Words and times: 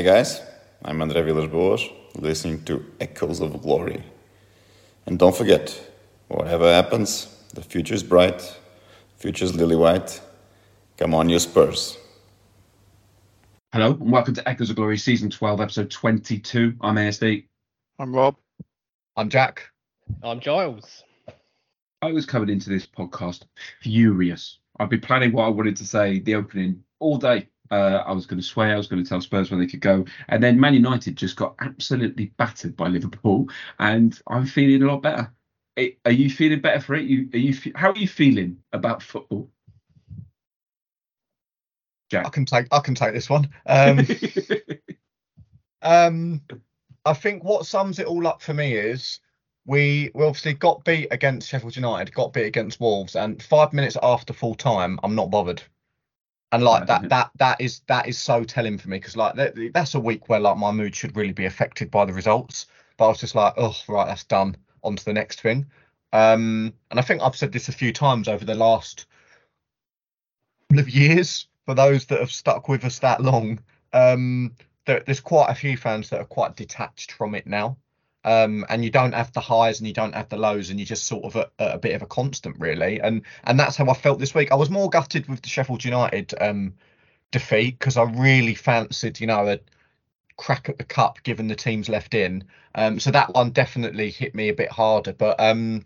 Hi 0.00 0.04
guys, 0.04 0.40
I'm 0.82 1.02
Andre 1.02 1.20
Villas-Boas, 1.20 1.86
listening 2.14 2.64
to 2.64 2.82
Echoes 3.02 3.40
of 3.40 3.60
Glory. 3.60 4.02
And 5.04 5.18
don't 5.18 5.36
forget, 5.36 5.78
whatever 6.28 6.72
happens, 6.72 7.26
the 7.52 7.60
future 7.60 7.92
is 7.92 8.02
bright, 8.02 8.58
future's 9.18 9.54
lily 9.54 9.76
white. 9.76 10.18
Come 10.96 11.12
on, 11.12 11.28
you 11.28 11.38
Spurs. 11.38 11.98
Hello 13.74 13.90
and 13.92 14.10
welcome 14.10 14.32
to 14.32 14.48
Echoes 14.48 14.70
of 14.70 14.76
Glory, 14.76 14.96
season 14.96 15.28
12, 15.28 15.60
episode 15.60 15.90
22. 15.90 16.76
I'm 16.80 16.94
ASD. 16.94 17.44
I'm 17.98 18.14
Rob. 18.14 18.36
I'm 19.18 19.28
Jack. 19.28 19.68
I'm 20.22 20.40
Giles. 20.40 21.04
I 22.00 22.10
was 22.10 22.24
coming 22.24 22.48
into 22.48 22.70
this 22.70 22.86
podcast 22.86 23.42
furious. 23.82 24.60
I've 24.78 24.88
been 24.88 25.02
planning 25.02 25.32
what 25.32 25.44
I 25.44 25.48
wanted 25.50 25.76
to 25.76 25.86
say 25.86 26.20
the 26.20 26.36
opening 26.36 26.82
all 27.00 27.18
day. 27.18 27.48
Uh, 27.70 28.02
I 28.06 28.12
was 28.12 28.26
going 28.26 28.40
to 28.40 28.46
swear, 28.46 28.74
I 28.74 28.76
was 28.76 28.88
going 28.88 29.02
to 29.02 29.08
tell 29.08 29.20
Spurs 29.20 29.50
where 29.50 29.60
they 29.60 29.66
could 29.66 29.80
go, 29.80 30.04
and 30.28 30.42
then 30.42 30.58
Man 30.58 30.74
United 30.74 31.16
just 31.16 31.36
got 31.36 31.54
absolutely 31.60 32.32
battered 32.36 32.76
by 32.76 32.88
Liverpool, 32.88 33.48
and 33.78 34.20
I'm 34.26 34.46
feeling 34.46 34.82
a 34.82 34.86
lot 34.86 35.02
better. 35.02 35.32
Are 36.04 36.12
you 36.12 36.28
feeling 36.28 36.60
better 36.60 36.80
for 36.80 36.94
it? 36.94 37.04
You, 37.04 37.28
are 37.32 37.38
you? 37.38 37.56
How 37.74 37.90
are 37.90 37.96
you 37.96 38.08
feeling 38.08 38.58
about 38.72 39.02
football? 39.02 39.48
Jack. 42.10 42.26
I 42.26 42.30
can 42.30 42.44
take 42.44 42.66
I 42.72 42.80
can 42.80 42.94
take 42.94 43.14
this 43.14 43.30
one. 43.30 43.48
Um, 43.66 44.06
um, 45.82 46.42
I 47.04 47.14
think 47.14 47.44
what 47.44 47.66
sums 47.66 47.98
it 47.98 48.06
all 48.06 48.26
up 48.26 48.42
for 48.42 48.52
me 48.52 48.74
is 48.74 49.20
we 49.64 50.10
we 50.14 50.24
obviously 50.24 50.54
got 50.54 50.84
beat 50.84 51.08
against 51.10 51.48
Sheffield 51.48 51.76
United, 51.76 52.12
got 52.12 52.32
beat 52.32 52.46
against 52.46 52.80
Wolves, 52.80 53.14
and 53.16 53.42
five 53.42 53.72
minutes 53.72 53.96
after 54.02 54.32
full 54.32 54.54
time, 54.54 54.98
I'm 55.02 55.14
not 55.14 55.30
bothered. 55.30 55.62
And 56.52 56.64
like 56.64 56.86
that 56.88 57.08
that 57.08 57.30
that 57.36 57.60
is 57.60 57.82
that 57.86 58.08
is 58.08 58.18
so 58.18 58.42
telling 58.42 58.76
for 58.76 58.88
me 58.88 58.98
because 58.98 59.16
like 59.16 59.36
that, 59.36 59.54
that's 59.72 59.94
a 59.94 60.00
week 60.00 60.28
where 60.28 60.40
like 60.40 60.56
my 60.56 60.72
mood 60.72 60.96
should 60.96 61.16
really 61.16 61.32
be 61.32 61.46
affected 61.46 61.90
by 61.90 62.04
the 62.04 62.12
results. 62.12 62.66
But 62.96 63.06
I 63.06 63.08
was 63.08 63.20
just 63.20 63.36
like, 63.36 63.54
oh 63.56 63.76
right, 63.88 64.06
that's 64.06 64.24
done. 64.24 64.56
On 64.82 64.96
to 64.96 65.04
the 65.04 65.12
next 65.12 65.42
thing. 65.42 65.66
Um, 66.12 66.72
and 66.90 66.98
I 66.98 67.02
think 67.02 67.22
I've 67.22 67.36
said 67.36 67.52
this 67.52 67.68
a 67.68 67.72
few 67.72 67.92
times 67.92 68.26
over 68.28 68.44
the 68.44 68.54
last 68.54 69.06
couple 70.68 70.80
of 70.80 70.90
years 70.90 71.46
for 71.66 71.74
those 71.74 72.06
that 72.06 72.20
have 72.20 72.32
stuck 72.32 72.68
with 72.68 72.84
us 72.84 72.98
that 73.00 73.22
long. 73.22 73.60
Um, 73.92 74.54
there, 74.86 75.02
there's 75.04 75.20
quite 75.20 75.50
a 75.50 75.54
few 75.54 75.76
fans 75.76 76.10
that 76.10 76.20
are 76.20 76.24
quite 76.24 76.56
detached 76.56 77.12
from 77.12 77.34
it 77.34 77.46
now. 77.46 77.76
Um, 78.24 78.66
and 78.68 78.84
you 78.84 78.90
don't 78.90 79.14
have 79.14 79.32
the 79.32 79.40
highs 79.40 79.80
and 79.80 79.86
you 79.86 79.94
don't 79.94 80.14
have 80.14 80.28
the 80.28 80.36
lows, 80.36 80.70
and 80.70 80.78
you're 80.78 80.86
just 80.86 81.04
sort 81.04 81.24
of 81.24 81.36
a, 81.36 81.50
a, 81.58 81.78
bit 81.78 81.94
of 81.94 82.02
a 82.02 82.06
constant, 82.06 82.56
really. 82.58 83.00
And 83.00 83.22
and 83.44 83.58
that's 83.58 83.76
how 83.76 83.88
I 83.88 83.94
felt 83.94 84.18
this 84.18 84.34
week. 84.34 84.52
I 84.52 84.56
was 84.56 84.68
more 84.70 84.90
gutted 84.90 85.28
with 85.28 85.42
the 85.42 85.48
Sheffield 85.48 85.84
United 85.84 86.34
um, 86.40 86.74
defeat 87.30 87.78
because 87.78 87.96
I 87.96 88.02
really 88.02 88.54
fancied, 88.54 89.20
you 89.20 89.26
know, 89.26 89.48
a 89.48 89.60
crack 90.36 90.68
at 90.68 90.78
the 90.78 90.84
cup 90.84 91.22
given 91.22 91.48
the 91.48 91.54
teams 91.54 91.88
left 91.88 92.14
in. 92.14 92.44
Um, 92.74 93.00
so 93.00 93.10
that 93.10 93.34
one 93.34 93.50
definitely 93.50 94.10
hit 94.10 94.34
me 94.34 94.48
a 94.48 94.54
bit 94.54 94.70
harder. 94.70 95.12
But 95.12 95.40
um, 95.40 95.84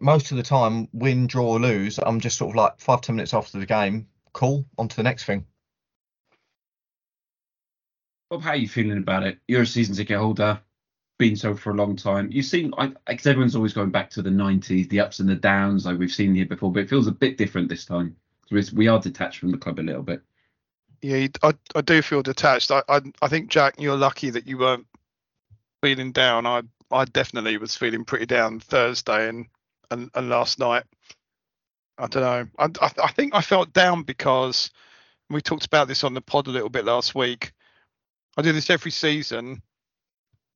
most 0.00 0.30
of 0.30 0.36
the 0.36 0.42
time, 0.42 0.88
win, 0.92 1.26
draw, 1.26 1.52
or 1.52 1.60
lose, 1.60 1.98
I'm 1.98 2.20
just 2.20 2.38
sort 2.38 2.50
of 2.50 2.56
like 2.56 2.80
five 2.80 3.00
ten 3.00 3.16
minutes 3.16 3.34
after 3.34 3.58
the 3.58 3.66
game, 3.66 4.08
cool, 4.32 4.64
on 4.78 4.88
to 4.88 4.96
the 4.96 5.02
next 5.02 5.24
thing. 5.24 5.46
Bob, 8.30 8.42
how 8.42 8.50
are 8.50 8.56
you 8.56 8.68
feeling 8.68 8.98
about 8.98 9.22
it? 9.22 9.38
You're 9.46 9.62
a 9.62 9.66
season 9.66 9.94
ticket 9.94 10.18
holder, 10.18 10.60
been 11.18 11.36
so 11.36 11.54
for 11.54 11.70
a 11.70 11.74
long 11.74 11.96
time. 11.96 12.28
You 12.30 12.42
seem, 12.42 12.74
because 13.06 13.26
everyone's 13.26 13.56
always 13.56 13.72
going 13.72 13.90
back 13.90 14.10
to 14.10 14.22
the 14.22 14.30
90s, 14.30 14.88
the 14.88 15.00
ups 15.00 15.20
and 15.20 15.28
the 15.28 15.34
downs, 15.34 15.86
like 15.86 15.98
we've 15.98 16.10
seen 16.10 16.34
here 16.34 16.46
before, 16.46 16.72
but 16.72 16.80
it 16.80 16.90
feels 16.90 17.06
a 17.06 17.12
bit 17.12 17.38
different 17.38 17.68
this 17.68 17.84
time. 17.84 18.16
So 18.48 18.60
We 18.74 18.88
are 18.88 19.00
detached 19.00 19.38
from 19.38 19.50
the 19.50 19.58
club 19.58 19.78
a 19.78 19.82
little 19.82 20.02
bit. 20.02 20.22
Yeah, 21.02 21.26
I, 21.42 21.52
I 21.74 21.80
do 21.82 22.00
feel 22.02 22.22
detached. 22.22 22.70
I, 22.70 22.82
I, 22.88 23.00
I 23.20 23.28
think 23.28 23.50
Jack, 23.50 23.74
you're 23.78 23.96
lucky 23.96 24.30
that 24.30 24.46
you 24.46 24.58
weren't 24.58 24.86
feeling 25.82 26.12
down. 26.12 26.46
I 26.46 26.62
I 26.90 27.04
definitely 27.04 27.56
was 27.58 27.76
feeling 27.76 28.04
pretty 28.04 28.26
down 28.26 28.60
Thursday 28.60 29.28
and 29.28 29.46
and, 29.90 30.10
and 30.14 30.28
last 30.28 30.58
night. 30.58 30.84
I 31.98 32.06
don't 32.06 32.22
know. 32.22 32.46
I, 32.58 32.86
I, 32.86 32.90
I 33.04 33.12
think 33.12 33.34
I 33.34 33.40
felt 33.40 33.72
down 33.72 34.02
because 34.02 34.70
we 35.30 35.40
talked 35.42 35.66
about 35.66 35.88
this 35.88 36.04
on 36.04 36.14
the 36.14 36.20
pod 36.20 36.46
a 36.46 36.50
little 36.50 36.70
bit 36.70 36.84
last 36.84 37.14
week. 37.14 37.52
I 38.36 38.42
do 38.42 38.52
this 38.52 38.70
every 38.70 38.90
season, 38.90 39.62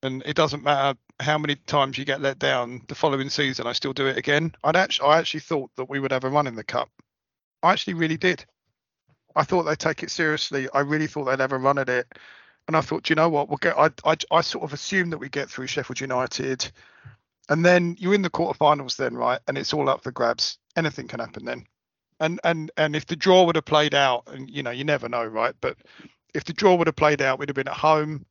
and 0.02 0.22
it 0.24 0.36
doesn't 0.36 0.62
matter 0.62 0.98
how 1.20 1.38
many 1.38 1.56
times 1.56 1.98
you 1.98 2.04
get 2.04 2.20
let 2.20 2.38
down. 2.38 2.82
The 2.88 2.94
following 2.94 3.28
season, 3.28 3.66
I 3.66 3.72
still 3.72 3.92
do 3.92 4.06
it 4.06 4.16
again. 4.16 4.54
I'd 4.62 4.76
actually, 4.76 5.08
I 5.08 5.18
actually 5.18 5.40
thought 5.40 5.70
that 5.76 5.88
we 5.88 6.00
would 6.00 6.12
have 6.12 6.24
a 6.24 6.30
run 6.30 6.46
in 6.46 6.54
the 6.54 6.64
cup. 6.64 6.88
I 7.62 7.72
actually 7.72 7.94
really 7.94 8.16
did. 8.16 8.44
I 9.34 9.44
thought 9.44 9.64
they'd 9.64 9.78
take 9.78 10.02
it 10.02 10.10
seriously. 10.10 10.68
I 10.72 10.80
really 10.80 11.06
thought 11.06 11.24
they'd 11.24 11.40
have 11.40 11.52
a 11.52 11.58
run 11.58 11.78
at 11.78 11.88
it, 11.88 12.06
and 12.66 12.76
I 12.76 12.80
thought, 12.80 13.10
you 13.10 13.16
know 13.16 13.28
what, 13.28 13.48
we'll 13.48 13.58
get. 13.58 13.76
I, 13.76 13.90
I, 14.04 14.16
I 14.30 14.40
sort 14.40 14.64
of 14.64 14.72
assumed 14.72 15.12
that 15.12 15.18
we 15.18 15.28
get 15.28 15.50
through 15.50 15.66
Sheffield 15.66 16.00
United, 16.00 16.70
and 17.48 17.64
then 17.64 17.96
you're 17.98 18.14
in 18.14 18.22
the 18.22 18.30
quarterfinals, 18.30 18.96
then 18.96 19.14
right, 19.14 19.40
and 19.48 19.58
it's 19.58 19.72
all 19.72 19.88
up 19.88 20.02
for 20.02 20.12
grabs 20.12 20.58
anything 20.78 21.08
can 21.08 21.20
happen 21.20 21.44
then. 21.44 21.66
And 22.20 22.40
and 22.44 22.70
and 22.76 22.96
if 22.96 23.06
the 23.06 23.16
draw 23.16 23.44
would 23.44 23.56
have 23.56 23.64
played 23.64 23.94
out, 23.94 24.24
and 24.28 24.48
you 24.48 24.62
know 24.62 24.70
you 24.70 24.84
never 24.84 25.08
know, 25.08 25.24
right? 25.24 25.54
But 25.60 25.76
if 26.34 26.44
the 26.44 26.52
draw 26.52 26.74
would 26.74 26.86
have 26.86 26.96
played 26.96 27.20
out, 27.20 27.38
we'd 27.38 27.48
have 27.48 27.56
been 27.56 27.68
at 27.68 27.74
home 27.74 28.24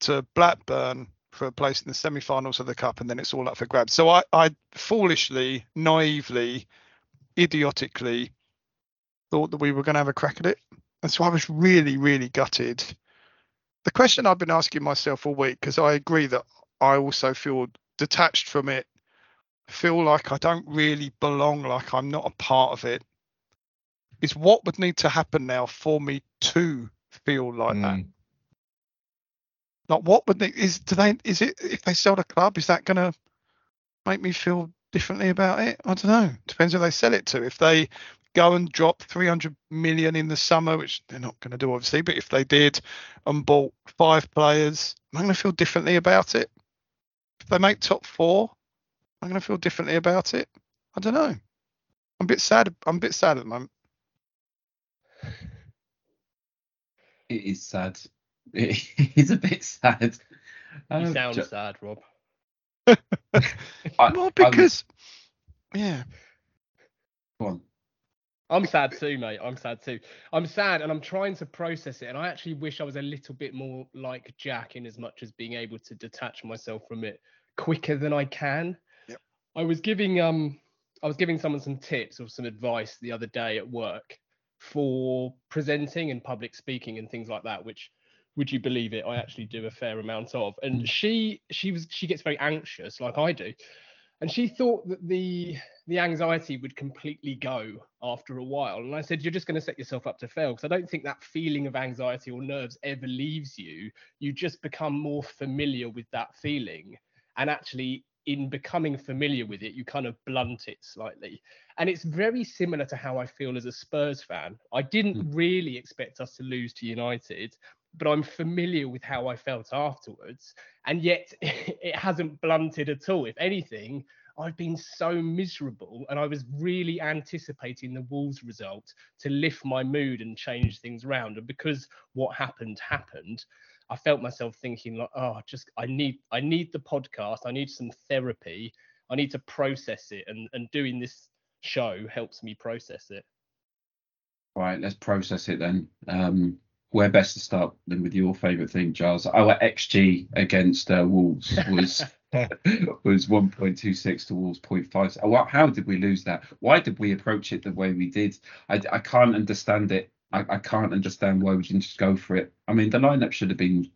to 0.00 0.24
Blackburn 0.34 1.08
for 1.32 1.46
a 1.46 1.52
place 1.52 1.82
in 1.82 1.88
the 1.88 1.94
semi-finals 1.94 2.60
of 2.60 2.66
the 2.66 2.74
cup, 2.74 3.00
and 3.00 3.08
then 3.08 3.18
it's 3.18 3.34
all 3.34 3.48
up 3.48 3.56
for 3.56 3.66
grabs. 3.66 3.92
So 3.92 4.08
I, 4.08 4.22
I 4.32 4.54
foolishly, 4.72 5.64
naively, 5.74 6.66
idiotically 7.38 8.32
thought 9.30 9.50
that 9.50 9.58
we 9.58 9.72
were 9.72 9.82
going 9.82 9.94
to 9.94 10.00
have 10.00 10.08
a 10.08 10.12
crack 10.12 10.40
at 10.40 10.46
it, 10.46 10.58
and 11.02 11.12
so 11.12 11.24
I 11.24 11.28
was 11.28 11.48
really, 11.48 11.96
really 11.96 12.28
gutted. 12.28 12.82
The 13.84 13.90
question 13.90 14.26
I've 14.26 14.38
been 14.38 14.50
asking 14.50 14.82
myself 14.82 15.26
all 15.26 15.34
week, 15.34 15.58
because 15.60 15.78
I 15.78 15.92
agree 15.92 16.26
that 16.26 16.44
I 16.80 16.96
also 16.96 17.34
feel 17.34 17.66
detached 17.96 18.48
from 18.48 18.68
it 18.68 18.86
feel 19.68 20.02
like 20.02 20.32
I 20.32 20.38
don't 20.38 20.66
really 20.66 21.12
belong, 21.20 21.62
like 21.62 21.92
I'm 21.92 22.10
not 22.10 22.26
a 22.26 22.42
part 22.42 22.72
of 22.72 22.84
it, 22.84 23.02
is 24.20 24.34
what 24.34 24.64
would 24.64 24.78
need 24.78 24.96
to 24.98 25.08
happen 25.08 25.46
now 25.46 25.66
for 25.66 26.00
me 26.00 26.22
to 26.40 26.88
feel 27.10 27.54
like 27.54 27.76
mm. 27.76 27.82
that? 27.82 28.04
Like 29.88 30.02
what 30.02 30.26
would 30.26 30.38
they 30.38 30.48
is 30.48 30.78
do 30.80 30.94
they 30.94 31.16
is 31.24 31.42
it 31.42 31.54
if 31.62 31.82
they 31.82 31.94
sell 31.94 32.16
the 32.16 32.24
club, 32.24 32.58
is 32.58 32.66
that 32.66 32.84
gonna 32.84 33.12
make 34.06 34.20
me 34.20 34.32
feel 34.32 34.70
differently 34.92 35.28
about 35.28 35.60
it? 35.60 35.80
I 35.84 35.94
don't 35.94 36.06
know. 36.06 36.30
Depends 36.46 36.72
who 36.72 36.78
they 36.78 36.90
sell 36.90 37.14
it 37.14 37.26
to. 37.26 37.42
If 37.42 37.58
they 37.58 37.88
go 38.34 38.54
and 38.54 38.70
drop 38.70 39.02
300 39.02 39.54
million 39.70 40.14
in 40.16 40.28
the 40.28 40.36
summer, 40.36 40.76
which 40.76 41.02
they're 41.08 41.18
not 41.18 41.38
going 41.40 41.50
to 41.52 41.56
do 41.56 41.72
obviously, 41.72 42.02
but 42.02 42.16
if 42.16 42.28
they 42.28 42.44
did 42.44 42.80
and 43.26 43.44
bought 43.44 43.72
five 43.86 44.30
players, 44.30 44.94
am 45.12 45.18
I 45.18 45.22
going 45.22 45.34
to 45.34 45.40
feel 45.40 45.52
differently 45.52 45.96
about 45.96 46.34
it? 46.34 46.50
If 47.40 47.48
they 47.48 47.58
make 47.58 47.80
top 47.80 48.06
four, 48.06 48.50
I'm 49.20 49.28
going 49.28 49.40
to 49.40 49.46
feel 49.46 49.56
differently 49.56 49.96
about 49.96 50.34
it. 50.34 50.48
I 50.94 51.00
don't 51.00 51.14
know. 51.14 51.34
I'm 52.20 52.24
a 52.24 52.26
bit 52.26 52.40
sad. 52.40 52.74
I'm 52.86 52.96
a 52.96 53.00
bit 53.00 53.14
sad 53.14 53.38
at 53.38 53.44
the 53.44 53.48
moment. 53.48 53.70
It 57.28 57.44
is 57.44 57.66
sad. 57.66 57.98
It 58.54 59.12
is 59.16 59.30
a 59.30 59.36
bit 59.36 59.62
sad. 59.62 60.16
You 60.90 60.96
um, 60.96 61.12
sound 61.12 61.34
just, 61.34 61.50
sad, 61.50 61.76
Rob. 61.80 61.98
I, 62.86 64.12
well, 64.12 64.30
because 64.34 64.84
I'm, 65.74 65.80
yeah. 65.80 66.02
Go 67.40 67.46
on. 67.46 67.60
I'm 68.50 68.64
sad 68.64 68.92
too, 68.92 69.18
mate. 69.18 69.40
I'm 69.42 69.56
sad 69.56 69.82
too. 69.82 70.00
I'm 70.32 70.46
sad 70.46 70.80
and 70.80 70.90
I'm 70.90 71.00
trying 71.00 71.36
to 71.36 71.46
process 71.46 72.00
it. 72.00 72.06
And 72.06 72.16
I 72.16 72.28
actually 72.28 72.54
wish 72.54 72.80
I 72.80 72.84
was 72.84 72.96
a 72.96 73.02
little 73.02 73.34
bit 73.34 73.52
more 73.52 73.86
like 73.94 74.34
Jack 74.38 74.76
in 74.76 74.86
as 74.86 74.98
much 74.98 75.22
as 75.22 75.32
being 75.32 75.52
able 75.52 75.78
to 75.80 75.94
detach 75.94 76.44
myself 76.44 76.82
from 76.88 77.04
it 77.04 77.20
quicker 77.56 77.96
than 77.96 78.12
I 78.12 78.24
can. 78.24 78.76
I 79.56 79.62
was 79.62 79.80
giving 79.80 80.20
um 80.20 80.58
I 81.02 81.06
was 81.06 81.16
giving 81.16 81.38
someone 81.38 81.60
some 81.60 81.78
tips 81.78 82.20
or 82.20 82.28
some 82.28 82.44
advice 82.44 82.96
the 83.00 83.12
other 83.12 83.26
day 83.26 83.58
at 83.58 83.68
work 83.68 84.18
for 84.58 85.34
presenting 85.48 86.10
and 86.10 86.22
public 86.22 86.54
speaking 86.54 86.98
and 86.98 87.10
things 87.10 87.28
like 87.28 87.42
that, 87.44 87.64
which 87.64 87.90
would 88.38 88.50
you 88.50 88.60
believe 88.60 88.94
it, 88.94 89.04
I 89.04 89.16
actually 89.16 89.46
do 89.46 89.66
a 89.66 89.70
fair 89.70 89.98
amount 89.98 90.34
of. 90.34 90.54
And 90.62 90.82
mm. 90.82 90.88
she 90.88 91.42
she 91.50 91.72
was 91.72 91.88
she 91.90 92.06
gets 92.06 92.22
very 92.22 92.38
anxious 92.38 93.00
like 93.00 93.18
I 93.18 93.32
do. 93.32 93.52
And 94.20 94.30
she 94.30 94.48
thought 94.48 94.88
that 94.88 95.06
the 95.06 95.56
the 95.88 95.98
anxiety 95.98 96.56
would 96.56 96.74
completely 96.76 97.34
go 97.34 97.72
after 98.02 98.38
a 98.38 98.44
while. 98.44 98.78
And 98.78 98.94
I 98.94 99.00
said, 99.00 99.22
You're 99.22 99.32
just 99.32 99.46
going 99.46 99.56
to 99.56 99.60
set 99.60 99.78
yourself 99.78 100.06
up 100.06 100.18
to 100.20 100.28
fail. 100.28 100.52
Because 100.52 100.64
I 100.64 100.68
don't 100.68 100.88
think 100.88 101.04
that 101.04 101.22
feeling 101.22 101.66
of 101.66 101.76
anxiety 101.76 102.30
or 102.30 102.40
nerves 102.40 102.78
ever 102.84 103.06
leaves 103.06 103.58
you. 103.58 103.90
You 104.20 104.32
just 104.32 104.62
become 104.62 104.98
more 104.98 105.22
familiar 105.22 105.88
with 105.88 106.06
that 106.12 106.34
feeling. 106.36 106.96
And 107.36 107.50
actually, 107.50 108.04
in 108.26 108.50
becoming 108.50 108.98
familiar 108.98 109.46
with 109.46 109.62
it, 109.62 109.72
you 109.72 109.86
kind 109.86 110.06
of 110.06 110.14
blunt 110.26 110.68
it 110.68 110.76
slightly. 110.82 111.40
And 111.78 111.88
it's 111.88 112.04
very 112.04 112.44
similar 112.44 112.84
to 112.84 112.94
how 112.96 113.18
I 113.18 113.24
feel 113.24 113.56
as 113.56 113.64
a 113.64 113.72
Spurs 113.72 114.22
fan. 114.22 114.58
I 114.72 114.82
didn't 114.82 115.16
mm. 115.16 115.34
really 115.34 115.78
expect 115.78 116.20
us 116.20 116.36
to 116.36 116.42
lose 116.42 116.74
to 116.74 116.86
United, 116.86 117.56
but 117.98 118.08
I'm 118.08 118.22
familiar 118.22 118.88
with 118.88 119.02
how 119.02 119.28
I 119.28 119.36
felt 119.36 119.68
afterwards. 119.72 120.54
And 120.86 121.02
yet 121.02 121.32
it 121.42 121.96
hasn't 121.96 122.40
blunted 122.40 122.88
at 122.88 123.08
all. 123.08 123.26
If 123.26 123.36
anything, 123.38 124.04
I've 124.38 124.56
been 124.56 124.76
so 124.76 125.20
miserable, 125.20 126.06
and 126.08 126.18
I 126.18 126.26
was 126.26 126.44
really 126.54 127.00
anticipating 127.00 127.92
the 127.92 128.06
Wolves 128.08 128.44
result 128.44 128.94
to 129.20 129.30
lift 129.30 129.64
my 129.64 129.82
mood 129.82 130.20
and 130.20 130.36
change 130.36 130.80
things 130.80 131.04
around. 131.04 131.38
And 131.38 131.46
because 131.46 131.88
what 132.12 132.36
happened 132.36 132.78
happened, 132.78 133.44
I 133.90 133.96
felt 133.96 134.22
myself 134.22 134.54
thinking 134.56 134.96
like, 134.96 135.10
oh, 135.16 135.40
just 135.46 135.70
I 135.76 135.86
need 135.86 136.18
I 136.30 136.40
need 136.40 136.72
the 136.72 136.78
podcast. 136.78 137.38
I 137.46 137.50
need 137.50 137.68
some 137.68 137.90
therapy. 138.08 138.72
I 139.10 139.16
need 139.16 139.32
to 139.32 139.40
process 139.40 140.12
it, 140.12 140.24
and 140.28 140.48
and 140.52 140.70
doing 140.70 141.00
this 141.00 141.28
show 141.62 142.06
helps 142.08 142.42
me 142.44 142.54
process 142.54 143.06
it. 143.10 143.24
Right, 144.54 144.80
let's 144.80 144.94
process 144.94 145.48
it 145.48 145.58
then. 145.58 145.88
Um, 146.06 146.58
where 146.90 147.08
best 147.08 147.34
to 147.34 147.40
start 147.40 147.74
then 147.86 148.02
with 148.02 148.14
your 148.14 148.34
favourite 148.34 148.70
thing, 148.70 148.92
Giles? 148.92 149.26
Our 149.26 149.58
XG 149.58 150.28
against 150.34 150.90
uh, 150.90 151.04
Wolves 151.06 151.58
was 151.70 152.04
was 152.32 153.26
1.26 153.26 154.26
to 154.26 154.34
Wolves 154.34 154.60
0.5. 154.60 155.48
How 155.48 155.66
did 155.66 155.86
we 155.86 155.98
lose 155.98 156.24
that? 156.24 156.44
Why 156.60 156.80
did 156.80 156.98
we 156.98 157.12
approach 157.12 157.52
it 157.52 157.62
the 157.62 157.72
way 157.72 157.92
we 157.92 158.10
did? 158.10 158.36
I, 158.68 158.80
I 158.92 158.98
can't 158.98 159.34
understand 159.34 159.92
it. 159.92 160.10
I, 160.32 160.44
I 160.48 160.58
can't 160.58 160.92
understand 160.92 161.42
why 161.42 161.54
we 161.54 161.62
didn't 161.62 161.82
just 161.82 161.98
go 161.98 162.16
for 162.16 162.36
it. 162.36 162.52
I 162.66 162.74
mean, 162.74 162.90
the 162.90 162.98
lineup 162.98 163.32
should 163.32 163.48
have 163.48 163.56
been 163.56 163.90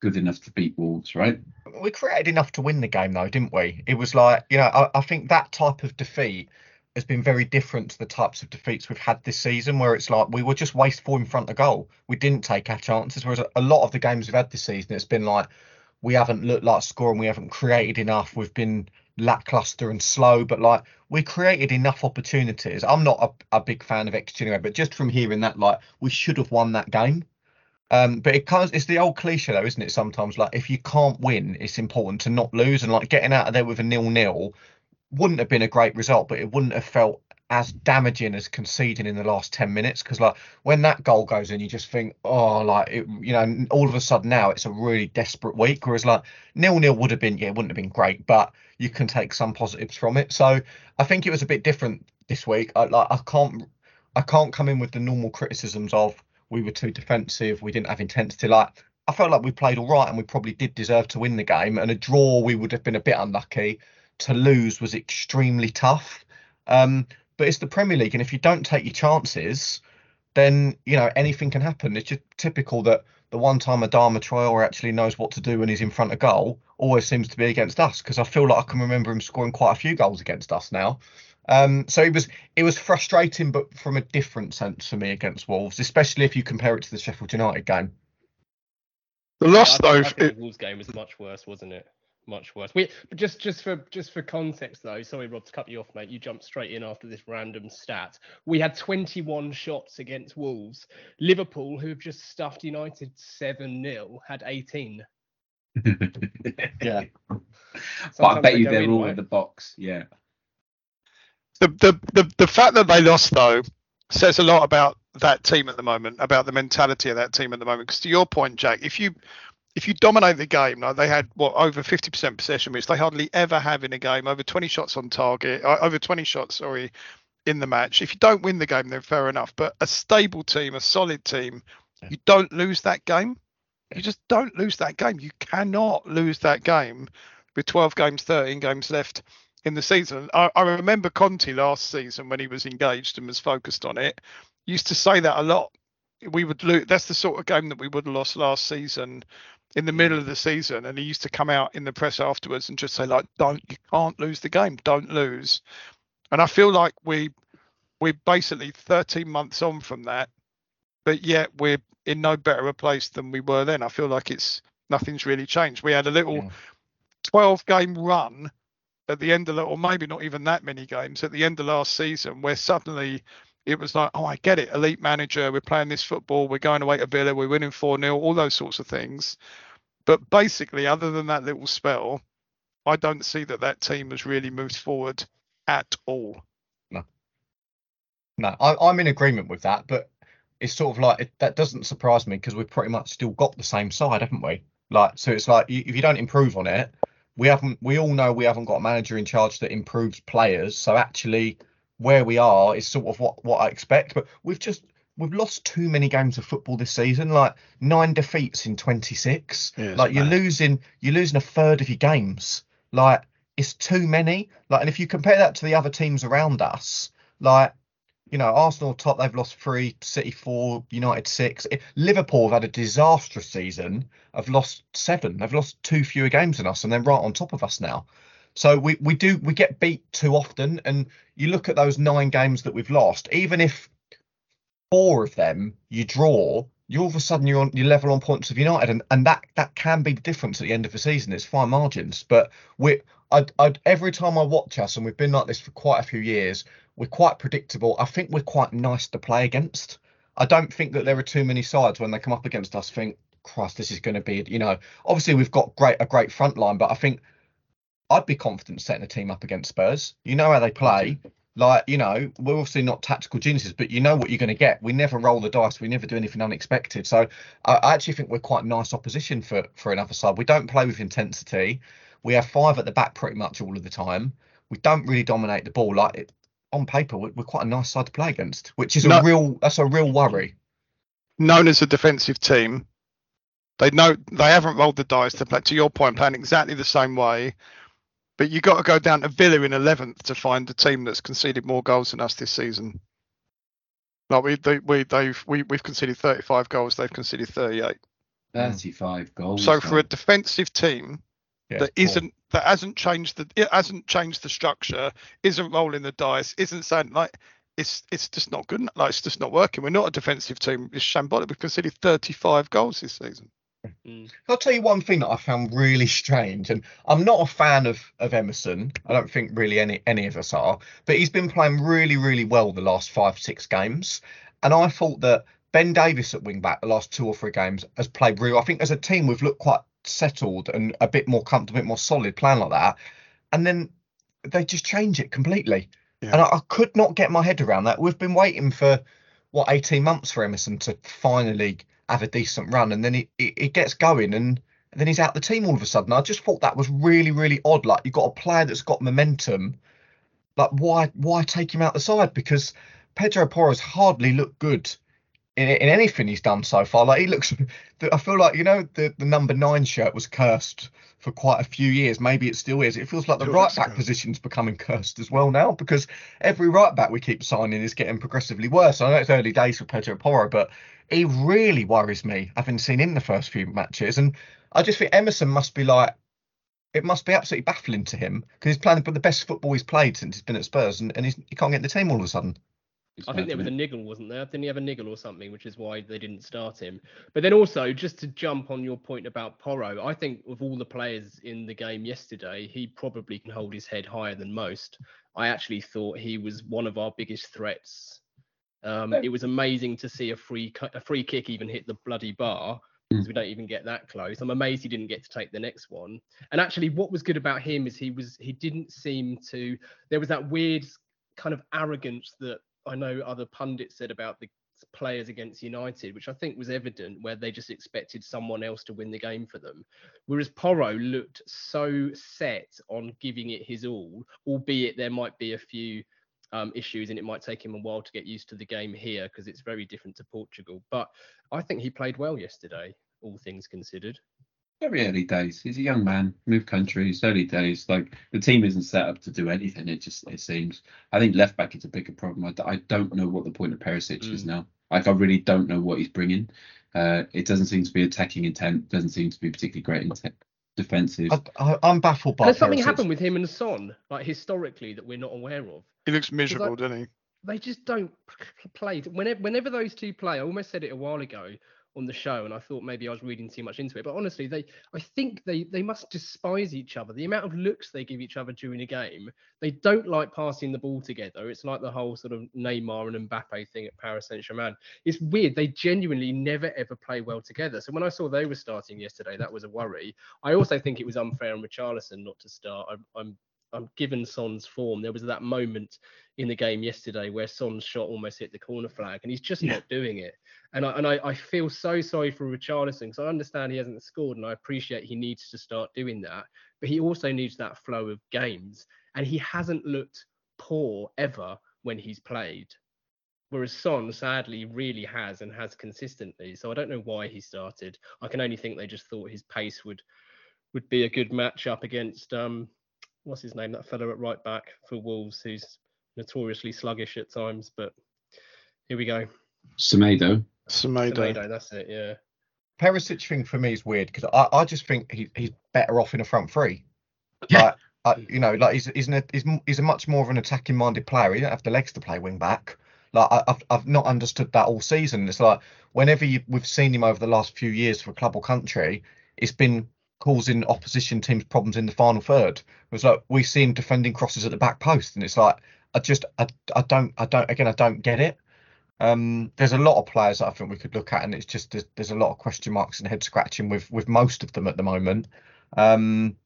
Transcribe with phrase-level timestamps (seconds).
[0.00, 1.40] good enough to beat Wolves, right?
[1.82, 3.82] We created enough to win the game, though, didn't we?
[3.86, 6.48] It was like, you know, I, I think that type of defeat
[6.96, 10.10] has been very different to the types of defeats we've had this season, where it's
[10.10, 11.88] like we were just wasteful in front of goal.
[12.08, 13.24] We didn't take our chances.
[13.24, 15.46] Whereas a lot of the games we've had this season, it's been like
[16.02, 18.88] we haven't looked like scoring, we haven't created enough, we've been
[19.18, 22.84] lackluster and slow, but like we created enough opportunities.
[22.84, 25.78] I'm not a, a big fan of XG anyway, but just from hearing that, like
[26.00, 27.24] we should have won that game.
[27.90, 29.92] Um, but it comes, it's the old cliche though, isn't it?
[29.92, 33.46] Sometimes like if you can't win, it's important to not lose, and like getting out
[33.46, 34.54] of there with a nil nil
[35.10, 37.20] wouldn't have been a great result, but it wouldn't have felt
[37.50, 41.52] as damaging as conceding in the last 10 minutes because like when that goal goes
[41.52, 44.66] in you just think oh like it, you know all of a sudden now it's
[44.66, 46.22] a really desperate week whereas like
[46.56, 49.32] nil nil would have been yeah it wouldn't have been great but you can take
[49.32, 50.32] some positives from it.
[50.32, 50.60] So
[50.98, 52.72] i think it was a bit different this week.
[52.74, 53.62] I, like i can't
[54.16, 56.20] i can't come in with the normal criticisms of
[56.50, 58.48] we were too defensive we didn't have intensity.
[58.48, 58.70] Like
[59.06, 61.44] i felt like we played all right and we probably did deserve to win the
[61.44, 63.78] game and a draw we would have been a bit unlucky
[64.18, 66.24] to lose was extremely tough.
[66.66, 69.80] Um, but it's the Premier League, and if you don't take your chances,
[70.34, 71.96] then you know anything can happen.
[71.96, 75.68] It's just typical that the one time Adama Traore actually knows what to do when
[75.68, 78.58] he's in front of goal always seems to be against us because I feel like
[78.58, 80.98] I can remember him scoring quite a few goals against us now.
[81.48, 85.48] Um, so it was it was frustrating, but from a different sense for me against
[85.48, 87.92] Wolves, especially if you compare it to the Sheffield United game.
[89.40, 91.72] The loss, yeah, I though, I think it, the Wolves game was much worse, wasn't
[91.72, 91.86] it?
[92.26, 92.74] Much worse.
[92.74, 95.94] We but just just for just for context though, sorry Rob to cut you off,
[95.94, 96.08] mate.
[96.08, 98.18] You jumped straight in after this random stat.
[98.44, 100.86] We had 21 shots against Wolves.
[101.20, 105.04] Liverpool, who have just stuffed United seven 0 had 18.
[106.82, 107.04] yeah.
[108.18, 109.10] but I bet you they're in, all right?
[109.10, 109.74] in the box.
[109.76, 110.04] Yeah.
[111.60, 113.62] The, the the the fact that they lost though
[114.10, 117.52] says a lot about that team at the moment, about the mentality of that team
[117.52, 117.88] at the moment.
[117.88, 119.14] Because to your point, Jack, if you
[119.76, 123.28] if you dominate the game, like they had what over 50% possession, which they hardly
[123.34, 126.90] ever have in a game, over 20 shots on target, uh, over 20 shots, sorry,
[127.44, 128.00] in the match.
[128.00, 129.54] If you don't win the game, then fair enough.
[129.54, 131.62] But a stable team, a solid team,
[132.08, 133.36] you don't lose that game.
[133.94, 135.20] You just don't lose that game.
[135.20, 137.06] You cannot lose that game
[137.54, 139.22] with 12 games, 13 games left
[139.66, 140.30] in the season.
[140.32, 144.22] I, I remember Conte last season when he was engaged and was focused on it,
[144.64, 145.70] used to say that a lot.
[146.30, 146.86] We would lose.
[146.86, 149.22] That's the sort of game that we would have lost last season
[149.74, 152.20] in the middle of the season, and he used to come out in the press
[152.20, 155.60] afterwards and just say like, "Don't you can't lose the game, don't lose."
[156.30, 157.30] And I feel like we
[158.00, 160.28] we're basically 13 months on from that,
[161.04, 163.82] but yet we're in no better a place than we were then.
[163.82, 165.82] I feel like it's nothing's really changed.
[165.82, 166.50] We had a little yeah.
[167.24, 168.50] 12 game run
[169.08, 171.60] at the end of, the or maybe not even that many games at the end
[171.60, 173.22] of last season, where suddenly
[173.66, 174.70] it was like, oh, I get it.
[174.72, 178.16] Elite manager, we're playing this football, we're going away to Villa, we're winning 4 0,
[178.16, 179.36] all those sorts of things.
[180.04, 182.22] But basically, other than that little spell,
[182.86, 185.24] I don't see that that team has really moved forward
[185.66, 186.40] at all.
[186.92, 187.04] No.
[188.38, 190.08] No, I, am in agreement with that, but
[190.60, 193.56] it's sort of like it, that doesn't surprise me because we've pretty much still got
[193.56, 194.62] the same side, haven't we?
[194.90, 196.94] Like, so it's like if you don't improve on it,
[197.36, 197.78] we haven't.
[197.82, 200.78] We all know we haven't got a manager in charge that improves players.
[200.78, 201.58] So actually,
[201.98, 204.14] where we are is sort of what what I expect.
[204.14, 204.84] But we've just
[205.16, 207.30] we've lost too many games of football this season.
[207.30, 209.72] Like nine defeats in 26.
[209.76, 212.64] Yeah, like you're losing you're losing a third of your games.
[212.92, 213.22] Like
[213.56, 214.50] it's too many.
[214.68, 217.10] Like and if you compare that to the other teams around us,
[217.40, 217.72] like
[218.30, 221.66] you know Arsenal top they've lost three, City four, United six.
[221.94, 224.04] Liverpool have had a disastrous season.
[224.34, 225.38] Have lost seven.
[225.38, 228.06] They've lost two fewer games than us, and they're right on top of us now.
[228.56, 232.30] So we, we do we get beat too often, and you look at those nine
[232.30, 233.28] games that we've lost.
[233.30, 233.90] Even if
[234.90, 238.20] four of them you draw, you all of a sudden you're on you level on
[238.20, 240.92] points of United, and, and that that can be the difference at the end of
[240.92, 241.34] the season.
[241.34, 245.32] It's fine margins, but we I'd, I'd every time I watch us, and we've been
[245.32, 246.64] like this for quite a few years,
[246.96, 247.94] we're quite predictable.
[247.98, 249.98] I think we're quite nice to play against.
[250.36, 252.88] I don't think that there are too many sides when they come up against us
[252.88, 256.32] think, Christ, this is going to be, you know, obviously we've got great a great
[256.32, 257.20] front line, but I think
[258.10, 260.14] I'd be confident setting a team up against Spurs.
[260.24, 261.18] You know how they play.
[261.58, 264.54] Like, you know, we're obviously not tactical geniuses, but you know what you're going to
[264.54, 264.82] get.
[264.82, 265.80] We never roll the dice.
[265.80, 267.06] We never do anything unexpected.
[267.06, 267.26] So
[267.64, 270.36] I, actually think we're quite nice opposition for, for another side.
[270.36, 271.80] We don't play with intensity.
[272.22, 274.34] We have five at the back pretty much all of the time.
[274.68, 275.94] We don't really dominate the ball.
[275.94, 276.32] Like it,
[276.72, 279.22] on paper, we're, we're quite a nice side to play against, which is No- a
[279.22, 280.56] real that's a real worry.
[281.38, 282.86] known as a defensive team.
[283.78, 285.60] They know they haven't rolled the dice to play.
[285.60, 287.54] To your point, playing exactly the same way.
[288.38, 291.20] But you got to go down to Villa in eleventh to find a team that's
[291.20, 293.00] conceded more goals than us this season.
[294.28, 296.96] Like we, they, we, they've, we, we've conceded 35 goals.
[296.96, 297.96] They've conceded 38.
[298.52, 299.64] 35 goals.
[299.64, 301.22] So for a defensive team
[301.70, 305.12] Yeah, that isn't that hasn't changed the it hasn't changed the structure,
[305.42, 307.36] isn't rolling the dice, isn't saying like
[307.76, 308.88] it's it's just not good.
[308.96, 309.84] Like it's just not working.
[309.84, 310.90] We're not a defensive team.
[310.92, 311.48] It's shambolic.
[311.48, 313.50] We've conceded 35 goals this season.
[314.06, 314.30] Mm.
[314.48, 317.86] I'll tell you one thing that I found really strange, and I'm not a fan
[317.86, 318.92] of of Emerson.
[319.06, 322.44] I don't think really any any of us are, but he's been playing really, really
[322.44, 324.20] well the last five, six games.
[324.62, 327.84] And I thought that Ben Davies at wing back the last two or three games
[327.96, 328.58] has played real.
[328.58, 331.82] I think as a team we've looked quite settled and a bit more comfortable, a
[331.82, 332.96] bit more solid playing like that.
[333.52, 333.90] And then
[334.42, 335.88] they just change it completely.
[336.20, 336.32] Yeah.
[336.32, 338.00] And I, I could not get my head around that.
[338.00, 339.00] We've been waiting for
[339.50, 341.78] what 18 months for Emerson to finally
[342.08, 344.60] have a decent run, and then he he, he gets going, and,
[344.94, 346.12] then he's out the team all of a sudden.
[346.12, 347.84] I just thought that was really really odd.
[347.84, 349.78] Like you've got a player that's got momentum,
[350.56, 352.32] like why why take him out the side?
[352.32, 352.72] Because
[353.14, 354.90] Pedro Porro's hardly looked good
[355.56, 357.04] in in anything he's done so far.
[357.04, 357.52] Like he looks,
[358.12, 361.64] I feel like you know the the number nine shirt was cursed for quite a
[361.64, 362.20] few years.
[362.20, 362.96] Maybe it still is.
[362.96, 363.96] It feels like the right back cursed.
[363.96, 366.06] position's becoming cursed as well now because
[366.40, 369.00] every right back we keep signing is getting progressively worse.
[369.00, 370.70] I know it's early days for Pedro Porro, but
[371.08, 374.18] he really worries me having seen him the first few matches.
[374.18, 374.36] And
[374.72, 376.14] I just think Emerson must be like,
[376.92, 380.16] it must be absolutely baffling to him because he's playing the best football he's played
[380.16, 382.24] since he's been at Spurs and, and he's, he can't get the team all of
[382.24, 382.56] a sudden.
[383.26, 384.44] I think there was a niggle, wasn't there?
[384.44, 387.00] Didn't he have a niggle or something, which is why they didn't start him?
[387.32, 390.76] But then also, just to jump on your point about Porro, I think of all
[390.76, 394.98] the players in the game yesterday, he probably can hold his head higher than most.
[395.34, 398.20] I actually thought he was one of our biggest threats.
[398.82, 401.96] Um, it was amazing to see a free cu- a free kick even hit the
[402.04, 404.40] bloody bar because we don't even get that close.
[404.40, 406.20] I'm amazed he didn't get to take the next one.
[406.52, 409.76] And actually, what was good about him is he was he didn't seem to.
[410.10, 410.84] There was that weird
[411.36, 414.48] kind of arrogance that I know other pundits said about the
[414.92, 418.94] players against United, which I think was evident, where they just expected someone else to
[418.94, 419.84] win the game for them.
[420.26, 425.58] Whereas Porro looked so set on giving it his all, albeit there might be a
[425.58, 426.02] few
[426.52, 428.94] um, issues and it might take him a while to get used to the game
[428.94, 430.82] here because it's very different to Portugal.
[430.90, 431.08] But
[431.52, 434.18] I think he played well yesterday, all things considered.
[434.80, 435.62] Very early days.
[435.62, 437.88] He's a young man, moved countries, early days.
[437.88, 439.88] Like the team isn't set up to do anything.
[439.88, 440.82] It just it seems.
[441.12, 442.44] I think left back is a bigger problem.
[442.44, 444.46] I, I don't know what the point of Perisic is Mm.
[444.46, 444.66] now.
[444.90, 446.50] Like I really don't know what he's bringing.
[446.94, 448.88] Uh, it doesn't seem to be attacking intent.
[448.90, 450.34] Doesn't seem to be particularly great intent.
[450.76, 451.32] Defensive.
[451.32, 455.06] I, I, I'm baffled by Has something happened with him and Son, like historically, that
[455.06, 455.82] we're not aware of?
[456.04, 457.06] He looks miserable, doesn't he?
[457.44, 459.00] they just don't p- play.
[459.00, 461.54] Whenever, whenever those two play, I almost said it a while ago
[461.96, 464.04] on the show, and I thought maybe I was reading too much into it.
[464.04, 467.12] But honestly, they, I think they, they must despise each other.
[467.12, 470.72] The amount of looks they give each other during a game, they don't like passing
[470.72, 471.50] the ball together.
[471.50, 474.76] It's like the whole sort of Neymar and Mbappe thing at Paris Saint Germain.
[475.04, 475.56] It's weird.
[475.56, 477.80] They genuinely never ever play well together.
[477.80, 480.14] So when I saw they were starting yesterday, that was a worry.
[480.42, 482.88] I also think it was unfair on Richarlison not to start.
[482.90, 483.36] I'm, I'm
[483.76, 485.02] I'm given Son's form.
[485.02, 485.98] There was that moment
[486.38, 489.62] in the game yesterday where Son's shot almost hit the corner flag, and he's just
[489.62, 489.74] Yeah.
[489.74, 490.34] not doing it.
[490.72, 494.02] And I and I, I feel so sorry for Richarlison because I understand he hasn't
[494.02, 496.44] scored, and I appreciate he needs to start doing that.
[496.80, 500.24] But he also needs that flow of games, and he hasn't looked
[500.58, 502.68] poor ever when he's played.
[503.50, 506.56] Whereas Son, sadly, really has and has consistently.
[506.56, 507.96] So I don't know why he started.
[508.20, 510.02] I can only think they just thought his pace would
[510.74, 512.68] would be a good match up against um
[513.26, 515.78] what's his name, that fellow at right back for Wolves who's
[516.16, 517.70] notoriously sluggish at times.
[517.76, 517.92] But
[518.88, 519.26] here we go.
[519.78, 520.44] Semedo.
[520.68, 521.14] Semedo.
[521.14, 522.14] Semedo, that's it, yeah.
[522.80, 526.14] Perisic thing for me is weird because I, I just think he, he's better off
[526.14, 526.84] in a front three.
[527.48, 527.62] Yeah.
[527.62, 530.36] Like, I, you know, like he's he's, an, he's he's a much more of an
[530.36, 531.32] attacking minded player.
[531.34, 532.76] He don't have the legs to play wing back.
[533.12, 535.28] Like I, I've I've not understood that all season.
[535.28, 535.60] It's like
[535.92, 539.02] whenever you, we've seen him over the last few years for club or country,
[539.36, 539.88] it's been
[540.18, 542.62] causing opposition teams problems in the final third.
[542.92, 545.56] It's like we see him defending crosses at the back post, and it's like
[545.94, 548.38] I just I, I don't I don't again I don't get it.
[548.98, 551.44] Um, there's a lot of players that I think we could look at, and it's
[551.44, 554.52] just there's, there's a lot of question marks and head scratching with with most of
[554.52, 555.28] them at the moment.
[555.76, 556.36] Um,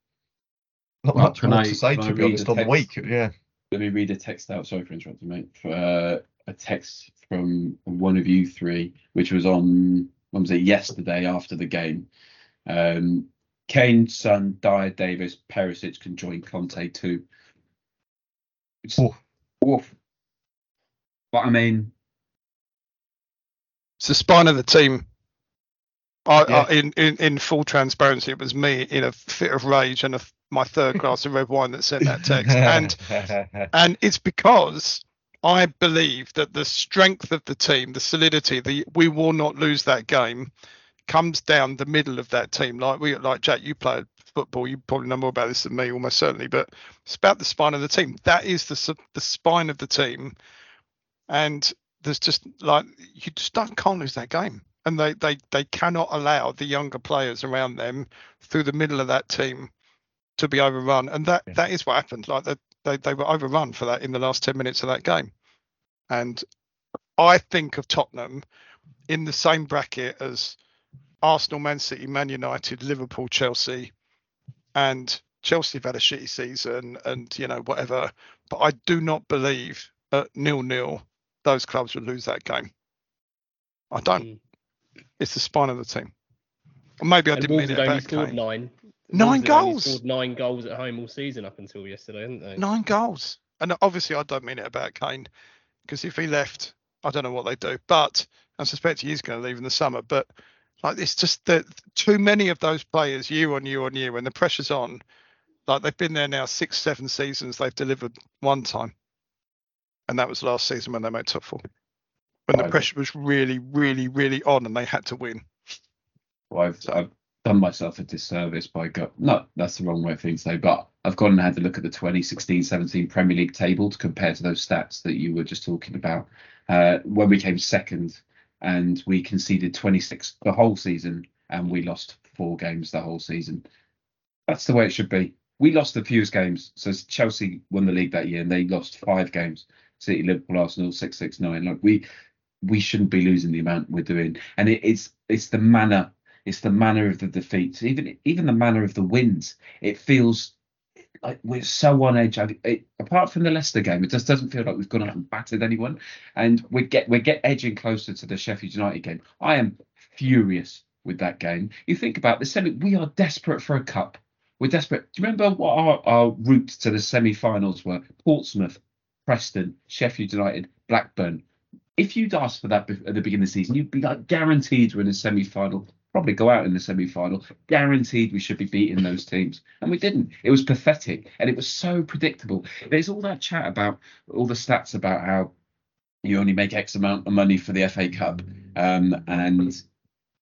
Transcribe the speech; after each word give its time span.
Not 1.04 1.14
Well, 1.14 1.24
much 1.24 1.42
more 1.42 1.54
I- 1.54 1.64
to 1.64 1.74
say, 1.74 1.88
I 1.92 1.96
to 1.96 2.14
be 2.14 2.24
honest, 2.24 2.48
on 2.48 2.56
the 2.56 2.64
week. 2.66 2.96
Yeah. 2.96 3.30
Let 3.72 3.80
me 3.80 3.88
read 3.88 4.10
a 4.10 4.16
text 4.16 4.50
out. 4.50 4.66
Sorry 4.66 4.84
for 4.84 4.94
interrupting, 4.94 5.28
mate. 5.28 5.48
For, 5.62 5.70
uh, 5.70 6.18
a 6.48 6.52
text 6.52 7.12
from 7.28 7.78
one 7.84 8.16
of 8.16 8.26
you 8.26 8.46
three, 8.46 8.92
which 9.12 9.30
was 9.30 9.46
on, 9.46 10.08
when 10.32 10.42
was 10.42 10.50
it, 10.50 10.62
yesterday 10.62 11.24
after 11.24 11.54
the 11.54 11.66
game. 11.66 12.08
Um, 12.66 13.26
Kane, 13.70 14.08
Son, 14.08 14.58
Dier, 14.60 14.90
Davies, 14.90 15.38
Perisic 15.48 16.00
can 16.00 16.16
join 16.16 16.42
Conte 16.42 16.88
too. 16.88 17.22
It's, 18.82 18.98
Oof. 18.98 19.14
Oof. 19.64 19.94
But 21.30 21.46
I 21.46 21.50
mean, 21.50 21.92
It's 24.00 24.08
the 24.08 24.16
spine 24.16 24.48
of 24.48 24.56
the 24.56 24.64
team. 24.64 25.06
I, 26.26 26.44
Yeah. 26.48 26.66
I, 26.68 26.72
in, 26.72 26.92
in 26.96 27.16
in 27.18 27.38
full 27.38 27.62
transparency, 27.62 28.32
it 28.32 28.40
was 28.40 28.56
me 28.56 28.82
in 28.82 29.04
a 29.04 29.12
fit 29.12 29.52
of 29.52 29.64
rage 29.64 30.02
and 30.02 30.16
a, 30.16 30.20
my 30.50 30.64
third 30.64 30.98
glass 30.98 31.24
of 31.24 31.34
red 31.34 31.48
wine 31.48 31.70
that 31.70 31.84
sent 31.84 32.04
that 32.06 32.24
text. 32.24 32.50
And 32.50 33.68
and 33.72 33.96
it's 34.00 34.18
because 34.18 35.00
I 35.44 35.66
believe 35.66 36.32
that 36.32 36.52
the 36.52 36.64
strength 36.64 37.30
of 37.30 37.44
the 37.44 37.54
team, 37.54 37.92
the 37.92 38.00
solidity, 38.00 38.58
the 38.58 38.84
we 38.96 39.06
will 39.06 39.32
not 39.32 39.54
lose 39.54 39.84
that 39.84 40.08
game, 40.08 40.50
comes 41.08 41.40
down 41.40 41.76
the 41.76 41.86
middle 41.86 42.18
of 42.18 42.28
that 42.30 42.52
team. 42.52 42.78
Like 42.78 43.00
we, 43.00 43.16
like 43.16 43.40
Jack, 43.40 43.60
you 43.62 43.74
played 43.74 44.06
football, 44.34 44.66
you 44.68 44.78
probably 44.86 45.08
know 45.08 45.16
more 45.16 45.30
about 45.30 45.48
this 45.48 45.64
than 45.64 45.76
me, 45.76 45.90
almost 45.92 46.18
certainly. 46.18 46.46
But 46.48 46.70
it's 47.04 47.16
about 47.16 47.38
the 47.38 47.44
spine 47.44 47.74
of 47.74 47.80
the 47.80 47.88
team. 47.88 48.16
That 48.24 48.44
is 48.44 48.66
the 48.66 48.96
the 49.14 49.20
spine 49.20 49.70
of 49.70 49.78
the 49.78 49.86
team, 49.86 50.34
and 51.28 51.72
there's 52.02 52.20
just 52.20 52.46
like 52.62 52.86
you 53.14 53.32
just 53.34 53.52
don't 53.52 53.76
can't 53.76 53.98
lose 54.00 54.14
that 54.14 54.28
game. 54.30 54.62
And 54.86 54.98
they, 54.98 55.12
they, 55.12 55.36
they 55.50 55.64
cannot 55.64 56.08
allow 56.10 56.52
the 56.52 56.64
younger 56.64 56.98
players 56.98 57.44
around 57.44 57.76
them 57.76 58.06
through 58.40 58.62
the 58.62 58.72
middle 58.72 58.98
of 58.98 59.08
that 59.08 59.28
team 59.28 59.68
to 60.38 60.48
be 60.48 60.60
overrun. 60.60 61.10
And 61.10 61.26
that, 61.26 61.42
Yeah. 61.46 61.54
that 61.54 61.70
is 61.70 61.84
what 61.84 61.96
happened. 61.96 62.28
Like 62.28 62.44
they, 62.44 62.54
they, 62.84 62.96
they 62.96 63.14
were 63.14 63.28
overrun 63.28 63.74
for 63.74 63.84
that 63.84 64.00
in 64.02 64.12
the 64.12 64.18
last 64.18 64.42
10 64.42 64.56
minutes 64.56 64.82
of 64.82 64.88
that 64.88 65.02
game. 65.02 65.32
And 66.08 66.42
I 67.18 67.36
think 67.38 67.76
of 67.76 67.88
Tottenham 67.88 68.42
in 69.08 69.24
the 69.24 69.34
same 69.34 69.66
bracket 69.66 70.16
as 70.20 70.56
Arsenal, 71.22 71.60
Man 71.60 71.78
City, 71.78 72.06
Man 72.06 72.28
United, 72.28 72.82
Liverpool, 72.82 73.28
Chelsea, 73.28 73.92
and 74.74 75.20
Chelsea 75.42 75.78
have 75.78 75.84
had 75.84 75.96
a 75.96 76.00
shitty 76.00 76.28
season 76.28 76.98
and, 77.04 77.36
you 77.38 77.48
know, 77.48 77.60
whatever. 77.60 78.10
But 78.48 78.58
I 78.58 78.70
do 78.86 79.00
not 79.00 79.26
believe 79.28 79.90
at 80.12 80.28
nil 80.34 80.62
nil 80.62 81.02
those 81.44 81.64
clubs 81.66 81.94
would 81.94 82.06
lose 82.06 82.26
that 82.26 82.44
game. 82.44 82.70
I 83.90 84.00
don't. 84.00 84.24
Mm. 84.24 84.40
It's 85.18 85.34
the 85.34 85.40
spine 85.40 85.70
of 85.70 85.78
the 85.78 85.84
team. 85.84 86.12
Or 87.00 87.06
maybe 87.06 87.30
I 87.30 87.34
And 87.34 87.42
didn't 87.42 87.56
Wolves 87.56 87.68
mean 87.70 87.78
it 87.78 87.80
only 87.80 87.92
about 87.92 88.02
scored 88.02 88.34
nine. 88.34 88.70
Nine 89.12 89.28
Wolves 89.28 89.44
goals. 89.44 89.84
Scored 89.84 90.04
nine 90.04 90.34
goals 90.34 90.66
at 90.66 90.76
home 90.76 90.98
all 91.00 91.08
season 91.08 91.44
up 91.44 91.58
until 91.58 91.86
yesterday, 91.86 92.22
hadn't 92.22 92.40
they? 92.40 92.56
Nine 92.56 92.82
goals. 92.82 93.38
And 93.60 93.74
obviously, 93.82 94.16
I 94.16 94.22
don't 94.22 94.44
mean 94.44 94.58
it 94.58 94.66
about 94.66 94.94
Kane 94.94 95.26
because 95.82 96.04
if 96.04 96.16
he 96.16 96.26
left, 96.26 96.74
I 97.02 97.10
don't 97.10 97.24
know 97.24 97.32
what 97.32 97.46
they 97.46 97.56
do. 97.56 97.78
But 97.86 98.26
I 98.58 98.64
suspect 98.64 99.00
he 99.00 99.12
is 99.12 99.22
going 99.22 99.40
to 99.40 99.46
leave 99.46 99.58
in 99.58 99.64
the 99.64 99.70
summer. 99.70 100.02
But 100.02 100.26
like, 100.82 100.98
it's 100.98 101.14
just 101.14 101.44
that 101.46 101.64
too 101.94 102.18
many 102.18 102.48
of 102.48 102.58
those 102.58 102.84
players 102.84 103.30
year 103.30 103.52
on 103.52 103.66
year 103.66 103.82
on 103.82 103.94
year 103.94 104.12
when 104.12 104.24
the 104.24 104.30
pressure's 104.30 104.70
on. 104.70 105.00
Like 105.66 105.82
they've 105.82 105.96
been 105.96 106.14
there 106.14 106.28
now 106.28 106.46
six, 106.46 106.78
seven 106.78 107.08
seasons. 107.08 107.58
They've 107.58 107.74
delivered 107.74 108.16
one 108.40 108.62
time, 108.62 108.94
and 110.08 110.18
that 110.18 110.28
was 110.28 110.42
last 110.42 110.66
season 110.66 110.92
when 110.92 111.02
they 111.02 111.10
made 111.10 111.26
top 111.26 111.44
four. 111.44 111.60
When 112.46 112.58
the 112.58 112.68
pressure 112.68 112.98
was 112.98 113.14
really, 113.14 113.60
really, 113.60 114.08
really 114.08 114.42
on, 114.42 114.66
and 114.66 114.76
they 114.76 114.84
had 114.84 115.06
to 115.06 115.16
win. 115.16 115.42
Well, 116.50 116.66
I've, 116.66 116.80
I've 116.92 117.10
done 117.44 117.60
myself 117.60 117.98
a 118.00 118.02
disservice 118.02 118.66
by 118.66 118.88
go. 118.88 119.10
No, 119.18 119.46
that's 119.54 119.78
the 119.78 119.84
wrong 119.84 120.02
way 120.02 120.12
of 120.12 120.20
things 120.20 120.42
to 120.42 120.50
say. 120.50 120.56
But 120.56 120.88
I've 121.04 121.16
gone 121.16 121.32
and 121.32 121.40
had 121.40 121.54
to 121.54 121.60
look 121.60 121.76
at 121.76 121.84
the 121.84 121.90
2016-17 121.90 123.08
Premier 123.08 123.36
League 123.36 123.52
table 123.52 123.88
to 123.88 123.98
compare 123.98 124.34
to 124.34 124.42
those 124.42 124.66
stats 124.66 125.02
that 125.02 125.14
you 125.14 125.34
were 125.34 125.44
just 125.44 125.64
talking 125.64 125.94
about. 125.94 126.26
Uh, 126.68 126.98
when 127.04 127.28
we 127.28 127.40
came 127.40 127.58
second, 127.58 128.20
and 128.62 129.02
we 129.06 129.22
conceded 129.22 129.74
26 129.74 130.36
the 130.44 130.52
whole 130.52 130.76
season, 130.76 131.26
and 131.50 131.70
we 131.70 131.82
lost 131.82 132.16
four 132.34 132.56
games 132.56 132.90
the 132.90 133.00
whole 133.00 133.20
season. 133.20 133.64
That's 134.48 134.66
the 134.66 134.74
way 134.74 134.86
it 134.86 134.90
should 134.92 135.08
be. 135.08 135.34
We 135.58 135.72
lost 135.72 135.94
the 135.94 136.04
fewest 136.04 136.32
games. 136.32 136.72
So 136.74 136.92
Chelsea 136.92 137.62
won 137.70 137.86
the 137.86 137.92
league 137.92 138.12
that 138.12 138.28
year, 138.28 138.42
and 138.42 138.50
they 138.50 138.64
lost 138.66 138.98
five 138.98 139.32
games. 139.32 139.66
City, 139.98 140.22
Liverpool, 140.22 140.58
Arsenal, 140.58 140.92
six, 140.92 141.18
six, 141.18 141.40
nine. 141.40 141.64
Like 141.64 141.78
we, 141.82 142.06
we 142.62 142.80
shouldn't 142.80 143.10
be 143.10 143.22
losing 143.22 143.52
the 143.52 143.60
amount 143.60 143.90
we're 143.90 144.02
doing. 144.04 144.36
And 144.56 144.68
it, 144.68 144.80
it's 144.84 145.10
it's 145.28 145.48
the 145.48 145.58
manner 145.58 146.12
it's 146.46 146.60
the 146.60 146.70
manner 146.70 147.08
of 147.08 147.18
the 147.18 147.26
defeats, 147.26 147.82
even 147.82 148.16
even 148.24 148.46
the 148.46 148.52
manner 148.52 148.82
of 148.84 148.94
the 148.94 149.02
wins. 149.02 149.56
It 149.80 149.98
feels 149.98 150.54
like 151.22 151.40
we're 151.42 151.62
so 151.62 152.02
on 152.04 152.16
edge. 152.16 152.38
I, 152.38 152.56
it, 152.64 152.86
apart 152.98 153.30
from 153.30 153.42
the 153.42 153.50
Leicester 153.50 153.80
game, 153.80 154.04
it 154.04 154.10
just 154.10 154.26
doesn't 154.26 154.50
feel 154.50 154.64
like 154.64 154.76
we've 154.76 154.88
gone 154.88 155.02
out 155.02 155.14
and 155.14 155.28
battered 155.28 155.62
anyone. 155.62 155.98
And 156.36 156.64
we 156.70 156.82
get 156.82 157.08
we 157.08 157.20
get 157.20 157.40
edging 157.44 157.74
closer 157.74 158.12
to 158.12 158.26
the 158.26 158.36
Sheffield 158.36 158.74
United 158.74 159.00
game. 159.02 159.22
I 159.40 159.56
am 159.56 159.78
furious 160.16 160.84
with 161.04 161.18
that 161.18 161.38
game. 161.38 161.70
You 161.86 161.96
think 161.96 162.18
about 162.18 162.38
the 162.38 162.46
semi. 162.46 162.70
We 162.70 162.96
are 162.96 163.12
desperate 163.16 163.62
for 163.62 163.76
a 163.76 163.84
cup. 163.84 164.18
We're 164.58 164.68
desperate. 164.68 165.10
Do 165.12 165.22
you 165.22 165.26
remember 165.26 165.50
what 165.50 165.78
our, 165.78 166.02
our 166.04 166.30
route 166.30 166.68
to 166.80 166.90
the 166.90 166.98
semi-finals 166.98 167.84
were? 167.84 168.02
Portsmouth, 168.24 168.78
Preston, 169.24 169.76
Sheffield 169.86 170.32
United, 170.34 170.68
Blackburn. 170.86 171.42
If 171.96 172.16
you'd 172.16 172.34
asked 172.34 172.60
for 172.60 172.68
that 172.68 172.88
at 172.90 173.14
the 173.14 173.20
beginning 173.20 173.44
of 173.44 173.48
the 173.48 173.52
season, 173.52 173.74
you'd 173.74 173.90
be 173.90 174.02
like 174.02 174.26
guaranteed 174.26 174.94
we're 174.94 175.00
in 175.00 175.08
a 175.08 175.14
semi-final. 175.14 175.88
Probably 176.12 176.32
go 176.32 176.50
out 176.50 176.66
in 176.66 176.74
the 176.74 176.80
semi-final. 176.80 177.44
Guaranteed 177.68 178.32
we 178.32 178.40
should 178.40 178.58
be 178.58 178.64
beating 178.64 179.02
those 179.02 179.24
teams, 179.24 179.60
and 179.80 179.90
we 179.90 179.98
didn't. 179.98 180.30
It 180.42 180.50
was 180.50 180.62
pathetic, 180.62 181.30
and 181.38 181.48
it 181.48 181.56
was 181.56 181.68
so 181.68 182.02
predictable. 182.02 182.64
There's 182.90 183.08
all 183.08 183.20
that 183.22 183.40
chat 183.40 183.68
about 183.68 184.00
all 184.28 184.46
the 184.46 184.54
stats 184.54 184.94
about 184.94 185.24
how 185.24 185.52
you 186.22 186.38
only 186.38 186.52
make 186.52 186.74
X 186.74 186.96
amount 186.96 187.26
of 187.26 187.32
money 187.32 187.56
for 187.56 187.72
the 187.72 187.88
FA 187.88 188.08
Cup, 188.08 188.42
um, 188.76 189.24
and 189.26 189.82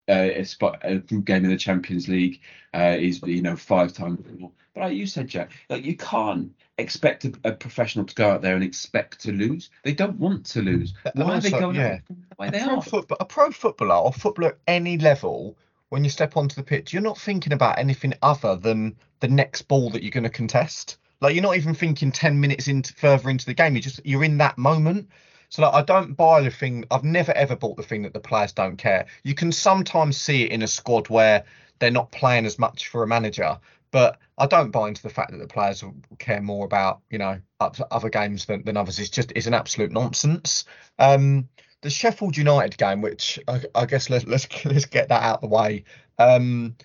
a 0.07 0.43
spot 0.43 0.79
a 0.83 0.99
game 0.99 1.45
in 1.45 1.51
the 1.51 1.57
Champions 1.57 2.07
League 2.07 2.41
uh, 2.73 2.95
is 2.97 3.21
you 3.23 3.41
know 3.41 3.55
five 3.55 3.93
times 3.93 4.19
more. 4.39 4.51
But 4.73 4.81
like 4.81 4.97
you 4.97 5.07
said, 5.07 5.27
Jack, 5.27 5.51
like 5.69 5.85
you 5.85 5.95
can't 5.95 6.51
expect 6.77 7.25
a, 7.25 7.33
a 7.45 7.51
professional 7.53 8.05
to 8.05 8.15
go 8.15 8.29
out 8.29 8.41
there 8.41 8.55
and 8.55 8.63
expect 8.63 9.21
to 9.21 9.31
lose. 9.31 9.69
They 9.83 9.93
don't 9.93 10.19
want 10.19 10.45
to 10.47 10.61
lose. 10.61 10.93
Why 11.13 11.37
are 11.37 11.41
they 11.41 11.49
going 11.49 11.75
yeah, 11.75 11.93
out 11.93 11.99
the 12.07 12.35
way 12.37 12.47
a 12.49 12.51
they 12.51 12.63
pro, 12.63 12.75
are? 12.75 12.81
football, 12.81 13.17
a 13.19 13.25
pro 13.25 13.51
footballer 13.51 13.95
or 13.95 14.11
footballer 14.11 14.49
at 14.49 14.57
any 14.67 14.97
level, 14.97 15.57
when 15.89 16.03
you 16.03 16.09
step 16.09 16.35
onto 16.35 16.55
the 16.55 16.63
pitch, 16.63 16.91
you're 16.91 17.01
not 17.01 17.17
thinking 17.17 17.53
about 17.53 17.79
anything 17.79 18.13
other 18.21 18.55
than 18.55 18.95
the 19.21 19.27
next 19.27 19.63
ball 19.63 19.89
that 19.91 20.03
you're 20.03 20.11
going 20.11 20.23
to 20.23 20.29
contest. 20.29 20.97
Like 21.21 21.33
you're 21.33 21.43
not 21.43 21.55
even 21.55 21.73
thinking 21.73 22.11
ten 22.11 22.39
minutes 22.39 22.67
into 22.67 22.93
further 22.93 23.29
into 23.29 23.45
the 23.45 23.53
game. 23.53 23.75
You 23.75 23.81
just 23.81 24.01
you're 24.05 24.23
in 24.23 24.37
that 24.39 24.57
moment. 24.57 25.09
So 25.55 25.61
like 25.61 25.73
I 25.73 25.83
don't 25.83 26.15
buy 26.15 26.41
the 26.41 26.51
thing. 26.51 26.83
I've 26.91 27.05
never 27.05 27.31
ever 27.31 27.55
bought 27.55 27.77
the 27.77 27.83
thing 27.83 28.01
that 28.01 28.13
the 28.13 28.19
players 28.19 28.51
don't 28.51 28.75
care. 28.75 29.05
You 29.23 29.33
can 29.33 29.53
sometimes 29.53 30.17
see 30.17 30.43
it 30.43 30.51
in 30.51 30.61
a 30.61 30.67
squad 30.67 31.07
where 31.07 31.45
they're 31.79 31.91
not 31.91 32.11
playing 32.11 32.45
as 32.45 32.59
much 32.59 32.89
for 32.89 33.03
a 33.03 33.07
manager, 33.07 33.57
but 33.89 34.19
I 34.37 34.47
don't 34.47 34.71
buy 34.71 34.89
into 34.89 35.01
the 35.01 35.09
fact 35.09 35.31
that 35.31 35.37
the 35.37 35.47
players 35.47 35.81
care 36.19 36.41
more 36.41 36.65
about 36.65 36.99
you 37.09 37.19
know 37.19 37.39
other 37.61 38.09
games 38.09 38.47
than, 38.47 38.65
than 38.65 38.75
others. 38.75 38.99
It's 38.99 39.09
just 39.09 39.31
it's 39.33 39.47
an 39.47 39.53
absolute 39.53 39.93
nonsense. 39.93 40.65
Um, 40.99 41.47
the 41.79 41.89
Sheffield 41.89 42.35
United 42.35 42.77
game, 42.77 43.01
which 43.01 43.39
I, 43.47 43.61
I 43.75 43.85
guess 43.85 44.09
let's 44.09 44.25
let's 44.25 44.49
let's 44.65 44.85
get 44.85 45.07
that 45.07 45.23
out 45.23 45.35
of 45.35 45.49
the 45.49 45.55
way, 45.55 45.85
um, 46.19 46.75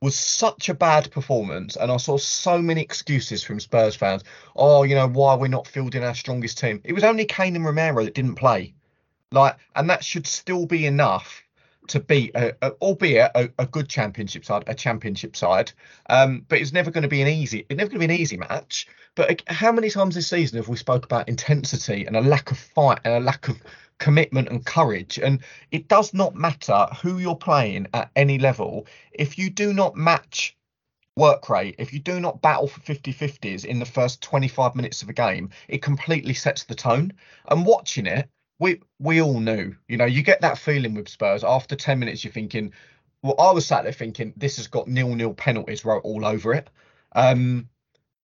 was 0.00 0.14
such 0.14 0.68
a 0.68 0.74
bad 0.74 1.10
performance, 1.10 1.76
and 1.76 1.90
I 1.90 1.96
saw 1.96 2.18
so 2.18 2.62
many 2.62 2.80
excuses 2.80 3.42
from 3.42 3.58
Spurs 3.58 3.96
fans. 3.96 4.22
Oh, 4.54 4.84
you 4.84 4.94
know 4.94 5.08
why 5.08 5.34
we're 5.34 5.48
not 5.48 5.66
fielding 5.66 6.04
our 6.04 6.14
strongest 6.14 6.58
team. 6.58 6.80
It 6.84 6.92
was 6.92 7.04
only 7.04 7.24
Kane 7.24 7.56
and 7.56 7.64
Romero 7.64 8.04
that 8.04 8.14
didn't 8.14 8.36
play, 8.36 8.74
like, 9.32 9.56
and 9.74 9.90
that 9.90 10.04
should 10.04 10.26
still 10.26 10.66
be 10.66 10.86
enough 10.86 11.42
to 11.88 12.00
beat, 12.00 12.32
a, 12.34 12.54
a, 12.62 12.70
albeit 12.82 13.30
a, 13.34 13.50
a 13.58 13.66
good 13.66 13.88
championship 13.88 14.44
side, 14.44 14.64
a 14.66 14.74
championship 14.74 15.34
side. 15.34 15.72
Um, 16.08 16.44
but 16.48 16.60
it's 16.60 16.72
never 16.72 16.90
going 16.90 17.02
to 17.02 17.08
be 17.08 17.22
an 17.22 17.28
easy. 17.28 17.66
It's 17.68 17.78
never 17.78 17.90
going 17.90 18.00
to 18.00 18.06
be 18.06 18.14
an 18.14 18.20
easy 18.20 18.36
match. 18.36 18.86
But 19.14 19.42
how 19.48 19.72
many 19.72 19.90
times 19.90 20.14
this 20.14 20.28
season 20.28 20.58
have 20.58 20.68
we 20.68 20.76
spoke 20.76 21.04
about 21.04 21.28
intensity 21.28 22.04
and 22.06 22.16
a 22.16 22.20
lack 22.20 22.50
of 22.50 22.58
fight 22.58 23.00
and 23.04 23.14
a 23.14 23.20
lack 23.20 23.48
of 23.48 23.60
commitment 23.98 24.48
and 24.48 24.64
courage? 24.64 25.18
And 25.18 25.40
it 25.70 25.88
does 25.88 26.14
not 26.14 26.34
matter 26.34 26.86
who 27.02 27.18
you're 27.18 27.36
playing 27.36 27.88
at 27.94 28.10
any 28.16 28.38
level 28.38 28.86
if 29.12 29.38
you 29.38 29.50
do 29.50 29.72
not 29.72 29.96
match 29.96 30.56
work 31.18 31.50
rate, 31.50 31.74
if 31.78 31.92
you 31.92 31.98
do 31.98 32.20
not 32.20 32.40
battle 32.40 32.68
for 32.68 32.80
50 32.80 33.12
50s 33.12 33.64
in 33.64 33.80
the 33.80 33.84
first 33.84 34.22
25 34.22 34.74
minutes 34.76 35.02
of 35.02 35.08
a 35.08 35.12
game, 35.12 35.50
it 35.66 35.82
completely 35.82 36.32
sets 36.32 36.64
the 36.64 36.74
tone. 36.74 37.12
And 37.50 37.66
watching 37.66 38.06
it, 38.06 38.28
we 38.60 38.80
we 38.98 39.20
all 39.20 39.40
knew, 39.40 39.74
you 39.88 39.96
know, 39.96 40.04
you 40.04 40.22
get 40.22 40.40
that 40.40 40.58
feeling 40.58 40.94
with 40.94 41.08
Spurs 41.08 41.44
after 41.44 41.76
10 41.76 41.98
minutes, 41.98 42.24
you're 42.24 42.32
thinking, 42.32 42.72
well, 43.22 43.34
I 43.38 43.52
was 43.52 43.66
sat 43.66 43.82
there 43.82 43.92
thinking 43.92 44.32
this 44.36 44.56
has 44.56 44.68
got 44.68 44.88
nil 44.88 45.14
nil 45.14 45.34
penalties 45.34 45.84
wrote 45.84 46.04
all 46.04 46.24
over 46.24 46.54
it. 46.54 46.70
Um, 47.14 47.68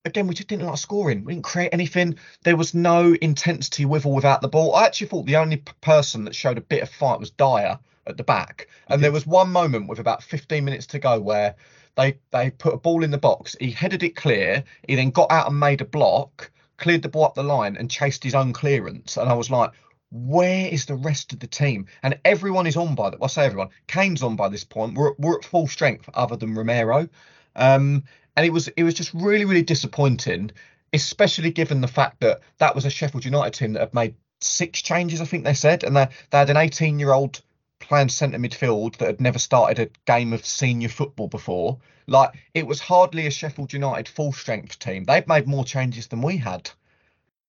again, 0.04 0.26
we 0.26 0.34
just 0.34 0.48
didn't 0.48 0.66
like 0.66 0.78
scoring. 0.78 1.24
We 1.24 1.34
didn't 1.34 1.44
create 1.44 1.70
anything. 1.72 2.16
There 2.42 2.56
was 2.56 2.74
no 2.74 3.14
intensity 3.20 3.84
with 3.84 4.06
or 4.06 4.14
without 4.14 4.42
the 4.42 4.48
ball. 4.48 4.74
I 4.74 4.84
actually 4.84 5.08
thought 5.08 5.26
the 5.26 5.36
only 5.36 5.62
person 5.80 6.24
that 6.24 6.34
showed 6.34 6.58
a 6.58 6.62
bit 6.62 6.82
of 6.82 6.90
fight 6.90 7.20
was 7.20 7.30
Dier, 7.30 7.78
at 8.06 8.16
the 8.16 8.24
back. 8.24 8.68
And 8.88 9.02
there 9.02 9.12
was 9.12 9.26
one 9.26 9.50
moment 9.50 9.88
with 9.88 9.98
about 9.98 10.22
15 10.22 10.64
minutes 10.64 10.86
to 10.88 10.98
go 10.98 11.20
where 11.20 11.56
they 11.96 12.18
they 12.32 12.50
put 12.50 12.74
a 12.74 12.78
ball 12.78 13.04
in 13.04 13.10
the 13.10 13.18
box. 13.18 13.56
He 13.58 13.70
headed 13.70 14.02
it 14.02 14.16
clear. 14.16 14.64
He 14.86 14.94
then 14.94 15.10
got 15.10 15.30
out 15.30 15.48
and 15.48 15.58
made 15.58 15.80
a 15.80 15.86
block, 15.86 16.50
cleared 16.76 17.02
the 17.02 17.08
ball 17.08 17.24
up 17.24 17.34
the 17.34 17.42
line, 17.42 17.76
and 17.76 17.90
chased 17.90 18.24
his 18.24 18.34
own 18.34 18.52
clearance. 18.52 19.16
And 19.16 19.28
I 19.28 19.34
was 19.34 19.50
like, 19.50 19.70
where 20.10 20.68
is 20.68 20.86
the 20.86 20.96
rest 20.96 21.32
of 21.32 21.40
the 21.40 21.46
team? 21.46 21.86
And 22.02 22.18
everyone 22.24 22.66
is 22.66 22.76
on 22.76 22.94
by 22.94 23.10
that. 23.10 23.20
Well, 23.20 23.26
I 23.26 23.28
say 23.28 23.46
everyone. 23.46 23.70
Kane's 23.86 24.22
on 24.22 24.36
by 24.36 24.48
this 24.48 24.64
point. 24.64 24.94
We're 24.94 25.14
we're 25.18 25.38
at 25.38 25.44
full 25.44 25.66
strength, 25.66 26.08
other 26.14 26.36
than 26.36 26.54
Romero. 26.54 27.08
Um, 27.56 28.04
and 28.36 28.46
it 28.46 28.50
was 28.50 28.68
it 28.68 28.82
was 28.82 28.94
just 28.94 29.12
really 29.14 29.44
really 29.44 29.62
disappointing, 29.62 30.50
especially 30.92 31.50
given 31.50 31.80
the 31.80 31.88
fact 31.88 32.20
that 32.20 32.40
that 32.58 32.74
was 32.74 32.84
a 32.84 32.90
Sheffield 32.90 33.24
United 33.24 33.54
team 33.54 33.72
that 33.74 33.80
had 33.80 33.94
made 33.94 34.14
six 34.40 34.82
changes, 34.82 35.20
I 35.20 35.24
think 35.24 35.44
they 35.44 35.54
said, 35.54 35.84
and 35.84 35.96
they, 35.96 36.08
they 36.30 36.38
had 36.38 36.50
an 36.50 36.56
18 36.56 36.98
year 36.98 37.12
old 37.12 37.40
playing 37.80 38.08
centre 38.08 38.38
midfield 38.38 38.96
that 38.96 39.06
had 39.06 39.20
never 39.20 39.38
started 39.38 39.78
a 39.78 40.10
game 40.10 40.32
of 40.32 40.46
senior 40.46 40.88
football 40.88 41.28
before. 41.28 41.78
Like 42.06 42.32
it 42.54 42.66
was 42.66 42.80
hardly 42.80 43.26
a 43.26 43.30
Sheffield 43.30 43.72
United 43.72 44.08
full 44.08 44.32
strength 44.32 44.78
team. 44.78 45.04
They've 45.04 45.26
made 45.26 45.46
more 45.46 45.64
changes 45.64 46.06
than 46.08 46.22
we 46.22 46.36
had. 46.36 46.70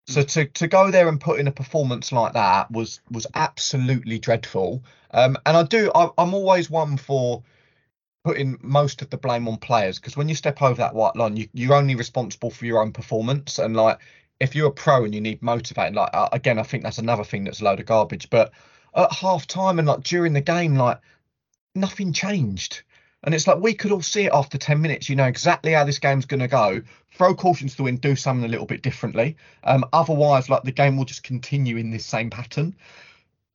So 0.08 0.21
to, 0.21 0.45
to 0.45 0.67
go 0.67 0.91
there 0.91 1.08
and 1.08 1.19
put 1.19 1.39
in 1.39 1.48
a 1.48 1.52
performance 1.52 2.12
like 2.12 2.34
that 2.34 2.69
was 2.69 3.00
was 3.10 3.26
absolutely 3.34 4.19
dreadful. 4.19 4.84
Um, 5.12 5.36
and 5.45 5.58
I 5.58 5.63
do 5.63 5.91
I, 5.95 6.10
I'm 6.17 6.36
always 6.36 6.69
one 6.69 6.98
for 6.98 7.43
putting 8.25 8.57
most 8.63 9.03
of 9.03 9.09
the 9.11 9.17
blame 9.17 9.47
on 9.47 9.55
players 9.55 9.99
because 9.99 10.17
when 10.17 10.27
you 10.27 10.33
step 10.33 10.59
over 10.59 10.73
that 10.73 10.95
white 10.95 11.15
line, 11.15 11.38
you, 11.38 11.47
you're 11.53 11.75
only 11.75 11.93
responsible 11.93 12.49
for 12.49 12.65
your 12.65 12.81
own 12.81 12.91
performance. 12.91 13.59
And 13.59 13.75
like 13.75 13.99
if 14.39 14.55
you're 14.55 14.69
a 14.69 14.71
pro 14.71 15.03
and 15.03 15.13
you 15.13 15.21
need 15.21 15.43
motivating, 15.43 15.93
like 15.93 16.09
uh, 16.11 16.29
again, 16.31 16.57
I 16.57 16.63
think 16.63 16.81
that's 16.81 16.97
another 16.97 17.23
thing 17.23 17.43
that's 17.43 17.61
a 17.61 17.63
load 17.63 17.79
of 17.79 17.85
garbage. 17.85 18.31
But 18.31 18.51
at 18.95 19.13
half 19.13 19.45
time 19.45 19.77
and 19.77 19.88
like 19.88 20.01
during 20.01 20.33
the 20.33 20.41
game, 20.41 20.75
like 20.75 20.99
nothing 21.75 22.13
changed. 22.13 22.81
And 23.23 23.35
it's 23.35 23.45
like 23.45 23.59
we 23.59 23.75
could 23.75 23.91
all 23.91 24.01
see 24.01 24.25
it 24.25 24.33
after 24.33 24.57
10 24.57 24.81
minutes. 24.81 25.07
You 25.07 25.15
know 25.15 25.25
exactly 25.25 25.73
how 25.73 25.83
this 25.83 25.99
game's 25.99 26.25
going 26.25 26.39
to 26.39 26.47
go. 26.47 26.81
Throw 27.13 27.35
caution 27.35 27.67
to 27.67 27.77
the 27.77 27.83
wind, 27.83 28.01
do 28.01 28.15
something 28.15 28.45
a 28.45 28.51
little 28.51 28.65
bit 28.65 28.81
differently. 28.81 29.38
Um, 29.63 29.85
otherwise, 29.93 30.49
like 30.49 30.63
the 30.63 30.71
game 30.71 30.97
will 30.97 31.05
just 31.05 31.21
continue 31.21 31.77
in 31.77 31.91
this 31.91 32.07
same 32.07 32.31
pattern. 32.31 32.75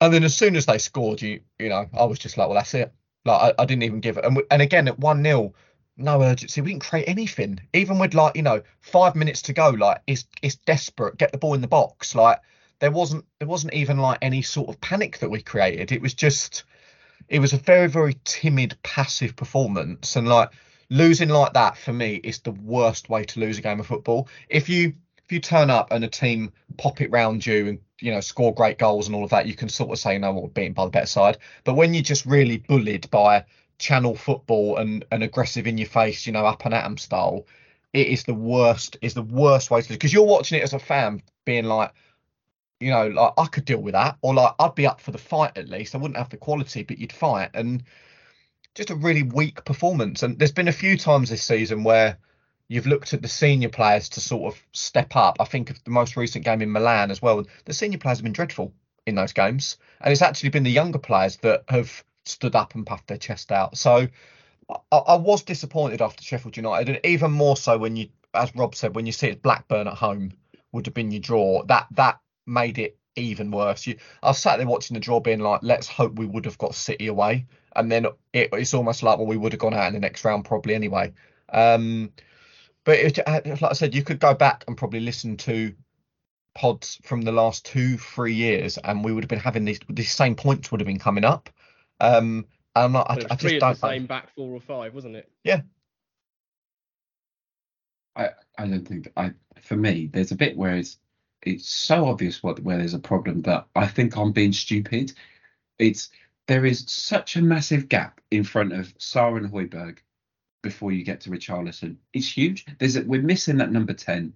And 0.01 0.15
then 0.15 0.23
as 0.23 0.37
soon 0.37 0.55
as 0.55 0.67
they 0.67 0.79
scored, 0.79 1.23
you 1.23 1.41
you 1.59 1.71
know, 1.71 1.87
I 1.93 2.05
was 2.05 2.21
just 2.21 2.39
like, 2.39 2.47
well, 2.47 2.55
that's 2.55 2.75
it. 2.75 2.95
Like 3.25 3.55
I, 3.59 3.63
I 3.63 3.65
didn't 3.67 3.83
even 3.85 4.01
give 4.01 4.17
it. 4.17 4.25
And, 4.25 4.43
and 4.51 4.63
again, 4.63 4.89
at 4.89 4.99
one 4.99 5.23
0 5.23 5.55
no 5.97 6.23
urgency. 6.23 6.61
We 6.61 6.71
didn't 6.71 6.85
create 6.85 7.09
anything. 7.09 7.61
Even 7.73 7.99
with 7.99 8.15
like 8.15 8.37
you 8.37 8.43
know 8.43 8.63
five 8.81 9.15
minutes 9.15 9.43
to 9.43 9.53
go, 9.53 9.71
like 9.71 10.01
it's 10.07 10.27
it's 10.43 10.57
desperate. 10.57 11.19
Get 11.19 11.33
the 11.33 11.39
ball 11.39 11.55
in 11.55 11.61
the 11.61 11.69
box. 11.69 12.15
Like 12.15 12.41
there 12.81 12.91
wasn't 12.91 13.25
there 13.39 13.49
wasn't 13.49 13.75
even 13.75 13.99
like 13.99 14.19
any 14.23 14.43
sort 14.43 14.69
of 14.69 14.81
panic 14.81 15.19
that 15.19 15.31
we 15.31 15.43
created. 15.43 15.93
It 15.93 16.03
was 16.03 16.15
just 16.15 16.65
it 17.29 17.39
was 17.39 17.53
a 17.53 17.59
very 17.59 17.89
very 17.89 18.17
timid 18.25 18.77
passive 18.83 19.37
performance 19.37 20.17
and 20.17 20.29
like 20.29 20.51
losing 20.89 21.29
like 21.29 21.53
that 21.53 21.77
for 21.77 21.93
me 21.93 22.17
is 22.17 22.41
the 22.41 22.51
worst 22.51 23.09
way 23.09 23.25
to 23.25 23.41
lose 23.41 23.59
a 23.59 23.63
game 23.63 23.79
of 23.79 23.87
football 23.87 24.29
if 24.49 24.69
you 24.69 24.93
if 25.31 25.35
you 25.35 25.39
turn 25.39 25.71
up 25.71 25.93
and 25.93 26.03
a 26.03 26.09
team 26.09 26.53
pop 26.77 27.01
it 27.01 27.09
round 27.13 27.47
you 27.47 27.69
and 27.69 27.79
you 28.01 28.11
know 28.11 28.21
score 28.21 28.53
great 28.53 28.79
goals 28.79 29.07
and 29.07 29.15
all 29.15 29.23
of 29.23 29.31
that 29.31 29.47
you 29.47 29.55
can 29.55 29.69
sort 29.69 29.93
of 29.93 29.97
say 29.97 30.19
no 30.19 30.33
we're 30.33 30.49
beaten 30.49 30.73
by 30.73 30.85
the 30.85 30.91
better 30.91 31.07
side 31.07 31.39
but 31.63 31.75
when 31.75 31.95
you're 31.95 32.03
just 32.03 32.27
really 32.27 32.57
bullied 32.57 33.09
by 33.13 33.45
channel 33.79 34.17
football 34.17 34.77
and 34.79 35.05
and 35.13 35.23
aggressive 35.23 35.69
in 35.69 35.79
your 35.79 35.87
face 35.87 36.27
you 36.27 36.33
know 36.33 36.45
up 36.45 36.65
and 36.65 36.75
at 36.75 36.85
'em 36.85 36.99
style 36.99 37.47
it 37.93 38.09
is 38.09 38.25
the 38.25 38.35
worst 38.35 38.97
is 39.03 39.15
the 39.15 39.23
worst 39.23 39.71
way 39.71 39.81
to 39.81 39.89
because 39.89 40.13
you're 40.13 40.27
watching 40.27 40.59
it 40.59 40.65
as 40.65 40.73
a 40.73 40.81
fan 40.81 41.23
being 41.45 41.65
like 41.65 41.93
you 42.81 42.91
know, 42.91 43.09
like 43.09 43.35
I 43.37 43.45
could 43.45 43.67
deal 43.67 43.83
with 43.83 43.93
that, 43.93 44.17
or 44.23 44.33
like 44.33 44.55
I'd 44.59 44.75
be 44.75 44.87
up 44.87 45.03
for 45.03 45.11
the 45.11 45.19
fight 45.19 45.59
at 45.59 45.69
least. 45.69 45.95
I 45.95 45.99
wouldn't 45.99 46.17
have 46.17 46.31
the 46.31 46.39
quality, 46.39 46.83
but 46.83 46.97
you'd 46.97 47.13
fight, 47.13 47.51
and 47.53 47.83
just 48.75 48.89
a 48.89 48.95
really 48.95 49.23
weak 49.23 49.63
performance. 49.67 50.23
And 50.23 50.39
there's 50.39 50.51
been 50.51 50.67
a 50.67 50.73
few 50.73 50.97
times 50.97 51.29
this 51.29 51.43
season 51.43 51.85
where 51.85 52.17
you've 52.71 52.87
looked 52.87 53.13
at 53.13 53.21
the 53.21 53.29
senior 53.29 53.69
players 53.69 54.09
to 54.09 54.21
sort 54.21 54.55
of 54.55 54.63
step 54.73 55.17
up. 55.17 55.39
I 55.41 55.45
think 55.45 55.71
of 55.71 55.83
the 55.83 55.91
most 55.91 56.17
recent 56.17 56.45
game 56.45 56.63
in 56.63 56.71
Milan 56.71 57.11
as 57.11 57.21
well. 57.21 57.45
The 57.65 57.73
senior 57.73 57.99
players 57.99 58.19
have 58.19 58.23
been 58.23 58.33
dreadful 58.33 58.73
in 59.07 59.17
those 59.17 59.33
games, 59.33 59.77
and 60.01 60.13
it's 60.13 60.23
actually 60.23 60.51
been 60.51 60.63
the 60.63 60.71
younger 60.71 61.01
players 61.01 61.37
that 61.39 61.65
have 61.69 62.05
stood 62.25 62.55
up 62.55 62.77
and 62.77 62.87
puffed 62.87 63.09
their 63.09 63.17
chest 63.17 63.51
out. 63.51 63.77
So 63.77 64.07
I, 64.93 64.97
I 64.97 65.17
was 65.17 65.43
disappointed 65.43 66.01
after 66.01 66.23
Sheffield 66.23 66.57
United, 66.57 66.89
and 66.89 67.05
even 67.05 67.33
more 67.33 67.57
so 67.57 67.77
when 67.77 67.97
you, 67.97 68.09
as 68.35 68.55
Rob 68.55 68.77
said, 68.77 68.95
when 68.95 69.05
you 69.05 69.13
see 69.13 69.27
it 69.27 69.43
Blackburn 69.43 69.89
at 69.89 69.95
home 69.95 70.33
would 70.71 70.87
have 70.87 70.95
been 70.95 71.11
your 71.11 71.21
draw. 71.21 71.65
That 71.65 71.89
that 71.97 72.21
made 72.47 72.79
it 72.79 72.97
even 73.17 73.51
worse. 73.51 73.85
You, 73.85 73.97
I 74.23 74.29
was 74.29 74.39
sat 74.39 74.59
there 74.59 74.67
watching 74.69 74.95
the 74.95 75.01
draw, 75.01 75.19
being 75.19 75.41
like, 75.41 75.61
let's 75.65 75.89
hope 75.89 76.15
we 76.15 76.27
would 76.27 76.45
have 76.45 76.59
got 76.59 76.77
City 76.77 77.09
away, 77.09 77.47
and 77.75 77.91
then 77.91 78.07
it, 78.33 78.51
it's 78.53 78.75
almost 78.75 79.03
like 79.03 79.19
well, 79.19 79.27
we 79.27 79.37
would 79.37 79.55
have 79.55 79.61
gone 79.61 79.75
out 79.75 79.89
in 79.89 79.95
the 79.95 79.99
next 79.99 80.25
round 80.25 80.45
probably 80.45 80.77
anyway. 80.77 81.13
Um, 81.53 82.13
but 82.85 82.99
it, 82.99 83.19
uh, 83.27 83.41
like 83.45 83.63
I 83.63 83.73
said, 83.73 83.95
you 83.95 84.03
could 84.03 84.21
go 84.21 84.35
back 84.35 84.65
and 84.67 84.77
probably 84.77 85.01
listen 85.01 85.37
to 85.39 85.75
pods 86.55 86.99
from 87.03 87.23
the 87.23 87.33
last 87.33 87.65
two, 87.65 87.97
three 87.97 88.35
years, 88.35 88.79
and 88.79 89.05
we 89.05 89.13
would 89.13 89.25
have 89.25 89.29
been 89.29 89.39
having 89.39 89.65
these 89.65 89.81
these 89.89 90.13
same 90.13 90.35
points 90.35 90.71
would 90.71 90.81
have 90.81 90.87
been 90.87 90.99
coming 90.99 91.25
up. 91.25 91.51
Um, 92.01 92.47
and 92.75 92.97
I, 92.97 93.01
I, 93.01 93.17
I 93.31 93.37
just 93.37 93.59
don't. 93.59 93.81
The 93.81 93.89
same 93.89 94.07
back 94.07 94.35
four 94.35 94.53
or 94.53 94.61
five, 94.61 94.95
wasn't 94.95 95.17
it? 95.17 95.31
Yeah. 95.45 95.63
I, 98.17 98.31
I 98.59 98.67
don't 98.67 98.87
think 98.87 99.11
I 99.17 99.33
for 99.63 99.77
me 99.77 100.11
there's 100.13 100.33
a 100.33 100.37
bit 100.37 100.57
where 100.57 100.77
it's 100.77 100.99
it's 101.43 101.69
so 101.69 102.07
obvious 102.07 102.43
what 102.43 102.61
where 102.61 102.77
there's 102.77 102.95
a 102.95 102.99
problem 102.99 103.43
that 103.43 103.67
I 103.75 103.87
think 103.87 104.17
I'm 104.17 104.33
being 104.33 104.53
stupid. 104.53 105.13
It's 105.79 106.11
there 106.47 106.67
is 106.67 106.85
such 106.89 107.37
a 107.37 107.43
massive 107.43 107.89
gap 107.89 108.21
in 108.31 108.45
front 108.45 108.73
of 108.73 108.97
Sarr 108.99 109.37
and 109.37 109.51
Højbjerg 109.51 109.99
before 110.63 110.93
you 110.93 111.05
get 111.05 111.21
to 111.23 111.31
Richarlison. 111.31 111.97
It's 112.13 112.37
huge. 112.37 112.67
There's 112.79 112.97
a, 112.97 113.03
we're 113.03 113.23
missing 113.23 113.57
that 113.59 113.73
number 113.73 113.93
ten 113.93 114.35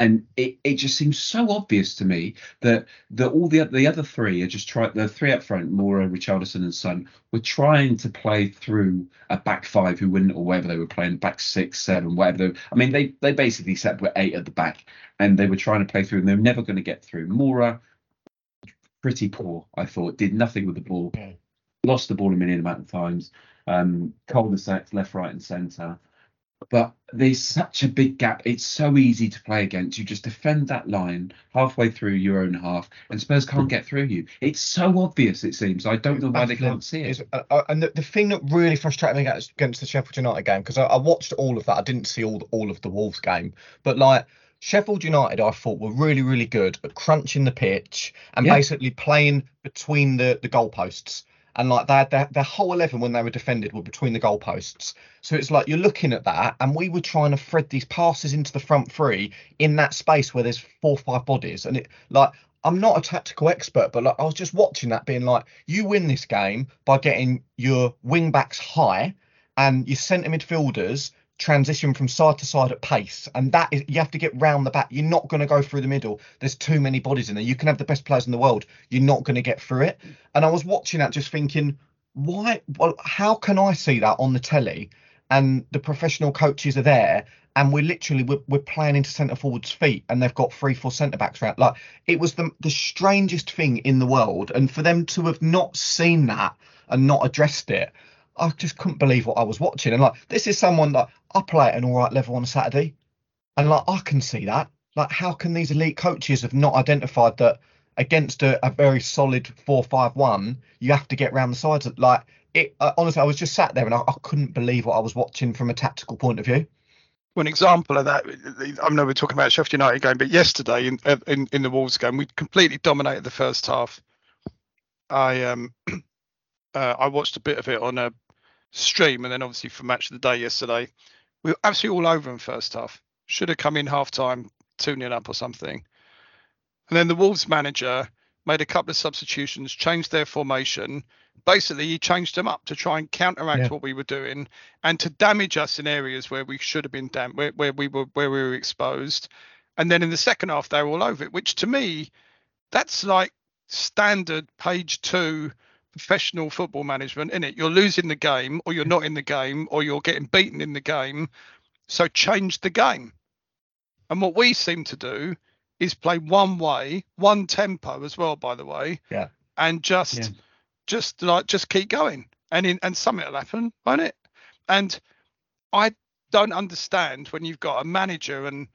and 0.00 0.26
it, 0.36 0.58
it 0.62 0.74
just 0.74 0.96
seems 0.96 1.18
so 1.18 1.50
obvious 1.50 1.94
to 1.96 2.04
me 2.04 2.34
that 2.60 2.86
that 3.10 3.30
all 3.30 3.48
the 3.48 3.64
the 3.64 3.86
other 3.86 4.02
three 4.02 4.42
are 4.42 4.46
just 4.46 4.68
trying 4.68 4.92
the 4.94 5.08
three 5.08 5.32
up 5.32 5.42
front, 5.42 5.72
Moura, 5.72 6.08
Richarlison, 6.08 6.56
and 6.56 6.74
Son, 6.74 7.08
were 7.32 7.40
trying 7.40 7.96
to 7.98 8.08
play 8.08 8.48
through 8.48 9.06
a 9.30 9.36
back 9.36 9.64
five 9.64 9.98
who 9.98 10.08
wouldn't 10.08 10.36
or 10.36 10.44
whatever 10.44 10.68
they 10.68 10.76
were 10.76 10.86
playing, 10.86 11.16
back 11.16 11.40
six, 11.40 11.80
seven, 11.80 12.14
whatever. 12.14 12.48
They, 12.48 12.58
I 12.70 12.74
mean, 12.76 12.92
they 12.92 13.14
they 13.20 13.32
basically 13.32 13.74
set 13.74 14.00
with 14.00 14.12
eight 14.16 14.34
at 14.34 14.44
the 14.44 14.50
back, 14.50 14.84
and 15.18 15.38
they 15.38 15.46
were 15.46 15.56
trying 15.56 15.84
to 15.84 15.90
play 15.90 16.04
through, 16.04 16.20
and 16.20 16.28
they 16.28 16.36
were 16.36 16.42
never 16.42 16.62
going 16.62 16.76
to 16.76 16.82
get 16.82 17.04
through. 17.04 17.28
Moura, 17.28 17.80
pretty 19.02 19.28
poor, 19.28 19.66
I 19.76 19.84
thought, 19.84 20.16
did 20.16 20.32
nothing 20.32 20.66
with 20.66 20.76
the 20.76 20.80
ball, 20.80 21.10
yeah. 21.14 21.32
lost 21.84 22.08
the 22.08 22.14
ball 22.14 22.32
a 22.32 22.36
million 22.36 22.60
amount 22.60 22.80
of 22.80 22.90
times. 22.90 23.32
Um, 23.68 24.14
cul-de-sacs 24.26 24.94
left, 24.94 25.14
right, 25.14 25.30
and 25.30 25.42
centre 25.42 25.98
but 26.70 26.92
there's 27.12 27.42
such 27.42 27.82
a 27.82 27.88
big 27.88 28.18
gap. 28.18 28.42
It's 28.44 28.64
so 28.64 28.98
easy 28.98 29.28
to 29.28 29.42
play 29.42 29.62
against. 29.62 29.96
You 29.96 30.04
just 30.04 30.24
defend 30.24 30.68
that 30.68 30.88
line 30.88 31.32
halfway 31.54 31.90
through 31.90 32.12
your 32.12 32.42
own 32.42 32.54
half, 32.54 32.90
and 33.10 33.20
Spurs 33.20 33.46
can't 33.46 33.68
get 33.68 33.86
through 33.86 34.04
you. 34.04 34.26
It's 34.40 34.60
so 34.60 34.98
obvious. 34.98 35.44
It 35.44 35.54
seems. 35.54 35.86
I 35.86 35.96
don't 35.96 36.20
know 36.20 36.30
why 36.30 36.44
they 36.44 36.56
can't 36.56 36.84
see 36.84 37.02
it. 37.02 37.26
Uh, 37.32 37.42
uh, 37.50 37.62
and 37.68 37.82
the, 37.82 37.92
the 37.94 38.02
thing 38.02 38.28
that 38.30 38.42
really 38.50 38.76
frustrated 38.76 39.16
me 39.16 39.22
against, 39.22 39.52
against 39.52 39.80
the 39.80 39.86
Sheffield 39.86 40.16
United 40.16 40.44
game 40.44 40.60
because 40.60 40.78
I, 40.78 40.84
I, 40.84 40.96
watched 40.96 41.32
all 41.34 41.56
of 41.56 41.64
that. 41.66 41.78
I 41.78 41.82
didn't 41.82 42.06
see 42.06 42.24
all 42.24 42.46
all 42.50 42.70
of 42.70 42.80
the 42.80 42.90
Wolves 42.90 43.20
game, 43.20 43.54
but 43.82 43.98
like. 43.98 44.26
Sheffield 44.60 45.04
United, 45.04 45.38
I 45.38 45.52
thought 45.52 45.78
were 45.78 45.92
really, 45.92 46.22
really 46.22 46.44
good 46.44 46.80
at 46.82 46.96
crunching 46.96 47.44
the 47.44 47.52
pitch 47.52 48.12
and 48.34 48.44
yeah. 48.44 48.56
basically 48.56 48.90
playing 48.90 49.48
between 49.62 50.16
the 50.16 50.36
the 50.42 50.48
goalposts 50.48 51.22
and 51.58 51.68
like 51.68 51.88
their, 51.88 52.06
their 52.06 52.28
their 52.30 52.42
whole 52.42 52.72
eleven 52.72 53.00
when 53.00 53.12
they 53.12 53.22
were 53.22 53.30
defended 53.30 53.72
were 53.72 53.82
between 53.82 54.12
the 54.12 54.20
goalposts. 54.20 54.94
So 55.20 55.36
it's 55.36 55.50
like 55.50 55.68
you're 55.68 55.76
looking 55.76 56.12
at 56.12 56.24
that, 56.24 56.56
and 56.60 56.74
we 56.74 56.88
were 56.88 57.00
trying 57.00 57.32
to 57.32 57.36
thread 57.36 57.68
these 57.68 57.84
passes 57.84 58.32
into 58.32 58.52
the 58.52 58.60
front 58.60 58.90
three 58.90 59.32
in 59.58 59.76
that 59.76 59.92
space 59.92 60.32
where 60.32 60.44
there's 60.44 60.64
four 60.80 60.92
or 60.92 60.98
five 60.98 61.26
bodies, 61.26 61.66
and 61.66 61.76
it 61.76 61.88
like 62.10 62.30
I'm 62.64 62.80
not 62.80 62.98
a 62.98 63.00
tactical 63.00 63.48
expert, 63.48 63.92
but 63.92 64.04
like 64.04 64.16
I 64.18 64.24
was 64.24 64.34
just 64.34 64.54
watching 64.54 64.90
that, 64.90 65.06
being 65.06 65.24
like, 65.24 65.44
you 65.66 65.84
win 65.84 66.06
this 66.06 66.24
game 66.24 66.68
by 66.84 66.98
getting 66.98 67.42
your 67.56 67.94
wing 68.02 68.30
backs 68.30 68.58
high 68.58 69.14
and 69.56 69.86
your 69.86 69.96
centre 69.96 70.30
midfielders 70.30 71.10
transition 71.38 71.94
from 71.94 72.08
side 72.08 72.38
to 72.38 72.46
side 72.46 72.72
at 72.72 72.82
pace, 72.82 73.28
and 73.34 73.52
that 73.52 73.68
is 73.72 73.84
you 73.88 73.98
have 73.98 74.10
to 74.10 74.18
get 74.18 74.38
round 74.40 74.66
the 74.66 74.70
back. 74.70 74.88
You're 74.90 75.04
not 75.04 75.28
going 75.28 75.40
to 75.40 75.46
go 75.46 75.62
through 75.62 75.80
the 75.80 75.88
middle. 75.88 76.20
There's 76.40 76.56
too 76.56 76.80
many 76.80 77.00
bodies 77.00 77.28
in 77.28 77.34
there. 77.36 77.44
You 77.44 77.54
can 77.54 77.68
have 77.68 77.78
the 77.78 77.84
best 77.84 78.04
players 78.04 78.26
in 78.26 78.32
the 78.32 78.38
world. 78.38 78.66
You're 78.90 79.02
not 79.02 79.22
going 79.22 79.36
to 79.36 79.42
get 79.42 79.60
through 79.60 79.82
it. 79.82 79.98
And 80.34 80.44
I 80.44 80.50
was 80.50 80.64
watching 80.64 81.00
that, 81.00 81.12
just 81.12 81.30
thinking, 81.30 81.78
why? 82.14 82.60
Well, 82.76 82.94
how 82.98 83.34
can 83.34 83.58
I 83.58 83.72
see 83.72 84.00
that 84.00 84.16
on 84.18 84.32
the 84.32 84.40
telly? 84.40 84.90
And 85.30 85.64
the 85.70 85.78
professional 85.78 86.32
coaches 86.32 86.76
are 86.76 86.82
there, 86.82 87.26
and 87.54 87.72
we're 87.72 87.82
literally 87.82 88.22
we're, 88.22 88.40
we're 88.48 88.58
playing 88.60 88.96
into 88.96 89.10
centre 89.10 89.36
forwards' 89.36 89.70
feet, 89.70 90.04
and 90.08 90.22
they've 90.22 90.34
got 90.34 90.52
three, 90.52 90.74
four 90.74 90.90
centre 90.90 91.18
backs 91.18 91.42
around. 91.42 91.58
Like 91.58 91.74
it 92.06 92.18
was 92.18 92.34
the 92.34 92.50
the 92.60 92.70
strangest 92.70 93.50
thing 93.50 93.78
in 93.78 93.98
the 93.98 94.06
world, 94.06 94.52
and 94.54 94.70
for 94.70 94.82
them 94.82 95.06
to 95.06 95.22
have 95.22 95.42
not 95.42 95.76
seen 95.76 96.26
that 96.26 96.56
and 96.88 97.06
not 97.06 97.26
addressed 97.26 97.70
it, 97.70 97.92
I 98.40 98.50
just 98.56 98.78
couldn't 98.78 98.98
believe 98.98 99.26
what 99.26 99.38
I 99.38 99.42
was 99.42 99.60
watching. 99.60 99.92
And 99.92 100.02
like, 100.02 100.14
this 100.28 100.46
is 100.46 100.58
someone 100.58 100.92
that 100.92 101.08
I 101.34 101.42
play 101.42 101.68
at 101.68 101.76
an 101.76 101.84
all 101.84 101.96
right 101.96 102.12
level 102.12 102.36
on 102.36 102.44
a 102.44 102.46
Saturday, 102.46 102.94
and 103.56 103.68
like 103.68 103.84
I 103.88 103.98
can 103.98 104.20
see 104.20 104.44
that. 104.46 104.70
Like, 104.96 105.12
how 105.12 105.32
can 105.32 105.54
these 105.54 105.70
elite 105.70 105.96
coaches 105.96 106.42
have 106.42 106.54
not 106.54 106.74
identified 106.74 107.36
that 107.38 107.60
against 107.98 108.42
a, 108.42 108.64
a 108.64 108.70
very 108.70 109.00
solid 109.00 109.46
four-five-one, 109.66 110.56
you 110.78 110.92
have 110.92 111.08
to 111.08 111.16
get 111.16 111.32
around 111.32 111.50
the 111.50 111.56
sides. 111.56 111.86
Like 111.98 112.22
it, 112.54 112.74
uh, 112.80 112.92
honestly, 112.96 113.20
I 113.20 113.24
was 113.24 113.36
just 113.36 113.54
sat 113.54 113.74
there 113.74 113.84
and 113.84 113.94
I, 113.94 113.98
I 113.98 114.14
couldn't 114.22 114.54
believe 114.54 114.86
what 114.86 114.96
I 114.96 115.00
was 115.00 115.14
watching 115.14 115.52
from 115.52 115.68
a 115.68 115.74
tactical 115.74 116.16
point 116.16 116.38
of 116.38 116.46
view. 116.46 116.66
One 117.34 117.46
example 117.46 117.98
of 117.98 118.06
that, 118.06 118.24
I 118.82 118.88
know 118.88 119.04
we're 119.04 119.12
talking 119.12 119.36
about 119.36 119.52
Sheffield 119.52 119.72
United 119.72 120.02
game, 120.02 120.16
but 120.16 120.28
yesterday 120.28 120.86
in 120.86 120.98
in, 121.26 121.46
in 121.52 121.62
the 121.62 121.70
Wolves 121.70 121.98
game, 121.98 122.16
we 122.16 122.26
completely 122.36 122.78
dominated 122.78 123.24
the 123.24 123.30
first 123.30 123.66
half. 123.66 124.00
I 125.10 125.44
um 125.44 125.72
uh, 126.74 126.94
I 126.98 127.08
watched 127.08 127.36
a 127.36 127.40
bit 127.40 127.58
of 127.58 127.68
it 127.68 127.80
on 127.80 127.98
a 127.98 128.12
stream, 128.70 129.24
and 129.24 129.32
then 129.32 129.42
obviously 129.42 129.70
for 129.70 129.84
match 129.84 130.10
of 130.10 130.14
the 130.20 130.28
day 130.28 130.36
yesterday, 130.36 130.88
we 131.42 131.52
were 131.52 131.58
absolutely 131.64 132.04
all 132.06 132.12
over 132.12 132.30
in 132.30 132.38
first 132.38 132.74
half. 132.74 133.00
Should 133.26 133.48
have 133.48 133.58
come 133.58 133.76
in 133.76 133.86
half 133.86 134.10
time, 134.10 134.50
two 134.78 134.94
0 134.96 135.10
up 135.12 135.28
or 135.28 135.34
something. 135.34 135.84
And 136.88 136.96
then 136.96 137.08
the 137.08 137.14
Wolves 137.14 137.48
manager 137.48 138.08
made 138.46 138.60
a 138.62 138.66
couple 138.66 138.90
of 138.90 138.96
substitutions, 138.96 139.72
changed 139.72 140.10
their 140.10 140.24
formation. 140.24 141.04
Basically, 141.44 141.86
he 141.86 141.98
changed 141.98 142.34
them 142.34 142.48
up 142.48 142.64
to 142.64 142.74
try 142.74 142.98
and 142.98 143.10
counteract 143.10 143.60
Yeah. 143.64 143.68
what 143.68 143.82
we 143.82 143.92
were 143.92 144.04
doing 144.04 144.48
and 144.82 144.98
to 145.00 145.10
damage 145.10 145.56
us 145.58 145.78
in 145.78 145.86
areas 145.86 146.30
where 146.30 146.44
we 146.44 146.56
should 146.58 146.84
have 146.84 146.92
been 146.92 147.08
dam- 147.08 147.34
where, 147.34 147.52
where 147.52 147.72
we 147.72 147.88
were 147.88 148.06
where 148.14 148.30
we 148.30 148.38
were 148.42 148.54
exposed. 148.54 149.28
And 149.76 149.90
then 149.90 150.02
in 150.02 150.10
the 150.10 150.16
second 150.16 150.48
half, 150.48 150.68
they 150.70 150.82
were 150.82 150.88
all 150.88 151.02
over 151.02 151.24
it, 151.24 151.32
which 151.32 151.54
to 151.56 151.66
me, 151.66 152.10
that's 152.72 153.04
like 153.04 153.32
standard 153.68 154.48
page 154.58 155.00
two 155.02 155.52
professional 155.98 156.50
football 156.50 156.84
management, 156.84 157.32
in 157.32 157.44
it? 157.44 157.56
You're 157.56 157.70
losing 157.70 158.08
the 158.08 158.16
game, 158.16 158.60
or 158.64 158.72
you're 158.72 158.84
not 158.84 159.04
in 159.04 159.14
the 159.14 159.22
game, 159.22 159.68
or 159.70 159.82
you're 159.82 160.00
getting 160.00 160.26
beaten 160.26 160.60
in 160.60 160.72
the 160.72 160.80
game. 160.80 161.28
So 161.88 162.08
change 162.08 162.60
the 162.60 162.70
game. 162.70 163.12
And 164.10 164.20
what 164.22 164.36
we 164.36 164.54
seem 164.54 164.84
to 164.84 164.96
do 164.96 165.36
is 165.80 165.94
play 165.94 166.18
one 166.18 166.58
way, 166.58 167.04
one 167.16 167.46
tempo 167.46 168.04
as 168.04 168.16
well, 168.16 168.36
by 168.36 168.54
the 168.54 168.64
way. 168.64 169.00
Yeah. 169.10 169.28
And 169.56 169.82
just 169.82 170.18
Yeah. 170.18 170.28
just 170.86 171.22
like 171.22 171.46
just 171.46 171.68
keep 171.68 171.88
going. 171.88 172.28
And 172.50 172.64
in 172.66 172.78
and 172.82 172.96
something 172.96 173.26
will 173.26 173.38
happen, 173.38 173.72
won't 173.84 174.00
it? 174.00 174.16
And 174.68 174.98
I 175.72 175.94
don't 176.30 176.52
understand 176.52 177.28
when 177.28 177.44
you've 177.44 177.60
got 177.60 177.82
a 177.82 177.84
manager 177.84 178.46
and 178.46 178.68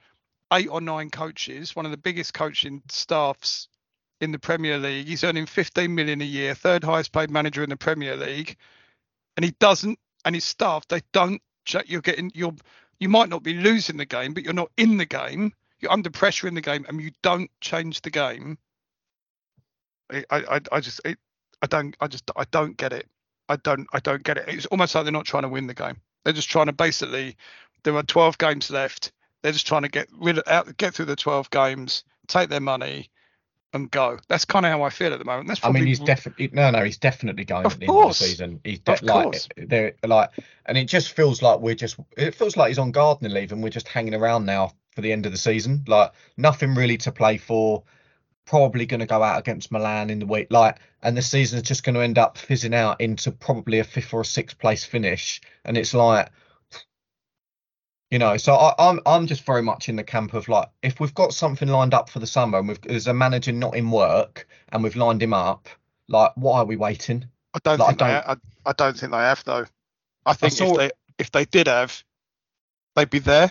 eight 0.52 0.68
or 0.68 0.82
nine 0.82 1.10
coaches, 1.10 1.76
one 1.76 1.86
of 1.86 1.92
the 1.92 1.98
biggest 1.98 2.34
coaching 2.34 2.82
staffs 2.90 3.68
in 4.24 4.32
the 4.32 4.40
Premier 4.40 4.78
League. 4.78 5.08
He's 5.08 5.24
earning 5.24 5.46
15 5.46 5.94
million 5.94 6.22
a 6.22 6.26
year, 6.26 6.56
third 6.56 6.84
highest 6.84 7.12
paid 7.12 7.30
manager 7.30 7.62
in 7.64 7.70
the 7.70 7.78
Premier 7.78 8.16
League, 8.16 8.56
and 9.38 9.44
he 9.46 9.52
doesn't. 9.60 10.00
And 10.26 10.36
his 10.36 10.46
staff, 10.46 10.88
they 10.88 11.02
don't. 11.12 11.42
You're 11.86 12.02
getting. 12.02 12.32
You're. 12.34 12.56
You 13.00 13.10
might 13.10 13.28
not 13.30 13.44
be 13.44 13.56
losing 13.56 13.98
the 13.98 14.06
game, 14.06 14.34
but 14.34 14.44
you're 14.44 14.54
not 14.54 14.72
in 14.78 14.98
the 14.98 15.06
game. 15.06 15.52
You're 15.80 15.92
under 15.92 16.10
pressure 16.10 16.48
in 16.48 16.54
the 16.54 16.62
game, 16.62 16.86
and 16.88 17.02
you 17.02 17.12
don't 17.22 17.52
change 17.60 18.02
the 18.02 18.10
game. 18.12 18.58
I. 20.12 20.24
I. 20.30 20.38
I- 20.56 20.60
I 20.72 20.80
just. 20.80 21.02
It, 21.04 21.18
I 21.62 21.68
don't. 21.68 21.96
I 22.00 22.08
just. 22.08 22.32
I 22.36 22.46
don't 22.52 22.78
get 22.78 22.94
it. 22.94 23.08
I 23.50 23.58
don't. 23.58 23.88
I 23.94 24.00
don't 24.00 24.24
get 24.24 24.38
it. 24.38 24.46
It's 24.48 24.66
almost 24.68 24.96
like 24.96 25.04
they're 25.04 25.12
not 25.12 25.26
trying 25.26 25.44
to 25.44 25.50
win 25.50 25.68
the 25.68 25.74
game. 25.74 25.98
They're 26.24 26.34
just 26.34 26.50
trying 26.50 26.68
to 26.68 26.74
basically. 26.74 27.36
There 27.84 27.96
are 27.98 28.04
12 28.04 28.38
games 28.38 28.70
left. 28.70 29.12
They're 29.42 29.52
just 29.52 29.68
trying 29.68 29.82
to 29.82 29.90
get 29.90 30.08
rid 30.18 30.38
of, 30.38 30.48
out, 30.48 30.78
get 30.78 30.94
through 30.94 31.08
the 31.08 31.18
12 31.18 31.50
games, 31.50 32.06
take 32.28 32.48
their 32.48 32.62
money, 32.62 33.10
and 33.74 33.90
go. 33.92 34.20
That's 34.28 34.46
kind 34.46 34.66
of 34.66 34.72
how 34.72 34.84
I 34.84 34.90
feel 34.90 35.12
at 35.14 35.20
the 35.20 35.26
moment. 35.26 35.48
That's 35.48 35.64
I 35.64 35.72
mean, 35.72 35.86
he's 35.86 36.00
definitely 36.00 36.50
no, 36.54 36.70
no, 36.72 36.84
he's 36.84 36.98
definitely 36.98 37.46
going 37.46 37.66
Of 37.66 37.74
at 37.74 37.80
the 37.80 37.86
end 37.86 37.90
of 37.90 37.96
course. 38.04 38.20
the 38.20 38.26
season. 38.26 38.60
He's 38.64 38.80
de- 38.80 38.94
Of 38.94 39.02
like 39.04 39.24
course. 39.24 39.50
they're 39.58 39.94
like, 40.06 40.30
and 40.66 40.78
it 40.78 40.86
just 40.86 41.12
feels 41.14 41.42
like 41.42 41.60
we're 41.60 41.76
just. 41.76 41.98
It 42.18 42.36
feels 42.36 42.56
like 42.58 42.70
he's 42.70 42.80
on 42.80 42.92
gardening 42.92 43.34
leave, 43.34 43.52
and 43.52 43.64
we're 43.64 43.70
just 43.70 43.88
hanging 43.88 44.14
around 44.14 44.46
now 44.46 44.72
for 44.92 45.02
the 45.02 45.12
end 45.12 45.26
of 45.26 45.32
the 45.32 45.38
season. 45.38 45.84
Like 45.88 46.12
nothing 46.38 46.76
really 46.76 46.98
to 46.98 47.12
play 47.12 47.38
for. 47.38 47.84
Probably 48.46 48.86
going 48.86 49.00
to 49.00 49.06
go 49.06 49.24
out 49.24 49.40
against 49.40 49.72
Milan 49.72 50.10
in 50.10 50.20
the 50.20 50.26
week, 50.26 50.48
like, 50.50 50.78
and 51.02 51.16
the 51.16 51.22
season 51.22 51.58
is 51.60 51.64
just 51.64 51.86
going 51.86 51.96
to 51.96 52.02
end 52.02 52.18
up 52.18 52.38
fizzing 52.38 52.74
out 52.76 53.00
into 53.00 53.32
probably 53.32 53.80
a 53.80 53.86
fifth 53.86 54.14
or 54.14 54.20
a 54.20 54.26
sixth 54.26 54.60
place 54.60 54.84
finish. 54.84 55.40
And 55.64 55.78
it's 55.78 55.94
like, 55.94 56.30
you 58.14 58.20
know, 58.20 58.38
so 58.38 58.54
I, 58.54 58.76
I'm 58.78 59.00
I'm 59.08 59.26
just 59.26 59.44
very 59.44 59.64
much 59.64 59.90
in 59.90 59.96
the 59.96 60.04
camp 60.04 60.36
of 60.36 60.48
like, 60.48 60.70
if 60.84 61.00
we've 61.00 61.16
got 61.16 61.34
something 61.34 61.68
lined 61.68 61.96
up 61.96 62.12
for 62.12 62.20
the 62.20 62.28
summer, 62.28 62.60
and 62.60 62.68
we've 62.68 62.80
there's 62.82 63.08
a 63.08 63.14
manager 63.14 63.52
not 63.52 63.76
in 63.76 63.90
work, 63.90 64.48
and 64.70 64.84
we've 64.84 64.96
lined 64.96 65.24
him 65.24 65.34
up, 65.34 65.68
like, 66.08 66.32
why 66.36 66.60
are 66.60 66.66
we 66.66 66.76
waiting? 66.76 67.26
I 67.56 67.60
don't 67.64 67.80
Like, 67.80 67.88
I 67.88 67.88
think 67.88 68.00
they. 68.00 68.06
I, 68.06 68.36
I 68.68 68.74
don't 68.74 68.96
think 68.96 69.14
they 69.14 69.18
have 69.18 69.44
though. 69.44 69.66
I 70.28 70.34
think 70.34 70.54
saw- 70.54 70.74
if 70.74 70.78
they 70.78 70.92
if 71.18 71.32
they 71.32 71.46
did 71.46 71.66
have, 71.66 72.04
they'd 72.96 73.10
be 73.10 73.18
there. 73.18 73.50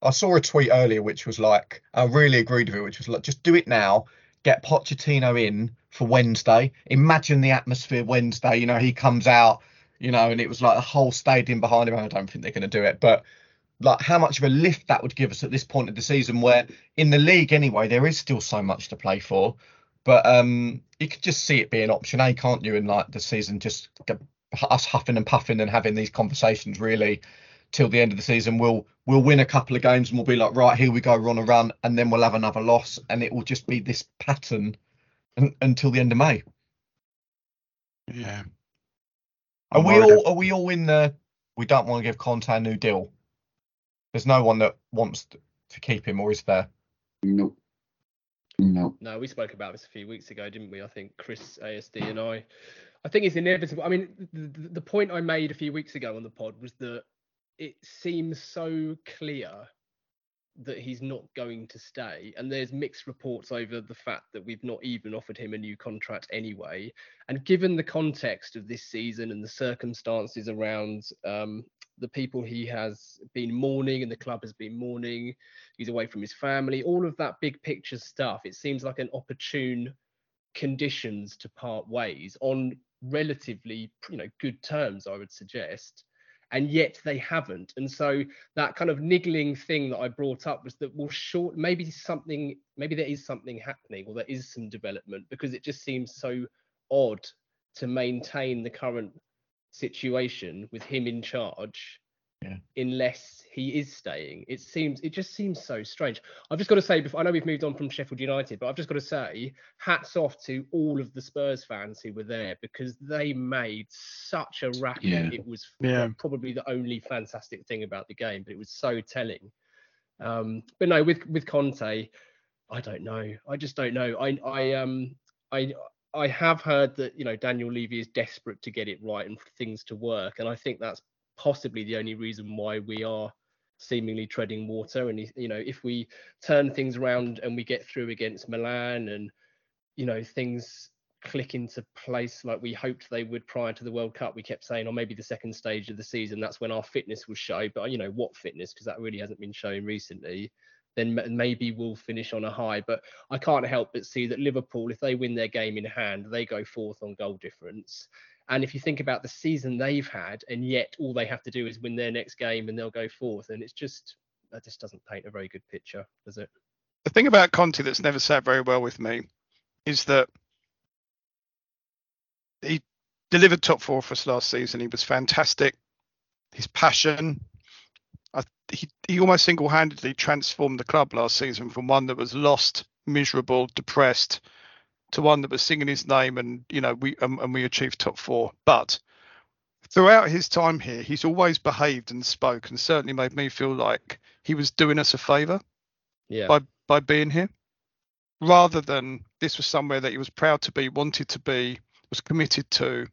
I 0.00 0.10
saw 0.12 0.34
a 0.34 0.40
tweet 0.40 0.70
earlier 0.72 1.02
which 1.02 1.26
was 1.26 1.38
like, 1.38 1.82
I 1.92 2.04
really 2.04 2.38
agreed 2.38 2.70
with 2.70 2.78
it, 2.78 2.82
which 2.82 2.98
was 2.98 3.08
like, 3.10 3.22
just 3.22 3.42
do 3.42 3.54
it 3.54 3.68
now, 3.68 4.06
get 4.44 4.64
Pochettino 4.64 5.38
in 5.38 5.76
for 5.90 6.06
Wednesday. 6.06 6.72
Imagine 6.86 7.42
the 7.42 7.50
atmosphere 7.50 8.02
Wednesday, 8.02 8.56
you 8.56 8.64
know, 8.64 8.78
he 8.78 8.94
comes 8.94 9.26
out, 9.26 9.60
you 9.98 10.10
know, 10.10 10.30
and 10.30 10.40
it 10.40 10.48
was 10.48 10.62
like 10.62 10.78
a 10.78 10.80
whole 10.80 11.12
stadium 11.12 11.60
behind 11.60 11.90
him. 11.90 11.96
I 11.96 12.08
don't 12.08 12.30
think 12.30 12.42
they're 12.42 12.52
going 12.52 12.62
to 12.62 12.68
do 12.68 12.84
it, 12.84 13.00
but 13.00 13.24
like 13.80 14.00
how 14.00 14.18
much 14.18 14.38
of 14.38 14.44
a 14.44 14.48
lift 14.48 14.88
that 14.88 15.02
would 15.02 15.14
give 15.14 15.30
us 15.30 15.44
at 15.44 15.50
this 15.50 15.64
point 15.64 15.88
of 15.88 15.94
the 15.94 16.02
season 16.02 16.40
where 16.40 16.66
in 16.96 17.10
the 17.10 17.18
league 17.18 17.52
anyway, 17.52 17.88
there 17.88 18.06
is 18.06 18.18
still 18.18 18.40
so 18.40 18.62
much 18.62 18.88
to 18.88 18.96
play 18.96 19.20
for. 19.20 19.54
But 20.04 20.26
um 20.26 20.82
you 20.98 21.08
could 21.08 21.22
just 21.22 21.44
see 21.44 21.60
it 21.60 21.70
being 21.70 21.90
option 21.90 22.20
A, 22.20 22.34
can't 22.34 22.64
you? 22.64 22.74
In 22.74 22.86
like 22.86 23.10
the 23.10 23.20
season, 23.20 23.60
just 23.60 23.88
us 24.70 24.84
huffing 24.84 25.16
and 25.16 25.26
puffing 25.26 25.60
and 25.60 25.70
having 25.70 25.94
these 25.94 26.10
conversations 26.10 26.80
really 26.80 27.20
till 27.72 27.88
the 27.88 28.00
end 28.00 28.12
of 28.12 28.18
the 28.18 28.24
season. 28.24 28.58
We'll 28.58 28.86
we'll 29.06 29.22
win 29.22 29.40
a 29.40 29.44
couple 29.44 29.76
of 29.76 29.82
games 29.82 30.10
and 30.10 30.18
we'll 30.18 30.26
be 30.26 30.36
like, 30.36 30.54
right, 30.56 30.76
here 30.76 30.90
we 30.90 31.00
go, 31.00 31.18
we're 31.18 31.30
on 31.30 31.38
a 31.38 31.42
run, 31.42 31.72
and 31.82 31.98
then 31.98 32.10
we'll 32.10 32.22
have 32.22 32.34
another 32.34 32.60
loss, 32.60 32.98
and 33.08 33.22
it 33.22 33.32
will 33.32 33.42
just 33.42 33.66
be 33.66 33.80
this 33.80 34.04
pattern 34.18 34.76
un, 35.36 35.54
until 35.62 35.90
the 35.90 36.00
end 36.00 36.12
of 36.12 36.18
May. 36.18 36.42
Yeah. 38.12 38.42
Are 39.70 39.78
I'm 39.78 39.84
we 39.84 39.94
worried. 39.94 40.12
all 40.12 40.28
are 40.28 40.34
we 40.34 40.52
all 40.52 40.68
in 40.70 40.86
the 40.86 41.14
we 41.56 41.66
don't 41.66 41.86
want 41.86 42.00
to 42.02 42.08
give 42.08 42.18
Conte 42.18 42.48
a 42.48 42.60
new 42.60 42.76
deal? 42.76 43.12
There's 44.12 44.26
no 44.26 44.42
one 44.42 44.58
that 44.60 44.76
wants 44.92 45.26
to, 45.26 45.38
to 45.70 45.80
keep 45.80 46.06
him, 46.06 46.20
or 46.20 46.30
is 46.30 46.42
there? 46.42 46.68
Nope. 47.22 47.58
Nope. 48.58 48.96
No, 49.00 49.18
we 49.18 49.26
spoke 49.26 49.54
about 49.54 49.72
this 49.72 49.84
a 49.84 49.88
few 49.88 50.08
weeks 50.08 50.30
ago, 50.30 50.50
didn't 50.50 50.70
we? 50.70 50.82
I 50.82 50.88
think 50.88 51.12
Chris 51.16 51.58
ASD 51.62 52.10
and 52.10 52.18
I. 52.18 52.44
I 53.04 53.08
think 53.08 53.24
it's 53.24 53.36
inevitable. 53.36 53.84
I 53.84 53.88
mean, 53.88 54.08
the, 54.32 54.48
the, 54.48 54.68
the 54.70 54.80
point 54.80 55.12
I 55.12 55.20
made 55.20 55.50
a 55.50 55.54
few 55.54 55.72
weeks 55.72 55.94
ago 55.94 56.16
on 56.16 56.24
the 56.24 56.30
pod 56.30 56.54
was 56.60 56.72
that 56.80 57.02
it 57.58 57.76
seems 57.82 58.42
so 58.42 58.96
clear 59.18 59.50
that 60.64 60.78
he's 60.78 61.00
not 61.00 61.22
going 61.36 61.68
to 61.68 61.78
stay, 61.78 62.34
and 62.36 62.50
there's 62.50 62.72
mixed 62.72 63.06
reports 63.06 63.52
over 63.52 63.80
the 63.80 63.94
fact 63.94 64.24
that 64.32 64.44
we've 64.44 64.64
not 64.64 64.82
even 64.82 65.14
offered 65.14 65.38
him 65.38 65.54
a 65.54 65.58
new 65.58 65.76
contract 65.76 66.26
anyway. 66.32 66.92
And 67.28 67.44
given 67.44 67.76
the 67.76 67.84
context 67.84 68.56
of 68.56 68.66
this 68.66 68.82
season 68.82 69.30
and 69.30 69.42
the 69.42 69.48
circumstances 69.48 70.48
around 70.48 71.04
um, 71.24 71.64
the 72.00 72.08
people 72.08 72.42
he 72.42 72.66
has 72.66 73.20
been 73.34 73.52
mourning 73.52 74.02
and 74.02 74.10
the 74.10 74.16
club 74.16 74.40
has 74.42 74.52
been 74.52 74.78
mourning, 74.78 75.34
he's 75.76 75.88
away 75.88 76.06
from 76.06 76.20
his 76.20 76.32
family, 76.32 76.82
all 76.82 77.06
of 77.06 77.16
that 77.16 77.36
big 77.40 77.60
picture 77.62 77.98
stuff, 77.98 78.40
it 78.44 78.54
seems 78.54 78.84
like 78.84 78.98
an 78.98 79.10
opportune 79.12 79.92
conditions 80.54 81.36
to 81.36 81.48
part 81.50 81.88
ways 81.88 82.36
on 82.40 82.76
relatively, 83.02 83.90
you 84.10 84.16
know, 84.16 84.28
good 84.40 84.60
terms, 84.62 85.06
I 85.06 85.16
would 85.16 85.32
suggest. 85.32 86.04
And 86.50 86.70
yet 86.70 86.98
they 87.04 87.18
haven't. 87.18 87.74
And 87.76 87.90
so 87.90 88.24
that 88.56 88.74
kind 88.74 88.90
of 88.90 89.00
niggling 89.00 89.54
thing 89.54 89.90
that 89.90 89.98
I 89.98 90.08
brought 90.08 90.46
up 90.46 90.64
was 90.64 90.76
that, 90.76 90.94
well, 90.94 91.10
short, 91.10 91.56
maybe 91.58 91.90
something, 91.90 92.56
maybe 92.76 92.94
there 92.94 93.06
is 93.06 93.26
something 93.26 93.58
happening 93.58 94.06
or 94.08 94.14
there 94.14 94.24
is 94.28 94.52
some 94.52 94.70
development 94.70 95.26
because 95.28 95.52
it 95.52 95.62
just 95.62 95.84
seems 95.84 96.16
so 96.16 96.46
odd 96.90 97.20
to 97.76 97.86
maintain 97.86 98.62
the 98.62 98.70
current 98.70 99.12
situation 99.78 100.68
with 100.72 100.82
him 100.82 101.06
in 101.06 101.22
charge 101.22 102.00
Yeah. 102.42 102.58
unless 102.76 103.42
he 103.52 103.78
is 103.80 103.96
staying. 103.96 104.44
It 104.46 104.60
seems 104.60 105.00
it 105.00 105.10
just 105.10 105.34
seems 105.34 105.60
so 105.64 105.82
strange. 105.82 106.22
I've 106.50 106.58
just 106.58 106.70
got 106.70 106.76
to 106.76 106.82
say, 106.82 107.00
before 107.00 107.18
I 107.18 107.24
know 107.24 107.32
we've 107.32 107.44
moved 107.46 107.64
on 107.64 107.74
from 107.74 107.90
Sheffield 107.90 108.20
United, 108.20 108.60
but 108.60 108.68
I've 108.68 108.76
just 108.76 108.88
got 108.88 108.94
to 108.94 109.00
say, 109.00 109.52
hats 109.78 110.16
off 110.16 110.38
to 110.44 110.64
all 110.70 111.00
of 111.00 111.12
the 111.14 111.20
Spurs 111.20 111.64
fans 111.64 112.00
who 112.00 112.12
were 112.12 112.22
there 112.22 112.56
because 112.62 112.96
they 113.00 113.32
made 113.32 113.86
such 113.90 114.62
a 114.62 114.70
racket. 114.80 115.04
Yeah. 115.04 115.30
It 115.32 115.44
was 115.46 115.66
Yeah. 115.80 116.08
probably 116.18 116.52
the 116.52 116.68
only 116.70 117.00
fantastic 117.00 117.66
thing 117.66 117.82
about 117.82 118.06
the 118.06 118.14
game, 118.14 118.44
but 118.44 118.52
it 118.52 118.58
was 118.58 118.70
so 118.70 119.00
telling. 119.00 119.50
Um, 120.20 120.62
but 120.78 120.88
no, 120.88 121.02
with 121.02 121.26
with 121.26 121.44
Conte, 121.46 122.08
I 122.70 122.80
don't 122.80 123.02
know. 123.02 123.34
I 123.48 123.56
just 123.56 123.74
don't 123.76 123.94
know. 123.94 124.16
I 124.20 124.38
I 124.44 124.72
um 124.74 125.16
I 125.50 125.74
I 126.18 126.26
have 126.26 126.60
heard 126.60 126.96
that 126.96 127.18
you 127.18 127.24
know 127.24 127.36
Daniel 127.36 127.70
Levy 127.70 128.00
is 128.00 128.08
desperate 128.08 128.60
to 128.62 128.70
get 128.70 128.88
it 128.88 128.98
right 129.02 129.26
and 129.26 129.38
for 129.38 129.48
things 129.56 129.84
to 129.84 129.96
work, 129.96 130.40
and 130.40 130.48
I 130.48 130.56
think 130.56 130.80
that's 130.80 131.00
possibly 131.36 131.84
the 131.84 131.96
only 131.96 132.14
reason 132.14 132.56
why 132.56 132.80
we 132.80 133.04
are 133.04 133.32
seemingly 133.78 134.26
treading 134.26 134.66
water. 134.66 135.08
And 135.08 135.20
you 135.36 135.48
know, 135.48 135.62
if 135.64 135.84
we 135.84 136.08
turn 136.44 136.74
things 136.74 136.96
around 136.96 137.38
and 137.42 137.54
we 137.54 137.62
get 137.62 137.86
through 137.86 138.10
against 138.10 138.48
Milan, 138.48 139.08
and 139.08 139.30
you 139.96 140.06
know 140.06 140.22
things 140.22 140.90
click 141.24 141.54
into 141.54 141.84
place 141.96 142.44
like 142.44 142.62
we 142.62 142.72
hoped 142.72 143.10
they 143.10 143.24
would 143.24 143.46
prior 143.46 143.72
to 143.72 143.84
the 143.84 143.92
World 143.92 144.14
Cup, 144.14 144.34
we 144.34 144.42
kept 144.42 144.64
saying, 144.64 144.86
or 144.86 144.92
maybe 144.92 145.14
the 145.14 145.22
second 145.22 145.52
stage 145.52 145.88
of 145.88 145.96
the 145.96 146.04
season, 146.04 146.40
that's 146.40 146.60
when 146.60 146.72
our 146.72 146.82
fitness 146.82 147.28
will 147.28 147.34
show. 147.36 147.68
But 147.74 147.90
you 147.90 147.98
know, 147.98 148.10
what 148.10 148.36
fitness? 148.36 148.74
Because 148.74 148.86
that 148.86 149.00
really 149.00 149.18
hasn't 149.18 149.40
been 149.40 149.52
shown 149.52 149.84
recently. 149.84 150.50
Then 150.98 151.36
maybe 151.36 151.70
we'll 151.70 151.96
finish 151.96 152.32
on 152.32 152.44
a 152.44 152.50
high. 152.50 152.80
But 152.80 153.02
I 153.30 153.38
can't 153.38 153.66
help 153.66 153.92
but 153.92 154.04
see 154.04 154.26
that 154.26 154.40
Liverpool, 154.40 154.90
if 154.90 155.00
they 155.00 155.14
win 155.14 155.34
their 155.34 155.48
game 155.48 155.78
in 155.78 155.84
hand, 155.84 156.26
they 156.30 156.44
go 156.44 156.64
fourth 156.64 157.02
on 157.02 157.14
goal 157.14 157.38
difference. 157.40 158.08
And 158.48 158.64
if 158.64 158.74
you 158.74 158.80
think 158.80 159.00
about 159.00 159.22
the 159.22 159.28
season 159.28 159.76
they've 159.76 160.08
had, 160.08 160.42
and 160.48 160.66
yet 160.66 160.96
all 160.98 161.12
they 161.12 161.26
have 161.26 161.42
to 161.42 161.50
do 161.50 161.66
is 161.66 161.78
win 161.78 161.96
their 161.96 162.10
next 162.10 162.36
game 162.36 162.68
and 162.68 162.78
they'll 162.78 162.90
go 162.90 163.08
fourth, 163.08 163.50
and 163.50 163.62
it's 163.62 163.72
just 163.72 164.16
that 164.50 164.64
just 164.64 164.80
doesn't 164.80 165.04
paint 165.04 165.26
a 165.26 165.30
very 165.30 165.48
good 165.48 165.66
picture, 165.70 166.06
does 166.24 166.38
it? 166.38 166.48
The 167.04 167.10
thing 167.10 167.26
about 167.26 167.52
Conte 167.52 167.82
that's 167.82 168.02
never 168.02 168.18
sat 168.18 168.44
very 168.44 168.62
well 168.62 168.80
with 168.80 168.98
me 168.98 169.28
is 169.84 170.04
that 170.04 170.28
he 172.62 172.80
delivered 173.30 173.62
top 173.62 173.80
four 173.82 174.02
for 174.02 174.12
us 174.12 174.26
last 174.26 174.50
season. 174.50 174.80
He 174.80 174.86
was 174.86 175.02
fantastic. 175.02 175.74
His 176.52 176.66
passion, 176.66 177.40
he 178.72 178.88
he 179.06 179.20
almost 179.20 179.44
single-handedly 179.44 180.14
transformed 180.14 180.78
the 180.80 180.84
club 180.84 181.14
last 181.14 181.36
season 181.36 181.70
from 181.70 181.86
one 181.86 182.06
that 182.06 182.16
was 182.16 182.34
lost, 182.34 182.84
miserable, 183.06 183.68
depressed, 183.74 184.40
to 185.12 185.22
one 185.22 185.40
that 185.42 185.50
was 185.50 185.62
singing 185.62 185.88
his 185.88 186.06
name, 186.06 186.38
and 186.38 186.64
you 186.70 186.80
know 186.80 186.94
we 186.94 187.16
um, 187.16 187.38
and 187.40 187.54
we 187.54 187.64
achieved 187.64 187.98
top 187.98 188.18
four. 188.18 188.52
But 188.64 188.98
throughout 189.90 190.28
his 190.28 190.48
time 190.48 190.80
here, 190.80 191.02
he's 191.02 191.24
always 191.24 191.58
behaved 191.58 192.10
and 192.10 192.24
spoke, 192.24 192.68
and 192.70 192.78
certainly 192.78 193.14
made 193.14 193.34
me 193.34 193.48
feel 193.48 193.74
like 193.74 194.20
he 194.44 194.54
was 194.54 194.70
doing 194.70 194.98
us 194.98 195.14
a 195.14 195.18
favour 195.18 195.60
Yeah. 196.28 196.46
by 196.46 196.60
by 196.86 197.00
being 197.00 197.30
here, 197.30 197.48
rather 198.40 198.80
than 198.80 199.24
this 199.40 199.56
was 199.56 199.66
somewhere 199.66 200.00
that 200.00 200.12
he 200.12 200.18
was 200.18 200.30
proud 200.30 200.60
to 200.62 200.72
be, 200.72 200.88
wanted 200.88 201.28
to 201.28 201.38
be, 201.38 201.78
was 202.10 202.20
committed 202.20 202.70
to. 202.72 203.06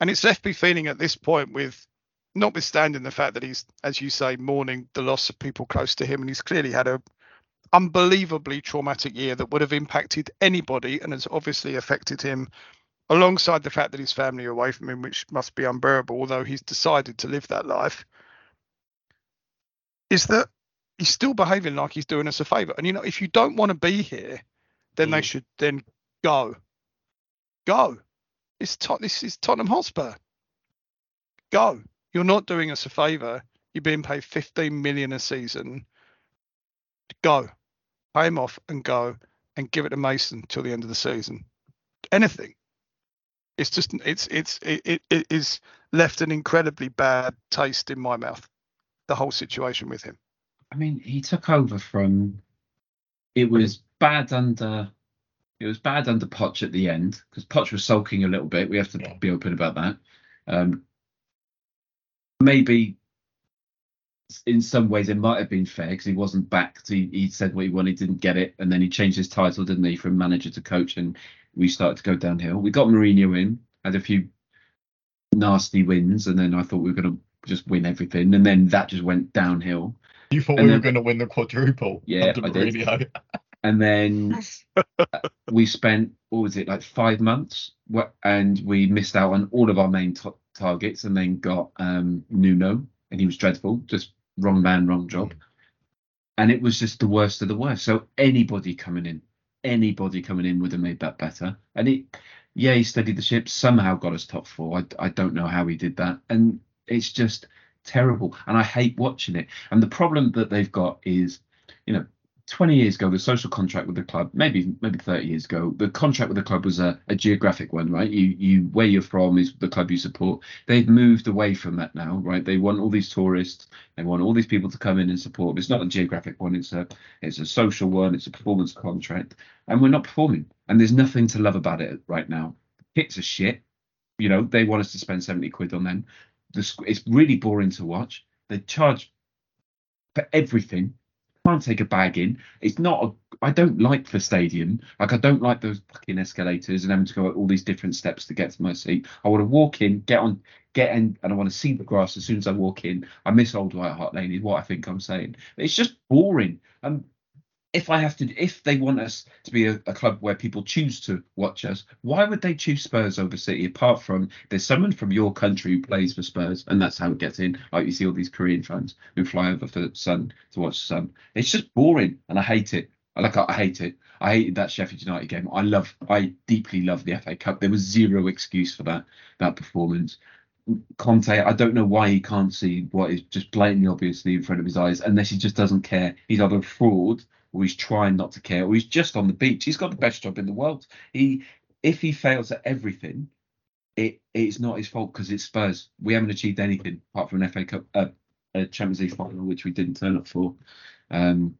And 0.00 0.10
it's 0.10 0.24
left 0.24 0.44
me 0.44 0.52
feeling 0.52 0.88
at 0.88 0.98
this 0.98 1.14
point 1.14 1.52
with, 1.52 1.86
notwithstanding 2.34 3.02
the 3.02 3.10
fact 3.10 3.34
that 3.34 3.42
he's, 3.42 3.64
as 3.84 4.00
you 4.00 4.10
say, 4.10 4.36
mourning 4.36 4.88
the 4.94 5.02
loss 5.02 5.30
of 5.30 5.38
people 5.38 5.66
close 5.66 5.94
to 5.96 6.06
him, 6.06 6.20
and 6.20 6.30
he's 6.30 6.42
clearly 6.42 6.72
had 6.72 6.88
a 6.88 7.02
unbelievably 7.72 8.60
traumatic 8.62 9.16
year 9.16 9.34
that 9.34 9.50
would 9.50 9.60
have 9.62 9.72
impacted 9.72 10.30
anybody 10.40 11.00
and 11.00 11.12
has 11.12 11.28
obviously 11.30 11.76
affected 11.76 12.22
him 12.22 12.48
alongside 13.10 13.62
the 13.62 13.70
fact 13.70 13.92
that 13.92 14.00
his 14.00 14.12
family 14.12 14.46
are 14.46 14.50
away 14.50 14.72
from 14.72 14.88
him, 14.88 15.02
which 15.02 15.26
must 15.30 15.54
be 15.54 15.64
unbearable, 15.64 16.16
although 16.18 16.44
he's 16.44 16.62
decided 16.62 17.18
to 17.18 17.28
live 17.28 17.48
that 17.48 17.66
life, 17.66 18.04
is 20.10 20.26
that 20.26 20.48
he's 20.98 21.08
still 21.08 21.34
behaving 21.34 21.74
like 21.76 21.92
he's 21.92 22.06
doing 22.06 22.28
us 22.28 22.40
a 22.40 22.44
favour. 22.44 22.74
And 22.76 22.86
you 22.86 22.92
know, 22.92 23.02
if 23.02 23.20
you 23.20 23.28
don't 23.28 23.56
want 23.56 23.70
to 23.70 23.74
be 23.76 24.02
here, 24.02 24.42
then 24.96 25.10
they 25.10 25.20
Mm. 25.20 25.24
should 25.24 25.44
then 25.58 25.84
go. 26.22 26.56
Go. 27.66 27.98
It's 28.60 28.76
Tot- 28.76 29.00
this 29.00 29.22
is 29.22 29.36
Tottenham 29.38 29.66
Hotspur. 29.68 30.14
Go. 31.50 31.82
You're 32.12 32.24
not 32.24 32.46
doing 32.46 32.70
us 32.70 32.86
a 32.86 32.90
favour. 32.90 33.42
You're 33.74 33.82
being 33.82 34.02
paid 34.02 34.24
15 34.24 34.82
million 34.82 35.12
a 35.12 35.18
season. 35.18 35.86
Go. 37.22 37.48
Pay 38.14 38.26
him 38.26 38.38
off 38.38 38.58
and 38.68 38.84
go 38.84 39.16
and 39.56 39.70
give 39.70 39.86
it 39.86 39.90
to 39.90 39.96
Mason 39.96 40.42
till 40.48 40.62
the 40.62 40.72
end 40.72 40.82
of 40.82 40.88
the 40.88 40.94
season. 40.94 41.44
Anything. 42.10 42.54
It's 43.58 43.70
just 43.70 43.94
it's 44.04 44.26
it's 44.28 44.58
it, 44.62 44.80
it, 44.84 45.02
it 45.10 45.26
is 45.30 45.60
left 45.92 46.20
an 46.20 46.32
incredibly 46.32 46.88
bad 46.88 47.34
taste 47.50 47.90
in 47.90 47.98
my 48.00 48.16
mouth. 48.16 48.46
The 49.08 49.14
whole 49.14 49.30
situation 49.30 49.88
with 49.88 50.02
him. 50.02 50.18
I 50.72 50.76
mean, 50.76 51.00
he 51.00 51.20
took 51.20 51.48
over 51.50 51.78
from. 51.78 52.40
It 53.34 53.50
was 53.50 53.82
bad 53.98 54.32
under. 54.32 54.90
It 55.60 55.66
was 55.66 55.78
bad 55.78 56.08
under 56.08 56.26
Poch 56.26 56.62
at 56.62 56.72
the 56.72 56.88
end 56.88 57.22
because 57.30 57.44
Poch 57.44 57.72
was 57.72 57.84
sulking 57.84 58.24
a 58.24 58.28
little 58.28 58.46
bit. 58.46 58.68
We 58.68 58.78
have 58.78 58.90
to 58.92 58.98
Yeah. 59.00 59.14
be 59.14 59.30
open 59.30 59.52
about 59.52 59.74
that. 59.76 59.96
Um, 60.48 60.82
maybe 62.44 62.96
in 64.46 64.60
some 64.62 64.88
ways 64.88 65.08
it 65.08 65.16
might 65.16 65.38
have 65.38 65.50
been 65.50 65.66
fair 65.66 65.90
because 65.90 66.06
he 66.06 66.14
wasn't 66.14 66.48
backed. 66.48 66.88
He, 66.88 67.08
he 67.12 67.28
said 67.28 67.54
what 67.54 67.64
he 67.64 67.70
wanted, 67.70 67.98
didn't 67.98 68.20
get 68.20 68.36
it, 68.36 68.54
and 68.58 68.70
then 68.70 68.80
he 68.80 68.88
changed 68.88 69.16
his 69.16 69.28
title, 69.28 69.64
didn't 69.64 69.84
he, 69.84 69.96
from 69.96 70.16
manager 70.16 70.50
to 70.50 70.60
coach, 70.60 70.96
and 70.96 71.16
we 71.54 71.68
started 71.68 71.98
to 71.98 72.02
go 72.02 72.16
downhill. 72.16 72.56
We 72.58 72.70
got 72.70 72.88
Mourinho 72.88 73.38
in, 73.38 73.60
had 73.84 73.94
a 73.94 74.00
few 74.00 74.28
nasty 75.34 75.82
wins, 75.82 76.26
and 76.26 76.38
then 76.38 76.54
I 76.54 76.62
thought 76.62 76.78
we 76.78 76.90
were 76.90 77.00
going 77.02 77.16
to 77.16 77.20
just 77.46 77.66
win 77.66 77.86
everything, 77.86 78.34
and 78.34 78.44
then 78.44 78.68
that 78.68 78.88
just 78.88 79.02
went 79.02 79.32
downhill. 79.32 79.94
You 80.30 80.40
thought 80.40 80.58
And 80.58 80.68
we 80.68 80.72
were 80.72 80.78
going 80.78 80.94
to 80.94 81.02
win 81.02 81.18
the 81.18 81.26
quadruple? 81.26 82.02
Yeah, 82.06 82.32
under 82.36 82.46
I 82.46 82.70
did. 82.70 83.10
And 83.64 83.80
then 83.80 84.42
uh, 84.98 85.04
we 85.52 85.66
spent 85.66 86.12
what 86.30 86.40
was 86.40 86.56
it 86.56 86.66
like 86.66 86.82
five 86.82 87.20
months 87.20 87.70
wh- 87.94 88.10
and 88.24 88.60
we 88.64 88.86
missed 88.86 89.14
out 89.14 89.34
on 89.34 89.48
all 89.52 89.70
of 89.70 89.78
our 89.78 89.86
main 89.86 90.14
t- 90.14 90.30
targets 90.62 91.04
and 91.04 91.16
then 91.16 91.38
got 91.38 91.70
um 91.78 92.24
nuno 92.30 92.86
and 93.10 93.20
he 93.20 93.26
was 93.26 93.36
dreadful 93.36 93.76
just 93.86 94.12
wrong 94.38 94.62
man 94.62 94.86
wrong 94.86 95.08
job. 95.08 95.34
And 96.38 96.50
it 96.50 96.62
was 96.62 96.78
just 96.78 96.98
the 96.98 97.08
worst 97.08 97.42
of 97.42 97.48
the 97.48 97.56
worst. 97.64 97.84
So 97.84 98.06
anybody 98.16 98.74
coming 98.74 99.06
in 99.06 99.22
anybody 99.64 100.22
coming 100.22 100.46
in 100.46 100.60
would 100.60 100.72
have 100.72 100.80
made 100.80 101.00
that 101.00 101.18
better. 101.18 101.56
And 101.74 101.88
it 101.88 102.04
yeah 102.54 102.74
he 102.74 102.82
steadied 102.82 103.16
the 103.16 103.22
ship 103.22 103.48
somehow 103.48 103.94
got 103.96 104.12
us 104.12 104.26
top 104.26 104.46
four. 104.46 104.78
I, 104.78 105.06
I 105.06 105.08
don't 105.08 105.34
know 105.34 105.46
how 105.46 105.66
he 105.66 105.76
did 105.76 105.96
that. 105.96 106.18
And 106.30 106.60
it's 106.86 107.12
just 107.12 107.46
terrible. 107.84 108.36
And 108.46 108.56
i 108.56 108.62
hate 108.62 108.96
watching 108.98 109.36
it. 109.36 109.48
And 109.70 109.82
the 109.82 109.96
problem 109.98 110.32
that 110.32 110.50
they've 110.50 110.72
got 110.72 110.98
is 111.04 111.40
you 111.86 111.92
know 111.94 112.06
20 112.48 112.74
years 112.74 112.96
ago, 112.96 113.08
the 113.08 113.18
social 113.18 113.48
contract 113.48 113.86
with 113.86 113.96
the 113.96 114.02
club, 114.02 114.30
maybe 114.34 114.74
maybe 114.80 114.98
30 114.98 115.26
years 115.26 115.44
ago, 115.44 115.72
the 115.76 115.88
contract 115.88 116.28
with 116.28 116.36
the 116.36 116.42
club 116.42 116.64
was 116.64 116.80
a, 116.80 117.00
a 117.08 117.14
geographic 117.14 117.72
one, 117.72 117.90
right? 117.90 118.10
You 118.10 118.34
you 118.38 118.62
where 118.72 118.86
you're 118.86 119.00
from 119.02 119.38
is 119.38 119.54
the 119.54 119.68
club 119.68 119.90
you 119.90 119.96
support. 119.96 120.42
They've 120.66 120.88
moved 120.88 121.28
away 121.28 121.54
from 121.54 121.76
that 121.76 121.94
now, 121.94 122.16
right? 122.16 122.44
They 122.44 122.56
want 122.56 122.80
all 122.80 122.90
these 122.90 123.10
tourists, 123.10 123.68
they 123.96 124.02
want 124.02 124.22
all 124.22 124.34
these 124.34 124.46
people 124.46 124.70
to 124.70 124.78
come 124.78 124.98
in 124.98 125.08
and 125.08 125.20
support. 125.20 125.56
It's 125.58 125.70
not 125.70 125.82
a 125.82 125.86
geographic 125.86 126.40
one, 126.40 126.56
it's 126.56 126.72
a 126.72 126.86
it's 127.22 127.38
a 127.38 127.46
social 127.46 127.88
one, 127.88 128.14
it's 128.14 128.26
a 128.26 128.30
performance 128.30 128.72
contract, 128.72 129.36
and 129.68 129.80
we're 129.80 129.88
not 129.88 130.04
performing. 130.04 130.46
And 130.68 130.80
there's 130.80 130.92
nothing 130.92 131.28
to 131.28 131.38
love 131.38 131.56
about 131.56 131.80
it 131.80 132.00
right 132.08 132.28
now. 132.28 132.56
Kits 132.96 133.18
are 133.18 133.22
shit. 133.22 133.62
You 134.18 134.28
know, 134.28 134.42
they 134.42 134.64
want 134.64 134.80
us 134.80 134.92
to 134.92 134.98
spend 134.98 135.24
70 135.24 135.48
quid 135.50 135.74
on 135.74 135.84
them. 135.84 136.06
The, 136.54 136.70
it's 136.86 137.02
really 137.06 137.36
boring 137.36 137.70
to 137.70 137.84
watch. 137.84 138.24
They 138.48 138.58
charge 138.58 139.12
for 140.14 140.28
everything 140.32 140.94
can't 141.44 141.62
take 141.62 141.80
a 141.80 141.84
bag 141.84 142.18
in. 142.18 142.38
It's 142.60 142.78
not. 142.78 143.04
A, 143.04 143.12
I 143.42 143.50
don't 143.50 143.80
like 143.80 144.08
the 144.08 144.20
stadium. 144.20 144.80
Like 145.00 145.12
I 145.12 145.16
don't 145.16 145.42
like 145.42 145.60
those 145.60 145.80
fucking 145.92 146.18
escalators 146.18 146.84
and 146.84 146.90
having 146.90 147.06
to 147.06 147.14
go 147.14 147.32
all 147.32 147.46
these 147.46 147.64
different 147.64 147.96
steps 147.96 148.26
to 148.26 148.34
get 148.34 148.52
to 148.52 148.62
my 148.62 148.72
seat. 148.72 149.06
I 149.24 149.28
want 149.28 149.40
to 149.40 149.46
walk 149.46 149.82
in, 149.82 150.00
get 150.00 150.20
on, 150.20 150.40
get 150.74 150.94
in, 150.94 151.18
and 151.22 151.32
I 151.32 151.36
want 151.36 151.50
to 151.50 151.56
see 151.56 151.72
the 151.72 151.84
grass 151.84 152.16
as 152.16 152.24
soon 152.24 152.38
as 152.38 152.46
I 152.46 152.52
walk 152.52 152.84
in. 152.84 153.06
I 153.26 153.32
miss 153.32 153.54
old 153.54 153.74
White 153.74 153.92
Hart 153.92 154.14
Lane. 154.14 154.32
Is 154.32 154.42
what 154.42 154.58
I 154.58 154.62
think 154.62 154.86
I'm 154.86 155.00
saying. 155.00 155.36
It's 155.56 155.74
just 155.74 155.96
boring. 156.08 156.60
Um, 156.84 157.04
if 157.72 157.88
I 157.88 157.98
have 157.98 158.16
to, 158.18 158.30
if 158.36 158.62
they 158.62 158.76
want 158.76 159.00
us 159.00 159.24
to 159.44 159.50
be 159.50 159.66
a, 159.66 159.80
a 159.86 159.94
club 159.94 160.18
where 160.20 160.34
people 160.34 160.62
choose 160.62 161.00
to 161.02 161.22
watch 161.36 161.64
us, 161.64 161.84
why 162.02 162.24
would 162.24 162.42
they 162.42 162.54
choose 162.54 162.82
Spurs 162.82 163.18
over 163.18 163.36
City? 163.36 163.64
Apart 163.64 164.02
from 164.02 164.28
there's 164.48 164.66
someone 164.66 164.92
from 164.92 165.12
your 165.12 165.32
country 165.32 165.72
who 165.72 165.82
plays 165.82 166.14
for 166.14 166.22
Spurs, 166.22 166.64
and 166.68 166.80
that's 166.80 166.98
how 166.98 167.10
it 167.10 167.18
gets 167.18 167.38
in. 167.38 167.58
Like 167.72 167.86
you 167.86 167.92
see 167.92 168.06
all 168.06 168.12
these 168.12 168.28
Korean 168.28 168.62
fans 168.62 168.96
who 169.16 169.24
fly 169.24 169.50
over 169.50 169.66
for 169.66 169.88
Son 169.94 170.32
to 170.52 170.60
watch 170.60 170.80
Son. 170.80 171.10
It's 171.34 171.50
just 171.50 171.72
boring, 171.74 172.18
and 172.28 172.38
I 172.38 172.42
hate 172.42 172.74
it. 172.74 172.90
Like, 173.16 173.36
I 173.36 173.52
hate 173.52 173.80
it. 173.80 173.96
I 174.20 174.34
hated 174.34 174.54
that 174.54 174.70
Sheffield 174.70 175.02
United 175.02 175.28
game. 175.28 175.48
I 175.52 175.62
love, 175.62 175.94
I 176.08 176.32
deeply 176.46 176.82
love 176.82 177.04
the 177.04 177.16
FA 177.16 177.36
Cup. 177.36 177.60
There 177.60 177.70
was 177.70 177.80
zero 177.80 178.26
excuse 178.28 178.74
for 178.74 178.84
that 178.84 179.04
that 179.38 179.56
performance. 179.56 180.18
Conte, 180.96 181.40
I 181.40 181.52
don't 181.52 181.74
know 181.74 181.84
why 181.84 182.08
he 182.08 182.20
can't 182.20 182.54
see 182.54 182.86
what 182.92 183.10
is 183.10 183.22
just 183.22 183.50
blatantly 183.50 183.88
obviously 183.88 184.34
in 184.34 184.42
front 184.42 184.60
of 184.60 184.66
his 184.66 184.76
eyes, 184.76 185.00
unless 185.00 185.30
he 185.30 185.36
just 185.36 185.56
doesn't 185.56 185.82
care. 185.82 186.14
He's 186.28 186.40
either 186.40 186.58
a 186.58 186.62
fraud 186.62 187.24
or 187.52 187.62
he's 187.62 187.76
trying 187.76 188.16
not 188.16 188.32
to 188.32 188.40
care, 188.40 188.64
or 188.64 188.74
he's 188.74 188.84
just 188.84 189.16
on 189.16 189.26
the 189.26 189.32
beach. 189.32 189.64
He's 189.64 189.76
got 189.76 189.90
the 189.90 189.96
best 189.96 190.22
job 190.22 190.38
in 190.38 190.46
the 190.46 190.52
world. 190.52 190.86
He, 191.12 191.44
if 191.82 192.00
he 192.00 192.12
fails 192.12 192.50
at 192.50 192.62
everything, 192.64 193.28
it 193.96 194.20
it's 194.32 194.58
not 194.58 194.78
his 194.78 194.88
fault 194.88 195.12
because 195.12 195.30
it's 195.30 195.44
Spurs. 195.44 195.90
We 196.00 196.14
haven't 196.14 196.30
achieved 196.30 196.60
anything 196.60 197.02
apart 197.14 197.30
from 197.30 197.42
an 197.42 197.48
FA 197.50 197.64
Cup, 197.64 197.84
uh, 197.94 198.06
a 198.54 198.66
Champions 198.66 199.00
League 199.00 199.14
final, 199.16 199.44
which 199.44 199.64
we 199.64 199.70
didn't 199.70 199.98
turn 199.98 200.16
up 200.16 200.26
for. 200.26 200.54
Um, 201.10 201.58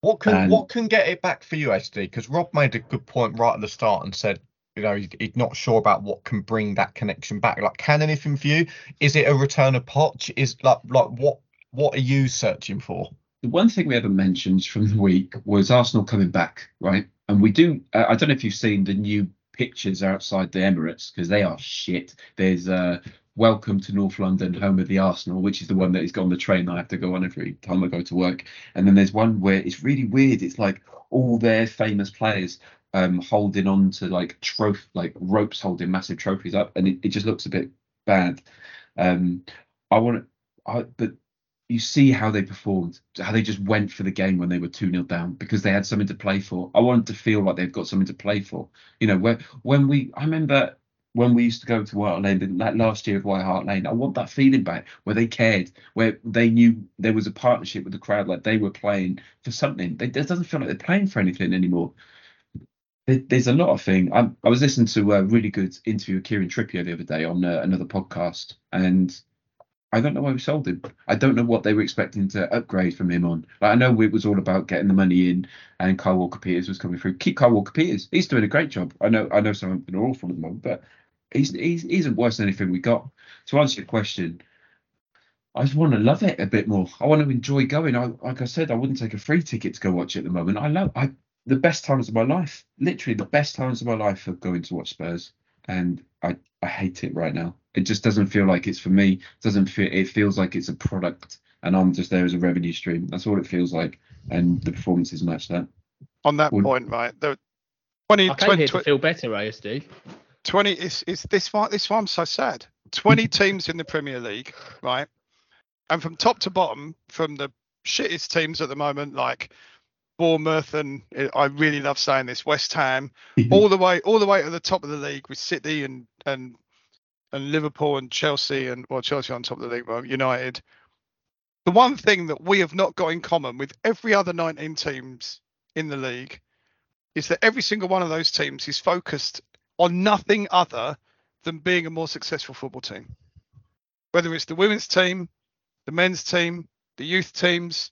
What 0.00 0.20
can 0.20 0.34
And- 0.34 0.50
what 0.50 0.68
can 0.68 0.86
get 0.86 1.08
it 1.08 1.22
back 1.22 1.42
for 1.42 1.56
you, 1.56 1.72
SD? 1.72 2.02
Because 2.02 2.28
Rob 2.28 2.54
made 2.54 2.74
a 2.76 2.78
good 2.78 3.04
point 3.04 3.38
right 3.38 3.54
at 3.54 3.60
the 3.60 3.68
start 3.68 4.04
and 4.04 4.14
said, 4.14 4.40
you 4.76 4.82
know, 4.84 4.94
he's, 4.94 5.34
not 5.34 5.56
sure 5.56 5.78
about 5.78 6.04
what 6.04 6.22
can 6.22 6.40
bring 6.40 6.76
that 6.76 6.94
connection 6.94 7.40
back. 7.40 7.60
Like, 7.60 7.78
can 7.78 8.00
anything 8.00 8.36
for 8.36 8.46
you? 8.46 8.66
Is 9.00 9.16
it 9.16 9.26
a 9.26 9.34
return 9.34 9.74
of 9.74 9.84
Poch? 9.86 10.30
Is 10.36 10.56
like 10.62 10.78
like 10.88 11.08
what 11.08 11.40
what 11.72 11.94
are 11.94 12.00
you 12.00 12.28
searching 12.28 12.78
for? 12.78 13.10
The 13.42 13.48
one 13.48 13.68
thing 13.68 13.86
we 13.86 13.94
haven't 13.94 14.16
mentioned 14.16 14.64
from 14.64 14.88
the 14.88 15.00
week 15.00 15.34
was 15.44 15.70
Arsenal 15.70 16.04
coming 16.04 16.30
back, 16.30 16.68
right? 16.80 17.06
And 17.28 17.40
we 17.40 17.52
do. 17.52 17.80
Uh, 17.92 18.04
I 18.08 18.14
don't 18.14 18.28
know 18.28 18.34
if 18.34 18.42
you've 18.42 18.54
seen 18.54 18.84
the 18.84 18.94
new 18.94 19.28
pictures 19.52 20.02
outside 20.02 20.50
the 20.52 20.60
Emirates 20.60 21.12
because 21.12 21.28
they 21.28 21.42
are 21.42 21.58
shit. 21.58 22.14
There's 22.36 22.68
uh, 22.68 23.00
"Welcome 23.36 23.80
to 23.80 23.92
North 23.92 24.18
London, 24.18 24.54
home 24.54 24.78
of 24.78 24.88
the 24.88 24.98
Arsenal," 24.98 25.40
which 25.40 25.62
is 25.62 25.68
the 25.68 25.76
one 25.76 25.92
that 25.92 26.02
is 26.02 26.16
on 26.16 26.30
the 26.30 26.36
train 26.36 26.68
I 26.68 26.76
have 26.76 26.88
to 26.88 26.96
go 26.96 27.14
on 27.14 27.24
every 27.24 27.52
time 27.62 27.84
I 27.84 27.88
go 27.88 28.02
to 28.02 28.14
work. 28.14 28.44
And 28.74 28.86
then 28.86 28.94
there's 28.94 29.12
one 29.12 29.40
where 29.40 29.60
it's 29.60 29.84
really 29.84 30.04
weird. 30.04 30.42
It's 30.42 30.58
like 30.58 30.80
all 31.10 31.38
their 31.38 31.66
famous 31.66 32.10
players 32.10 32.58
um, 32.94 33.20
holding 33.20 33.66
on 33.66 33.90
to 33.92 34.06
like 34.08 34.40
trophy, 34.40 34.82
like 34.94 35.12
ropes 35.16 35.60
holding 35.60 35.90
massive 35.90 36.18
trophies 36.18 36.54
up, 36.54 36.72
and 36.76 36.88
it, 36.88 36.98
it 37.04 37.08
just 37.10 37.26
looks 37.26 37.46
a 37.46 37.50
bit 37.50 37.70
bad. 38.06 38.42
Um, 38.96 39.44
I 39.90 39.98
want 39.98 40.24
to, 40.24 40.70
I 40.70 40.82
but 40.96 41.12
you 41.68 41.78
see 41.78 42.10
how 42.10 42.30
they 42.30 42.42
performed, 42.42 43.00
how 43.20 43.30
they 43.30 43.42
just 43.42 43.60
went 43.60 43.92
for 43.92 44.02
the 44.02 44.10
game 44.10 44.38
when 44.38 44.48
they 44.48 44.58
were 44.58 44.68
2 44.68 44.90
0 44.90 45.02
down 45.04 45.34
because 45.34 45.62
they 45.62 45.70
had 45.70 45.84
something 45.86 46.08
to 46.08 46.14
play 46.14 46.40
for. 46.40 46.70
I 46.74 46.80
wanted 46.80 47.06
to 47.08 47.14
feel 47.14 47.42
like 47.42 47.56
they've 47.56 47.72
got 47.72 47.86
something 47.86 48.06
to 48.06 48.14
play 48.14 48.40
for. 48.40 48.68
You 49.00 49.08
know, 49.08 49.18
where, 49.18 49.38
when 49.62 49.86
we, 49.86 50.10
I 50.14 50.24
remember 50.24 50.76
when 51.12 51.34
we 51.34 51.44
used 51.44 51.60
to 51.60 51.66
go 51.66 51.84
to 51.84 51.98
White 51.98 52.22
Lane, 52.22 52.58
that 52.58 52.76
last 52.76 53.06
year 53.06 53.18
of 53.18 53.24
White 53.24 53.44
Hart 53.44 53.66
Lane, 53.66 53.86
I 53.86 53.92
want 53.92 54.14
that 54.14 54.30
feeling 54.30 54.62
back 54.64 54.86
where 55.04 55.14
they 55.14 55.26
cared, 55.26 55.70
where 55.94 56.18
they 56.24 56.48
knew 56.48 56.82
there 56.98 57.12
was 57.12 57.26
a 57.26 57.32
partnership 57.32 57.84
with 57.84 57.92
the 57.92 57.98
crowd, 57.98 58.28
like 58.28 58.44
they 58.44 58.56
were 58.56 58.70
playing 58.70 59.18
for 59.42 59.50
something. 59.50 59.96
They, 59.96 60.06
it 60.06 60.12
doesn't 60.12 60.44
feel 60.44 60.60
like 60.60 60.68
they're 60.68 60.76
playing 60.76 61.08
for 61.08 61.20
anything 61.20 61.52
anymore. 61.52 61.92
There, 63.06 63.18
there's 63.28 63.48
a 63.48 63.52
lot 63.52 63.70
of 63.70 63.82
thing. 63.82 64.12
I, 64.12 64.30
I 64.44 64.48
was 64.48 64.62
listening 64.62 64.86
to 64.88 65.12
a 65.14 65.22
really 65.22 65.50
good 65.50 65.76
interview 65.84 66.16
with 66.16 66.24
Kieran 66.24 66.48
Trippier 66.48 66.84
the 66.84 66.92
other 66.92 67.04
day 67.04 67.24
on 67.24 67.44
uh, 67.44 67.60
another 67.62 67.84
podcast, 67.84 68.54
and 68.72 69.18
I 69.92 70.00
don't 70.00 70.12
know 70.12 70.20
why 70.20 70.32
we 70.32 70.38
sold 70.38 70.68
him. 70.68 70.82
I 71.06 71.14
don't 71.14 71.34
know 71.34 71.44
what 71.44 71.62
they 71.62 71.72
were 71.72 71.80
expecting 71.82 72.28
to 72.28 72.52
upgrade 72.54 72.96
from 72.96 73.10
him 73.10 73.24
on. 73.24 73.46
Like, 73.60 73.72
I 73.72 73.74
know 73.74 74.00
it 74.02 74.12
was 74.12 74.26
all 74.26 74.38
about 74.38 74.68
getting 74.68 74.88
the 74.88 74.94
money 74.94 75.30
in, 75.30 75.46
and 75.80 75.98
Kyle 75.98 76.16
Walker 76.16 76.38
Peters 76.38 76.68
was 76.68 76.78
coming 76.78 76.98
through. 76.98 77.16
Keep 77.16 77.38
Kyle 77.38 77.50
Walker 77.50 77.72
Peters. 77.72 78.08
He's 78.10 78.28
doing 78.28 78.44
a 78.44 78.48
great 78.48 78.68
job. 78.68 78.92
I 79.00 79.08
know. 79.08 79.28
I 79.32 79.40
know 79.40 79.52
some 79.54 79.72
of 79.72 79.86
them 79.86 79.96
are 79.96 80.04
awful 80.06 80.28
at 80.28 80.34
the 80.34 80.40
moment, 80.40 80.62
but 80.62 80.84
he's, 81.32 81.52
he's 81.52 81.82
he 81.82 81.98
isn't 81.98 82.16
worse 82.16 82.36
than 82.36 82.48
anything 82.48 82.70
we 82.70 82.80
got. 82.80 83.08
To 83.46 83.58
answer 83.60 83.80
your 83.80 83.86
question, 83.86 84.42
I 85.54 85.62
just 85.62 85.74
want 85.74 85.92
to 85.92 85.98
love 85.98 86.22
it 86.22 86.38
a 86.38 86.46
bit 86.46 86.68
more. 86.68 86.86
I 87.00 87.06
want 87.06 87.22
to 87.22 87.30
enjoy 87.30 87.66
going. 87.66 87.96
I 87.96 88.06
like 88.22 88.42
I 88.42 88.46
said, 88.46 88.70
I 88.70 88.74
wouldn't 88.74 88.98
take 88.98 89.14
a 89.14 89.18
free 89.18 89.42
ticket 89.42 89.74
to 89.74 89.80
go 89.80 89.90
watch 89.90 90.16
it 90.16 90.20
at 90.20 90.24
the 90.24 90.30
moment. 90.30 90.58
I 90.58 90.68
love 90.68 90.92
I 90.94 91.10
the 91.46 91.56
best 91.56 91.84
times 91.84 92.08
of 92.08 92.14
my 92.14 92.22
life. 92.22 92.66
Literally 92.78 93.14
the 93.14 93.24
best 93.24 93.56
times 93.56 93.80
of 93.80 93.86
my 93.86 93.94
life 93.94 94.28
are 94.28 94.32
going 94.32 94.62
to 94.62 94.74
watch 94.74 94.90
Spurs, 94.90 95.32
and 95.66 96.04
I 96.22 96.36
I 96.62 96.66
hate 96.66 97.04
it 97.04 97.14
right 97.14 97.34
now. 97.34 97.56
It 97.78 97.82
just 97.86 98.02
doesn't 98.02 98.26
feel 98.26 98.44
like 98.44 98.66
it's 98.66 98.80
for 98.80 98.88
me. 98.88 99.12
It 99.12 99.40
doesn't 99.40 99.66
feel. 99.66 99.88
It 99.92 100.08
feels 100.08 100.36
like 100.36 100.56
it's 100.56 100.68
a 100.68 100.74
product, 100.74 101.38
and 101.62 101.76
I'm 101.76 101.92
just 101.92 102.10
there 102.10 102.24
as 102.24 102.34
a 102.34 102.38
revenue 102.38 102.72
stream. 102.72 103.06
That's 103.06 103.24
all 103.24 103.38
it 103.38 103.46
feels 103.46 103.72
like, 103.72 104.00
and 104.32 104.60
the 104.64 104.72
performances 104.72 105.22
match 105.22 105.46
that. 105.46 105.68
On 106.24 106.36
that 106.38 106.52
Would- 106.52 106.64
point, 106.64 106.88
right? 106.88 107.14
The 107.20 107.38
20, 108.08 108.30
I 108.30 108.34
came 108.34 108.46
20, 108.46 108.58
here 108.58 108.66
to 108.66 108.80
feel 108.80 108.98
better, 108.98 109.28
ASD. 109.28 109.84
20 110.42 110.72
is 110.72 111.04
is 111.06 111.22
this 111.30 111.52
why 111.52 111.68
this 111.68 111.88
why 111.88 111.98
I'm 111.98 112.08
so 112.08 112.24
sad. 112.24 112.66
20 112.90 113.28
teams 113.40 113.68
in 113.68 113.76
the 113.76 113.84
Premier 113.84 114.18
League, 114.18 114.52
right? 114.82 115.06
And 115.88 116.02
from 116.02 116.16
top 116.16 116.40
to 116.40 116.50
bottom, 116.50 116.96
from 117.10 117.36
the 117.36 117.52
shittest 117.86 118.32
teams 118.32 118.60
at 118.60 118.68
the 118.68 118.76
moment, 118.76 119.14
like 119.14 119.52
Bournemouth 120.18 120.74
and 120.74 121.02
I 121.32 121.44
really 121.44 121.80
love 121.80 121.98
saying 121.98 122.26
this, 122.26 122.44
West 122.44 122.72
Ham, 122.72 123.12
all 123.52 123.68
the 123.68 123.78
way 123.78 124.00
all 124.00 124.18
the 124.18 124.26
way 124.26 124.42
to 124.42 124.50
the 124.50 124.58
top 124.58 124.82
of 124.82 124.90
the 124.90 124.96
league 124.96 125.28
with 125.28 125.38
City 125.38 125.84
and 125.84 126.08
and 126.26 126.56
and 127.32 127.52
Liverpool 127.52 127.98
and 127.98 128.10
Chelsea 128.10 128.68
and 128.68 128.86
well 128.88 129.02
Chelsea 129.02 129.32
on 129.32 129.42
top 129.42 129.58
of 129.58 129.68
the 129.68 129.74
league, 129.74 129.86
well 129.86 130.04
United. 130.04 130.60
The 131.64 131.72
one 131.72 131.96
thing 131.96 132.26
that 132.28 132.42
we 132.42 132.60
have 132.60 132.74
not 132.74 132.96
got 132.96 133.08
in 133.08 133.20
common 133.20 133.58
with 133.58 133.72
every 133.84 134.14
other 134.14 134.32
19 134.32 134.74
teams 134.74 135.40
in 135.76 135.88
the 135.88 135.96
league 135.96 136.40
is 137.14 137.28
that 137.28 137.44
every 137.44 137.62
single 137.62 137.88
one 137.88 138.02
of 138.02 138.08
those 138.08 138.30
teams 138.30 138.68
is 138.68 138.78
focused 138.78 139.42
on 139.78 140.02
nothing 140.02 140.48
other 140.50 140.96
than 141.44 141.58
being 141.58 141.86
a 141.86 141.90
more 141.90 142.08
successful 142.08 142.54
football 142.54 142.80
team. 142.80 143.14
Whether 144.12 144.34
it's 144.34 144.46
the 144.46 144.54
women's 144.54 144.88
team, 144.88 145.28
the 145.86 145.92
men's 145.92 146.24
team, 146.24 146.68
the 146.96 147.04
youth 147.04 147.32
teams, 147.32 147.90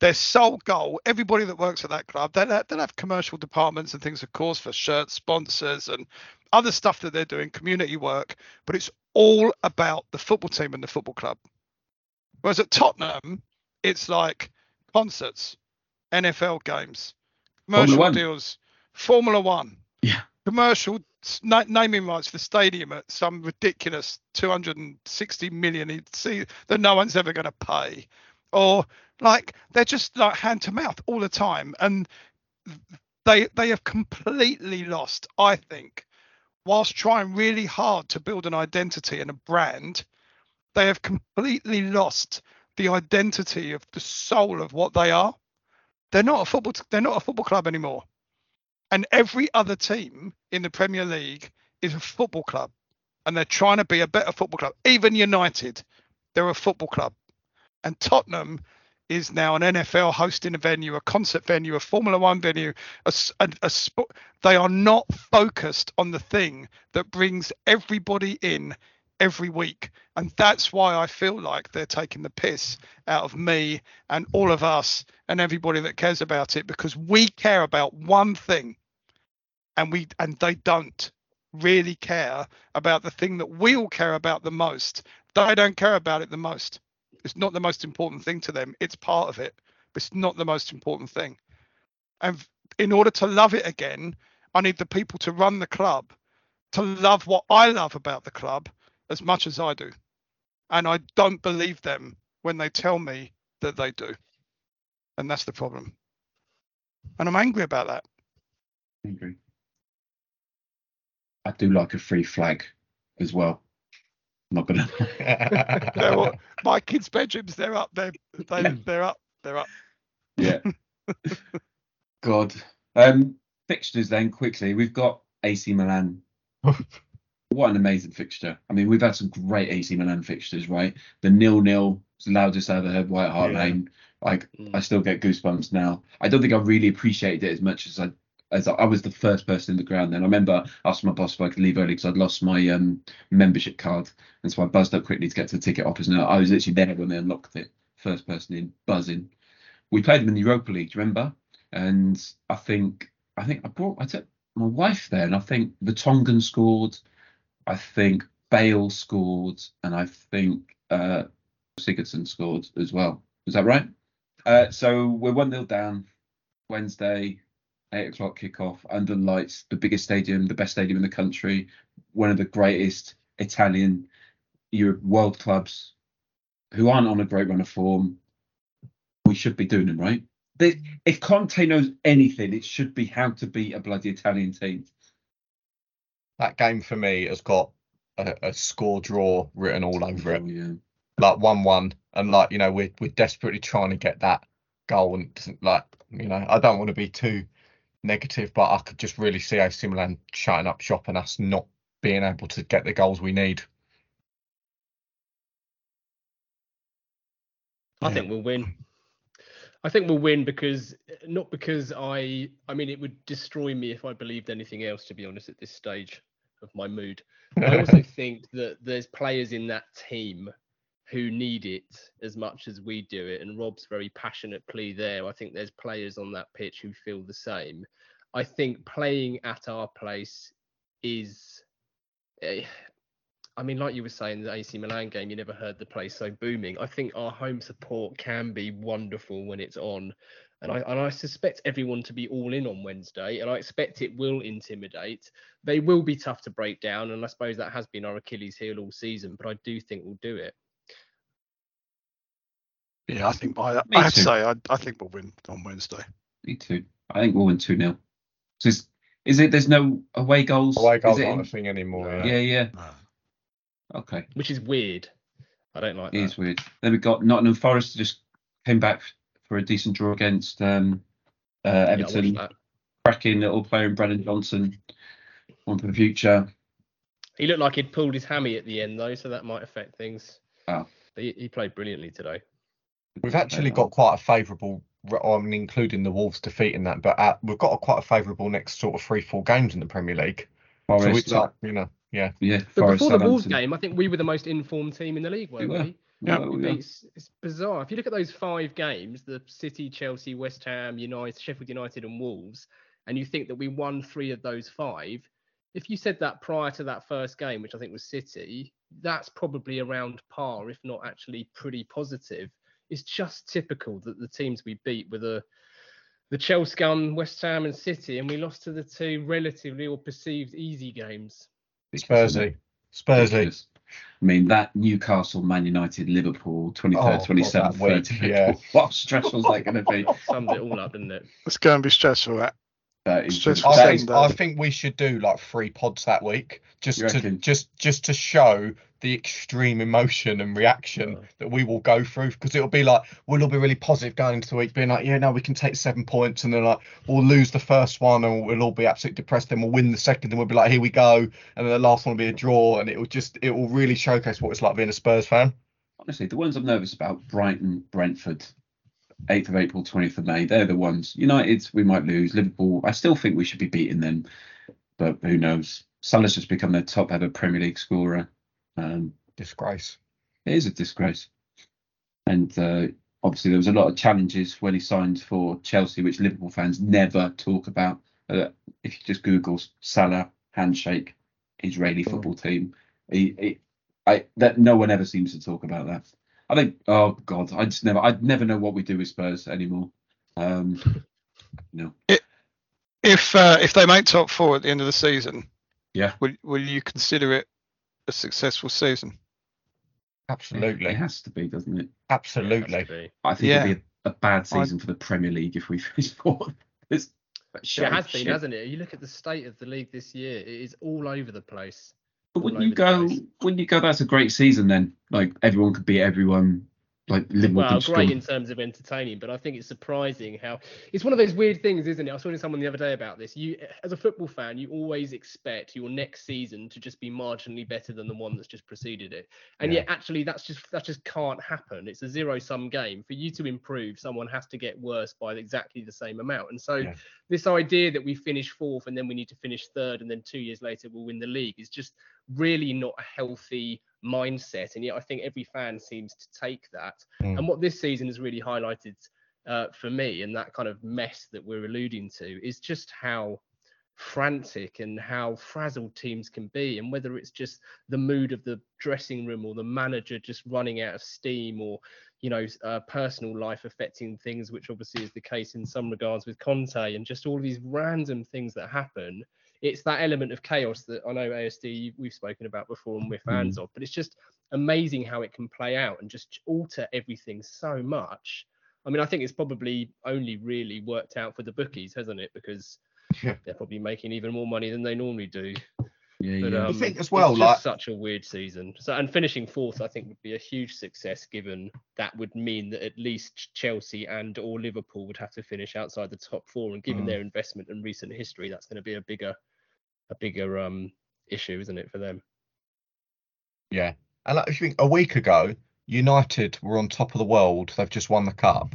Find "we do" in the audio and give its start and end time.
222.80-223.26, 388.74-388.98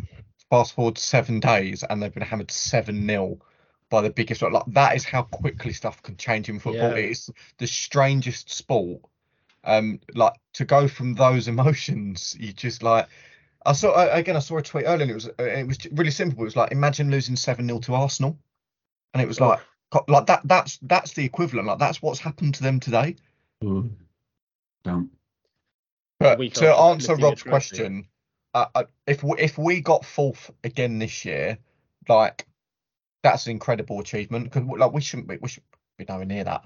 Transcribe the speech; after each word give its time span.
Fast 0.49 0.74
forward 0.74 0.97
seven 0.97 1.39
days, 1.39 1.84
and 1.89 2.02
they've 2.02 2.14
been 2.14 2.24
hammered 2.24 2.52
seven 2.52 3.06
0 3.08 3.38
by 3.92 4.02
the 4.02 4.10
biggest. 4.10 4.42
Like 4.42 4.64
that 4.70 4.96
is 4.96 5.04
how 5.04 5.22
quickly 5.22 5.74
stuff 5.74 6.02
can 6.02 6.18
change 6.18 6.50
in 6.50 6.58
football. 6.58 6.89
Yeah. 6.89 6.96
It's 6.96 7.30
the 7.60 7.68
strangest 7.68 8.50
sport. 8.50 9.02
Um, 9.64 10.00
like 10.16 10.34
to 10.54 10.66
go 10.66 10.88
from 10.88 11.14
those 11.14 11.48
emotions, 11.56 12.36
you 12.39 12.52
just 12.54 12.82
like. 12.82 13.08
I 13.64 13.74
saw 13.74 13.92
uh, 13.92 14.10
again. 14.12 14.36
I 14.36 14.39
saw 14.39 14.58
a 14.58 14.64
tweet 14.64 14.86
earlier. 14.88 15.04
And 15.04 15.12
it 15.12 15.14
was 15.14 15.28
uh, 15.28 15.44
it 15.44 15.68
was 15.68 15.78
really 15.92 16.10
simple. 16.10 16.42
It 16.42 16.46
was 16.46 16.56
like 16.56 16.72
imagine 16.72 17.12
losing 17.12 17.36
seven 17.36 17.68
0 17.68 17.80
to 17.82 17.94
Arsenal, 17.94 18.39
and 19.14 19.22
it 19.22 19.28
was 19.28 19.39
like 19.39 19.60
co- 19.92 20.06
like 20.08 20.26
that. 20.26 20.42
That's 20.46 20.80
that's 20.82 21.14
the 21.14 21.24
equivalent. 21.24 21.68
Like 21.68 21.78
that's 21.78 22.02
what's 22.02 22.20
happened 22.20 22.56
to 22.56 22.64
them 22.64 22.80
today. 22.80 23.18
Ooh. 23.64 23.92
Don't. 24.84 25.12
But 26.18 26.39
week 26.39 26.54
to 26.56 26.74
answer 26.74 27.16
Rob's 27.16 27.44
question, 27.44 28.08
uh, 28.56 28.66
uh, 28.74 28.84
if 29.06 29.24
we, 29.24 29.38
if 29.39 29.58
we 29.58 29.82
got 29.82 30.06
fourth 30.06 30.50
again 30.64 30.98
this 30.98 31.26
year, 31.26 31.58
like 32.08 32.48
that's 33.24 33.46
an 33.46 33.52
incredible 33.52 34.00
achievement 34.00 34.52
because 34.52 34.68
like 34.78 34.94
we 34.94 35.02
shouldn't 35.02 35.28
be 35.28 35.38
we 35.42 35.50
should 35.50 35.64
be 35.98 36.06
nowhere 36.08 36.26
near 36.26 36.44
that. 36.44 36.66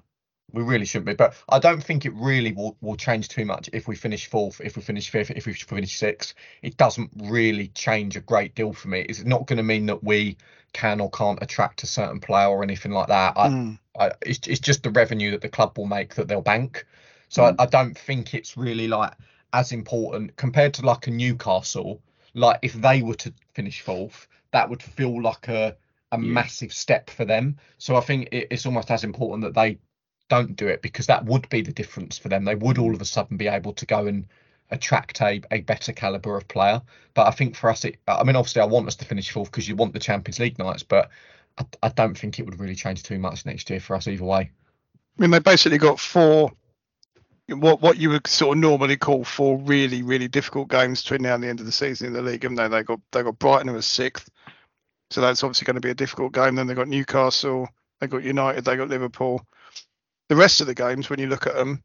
We 0.51 0.61
really 0.61 0.85
shouldn't 0.85 1.07
be. 1.07 1.13
But 1.15 1.33
I 1.49 1.59
don't 1.59 1.83
think 1.83 2.05
it 2.05 2.13
really 2.13 2.53
will, 2.53 2.77
will 2.79 2.95
change 2.95 3.27
too 3.29 3.45
much 3.45 3.69
if 3.73 3.87
we 3.87 3.95
finish 3.95 4.27
fourth, 4.27 4.61
if 4.63 4.75
we 4.75 4.81
finish 4.83 5.09
fifth, 5.09 5.31
if 5.31 5.47
we 5.47 5.53
finish 5.53 5.97
sixth. 5.97 6.35
It 6.61 6.77
doesn't 6.77 7.09
really 7.15 7.69
change 7.69 8.15
a 8.15 8.21
great 8.21 8.53
deal 8.55 8.71
for 8.71 8.87
me. 8.87 9.01
It's 9.01 9.23
not 9.23 9.47
going 9.47 9.57
to 9.57 9.63
mean 9.63 9.87
that 9.87 10.03
we 10.03 10.37
can 10.71 11.01
or 11.01 11.09
can't 11.09 11.39
attract 11.41 11.83
a 11.83 11.87
certain 11.87 12.19
player 12.19 12.47
or 12.47 12.63
anything 12.63 12.91
like 12.91 13.07
that. 13.07 13.33
I, 13.35 13.49
Mm. 13.49 13.79
I, 13.99 14.11
it's, 14.21 14.47
it's 14.47 14.59
just 14.59 14.83
the 14.83 14.91
revenue 14.91 15.31
that 15.31 15.41
the 15.41 15.49
club 15.49 15.77
will 15.77 15.87
make 15.87 16.15
that 16.15 16.27
they'll 16.27 16.41
bank. 16.41 16.85
So 17.29 17.41
Mm. 17.41 17.55
I, 17.59 17.63
I 17.63 17.65
don't 17.65 17.97
think 17.97 18.33
it's 18.33 18.55
really 18.55 18.87
like 18.87 19.13
as 19.51 19.71
important 19.71 20.35
compared 20.35 20.75
to 20.75 20.85
like 20.85 21.07
a 21.07 21.11
Newcastle. 21.11 22.01
Like 22.33 22.59
if 22.61 22.73
they 22.73 23.01
were 23.01 23.15
to 23.15 23.33
finish 23.55 23.81
fourth, 23.81 24.27
that 24.51 24.69
would 24.69 24.83
feel 24.83 25.21
like 25.21 25.47
a 25.47 25.75
a 26.15 26.21
Yeah. 26.21 26.31
massive 26.33 26.73
step 26.73 27.09
for 27.09 27.25
them. 27.25 27.57
So 27.77 27.95
I 27.95 28.01
think 28.01 28.29
it, 28.31 28.47
it's 28.51 28.65
almost 28.65 28.91
as 28.91 29.03
important 29.03 29.43
that 29.43 29.53
they 29.53 29.77
don't 30.29 30.55
do 30.55 30.67
it 30.67 30.81
because 30.81 31.07
that 31.07 31.25
would 31.25 31.47
be 31.49 31.61
the 31.61 31.71
difference 31.73 32.17
for 32.17 32.29
them. 32.29 32.45
They 32.45 32.55
would 32.55 32.77
all 32.77 32.93
of 32.95 33.01
a 33.01 33.05
sudden 33.05 33.37
be 33.37 33.47
able 33.47 33.73
to 33.73 33.85
go 33.85 34.07
and 34.07 34.25
attract 34.71 35.21
a, 35.21 35.41
a 35.51 35.61
better 35.61 35.93
caliber 35.93 36.35
of 36.35 36.47
player. 36.47 36.81
But 37.13 37.27
I 37.27 37.31
think 37.31 37.55
for 37.55 37.69
us, 37.69 37.85
it, 37.85 37.97
I 38.07 38.23
mean, 38.23 38.35
obviously, 38.35 38.61
I 38.61 38.65
want 38.65 38.87
us 38.87 38.95
to 38.95 39.05
finish 39.05 39.29
fourth 39.29 39.51
because 39.51 39.67
you 39.67 39.75
want 39.75 39.93
the 39.93 39.99
Champions 39.99 40.39
League 40.39 40.57
nights, 40.57 40.83
but 40.83 41.09
I, 41.57 41.65
I 41.83 41.89
don't 41.89 42.17
think 42.17 42.39
it 42.39 42.45
would 42.45 42.59
really 42.59 42.75
change 42.75 43.03
too 43.03 43.19
much 43.19 43.45
next 43.45 43.69
year 43.69 43.79
for 43.79 43.95
us 43.95 44.07
either 44.07 44.23
way. 44.23 44.49
I 45.17 45.21
mean, 45.21 45.31
they 45.31 45.39
basically 45.39 45.77
got 45.77 45.99
four, 45.99 46.51
what 47.47 47.81
what 47.81 47.97
you 47.97 48.09
would 48.09 48.25
sort 48.27 48.57
of 48.57 48.61
normally 48.61 48.97
call 48.97 49.23
four 49.23 49.59
really 49.59 50.01
really 50.01 50.27
difficult 50.27 50.67
games 50.67 51.03
between 51.03 51.21
now 51.21 51.35
and 51.35 51.43
the 51.43 51.47
end 51.47 51.59
of 51.59 51.67
the 51.67 51.71
season 51.71 52.07
in 52.07 52.13
the 52.13 52.21
league. 52.21 52.41
Haven't 52.41 52.55
they? 52.55 52.67
They 52.67 52.83
got 52.83 52.99
they 53.11 53.21
got 53.21 53.37
Brighton 53.39 53.67
who 53.67 53.75
was 53.75 53.85
sixth, 53.85 54.29
so 55.15 55.21
that's 55.21 55.43
obviously 55.45 55.63
going 55.65 55.75
to 55.75 55.81
be 55.81 55.89
a 55.91 55.95
difficult 55.95 56.33
game. 56.33 56.55
Then 56.55 56.67
they've 56.67 56.75
got 56.75 56.89
Newcastle, 56.89 57.69
they've 58.01 58.09
got 58.09 58.21
United, 58.23 58.65
they've 58.65 58.77
got 58.77 58.89
Liverpool. 58.89 59.41
The 60.27 60.35
rest 60.35 60.59
of 60.59 60.67
the 60.67 60.75
games, 60.75 61.09
when 61.09 61.19
you 61.19 61.27
look 61.27 61.47
at 61.47 61.53
them, 61.55 61.81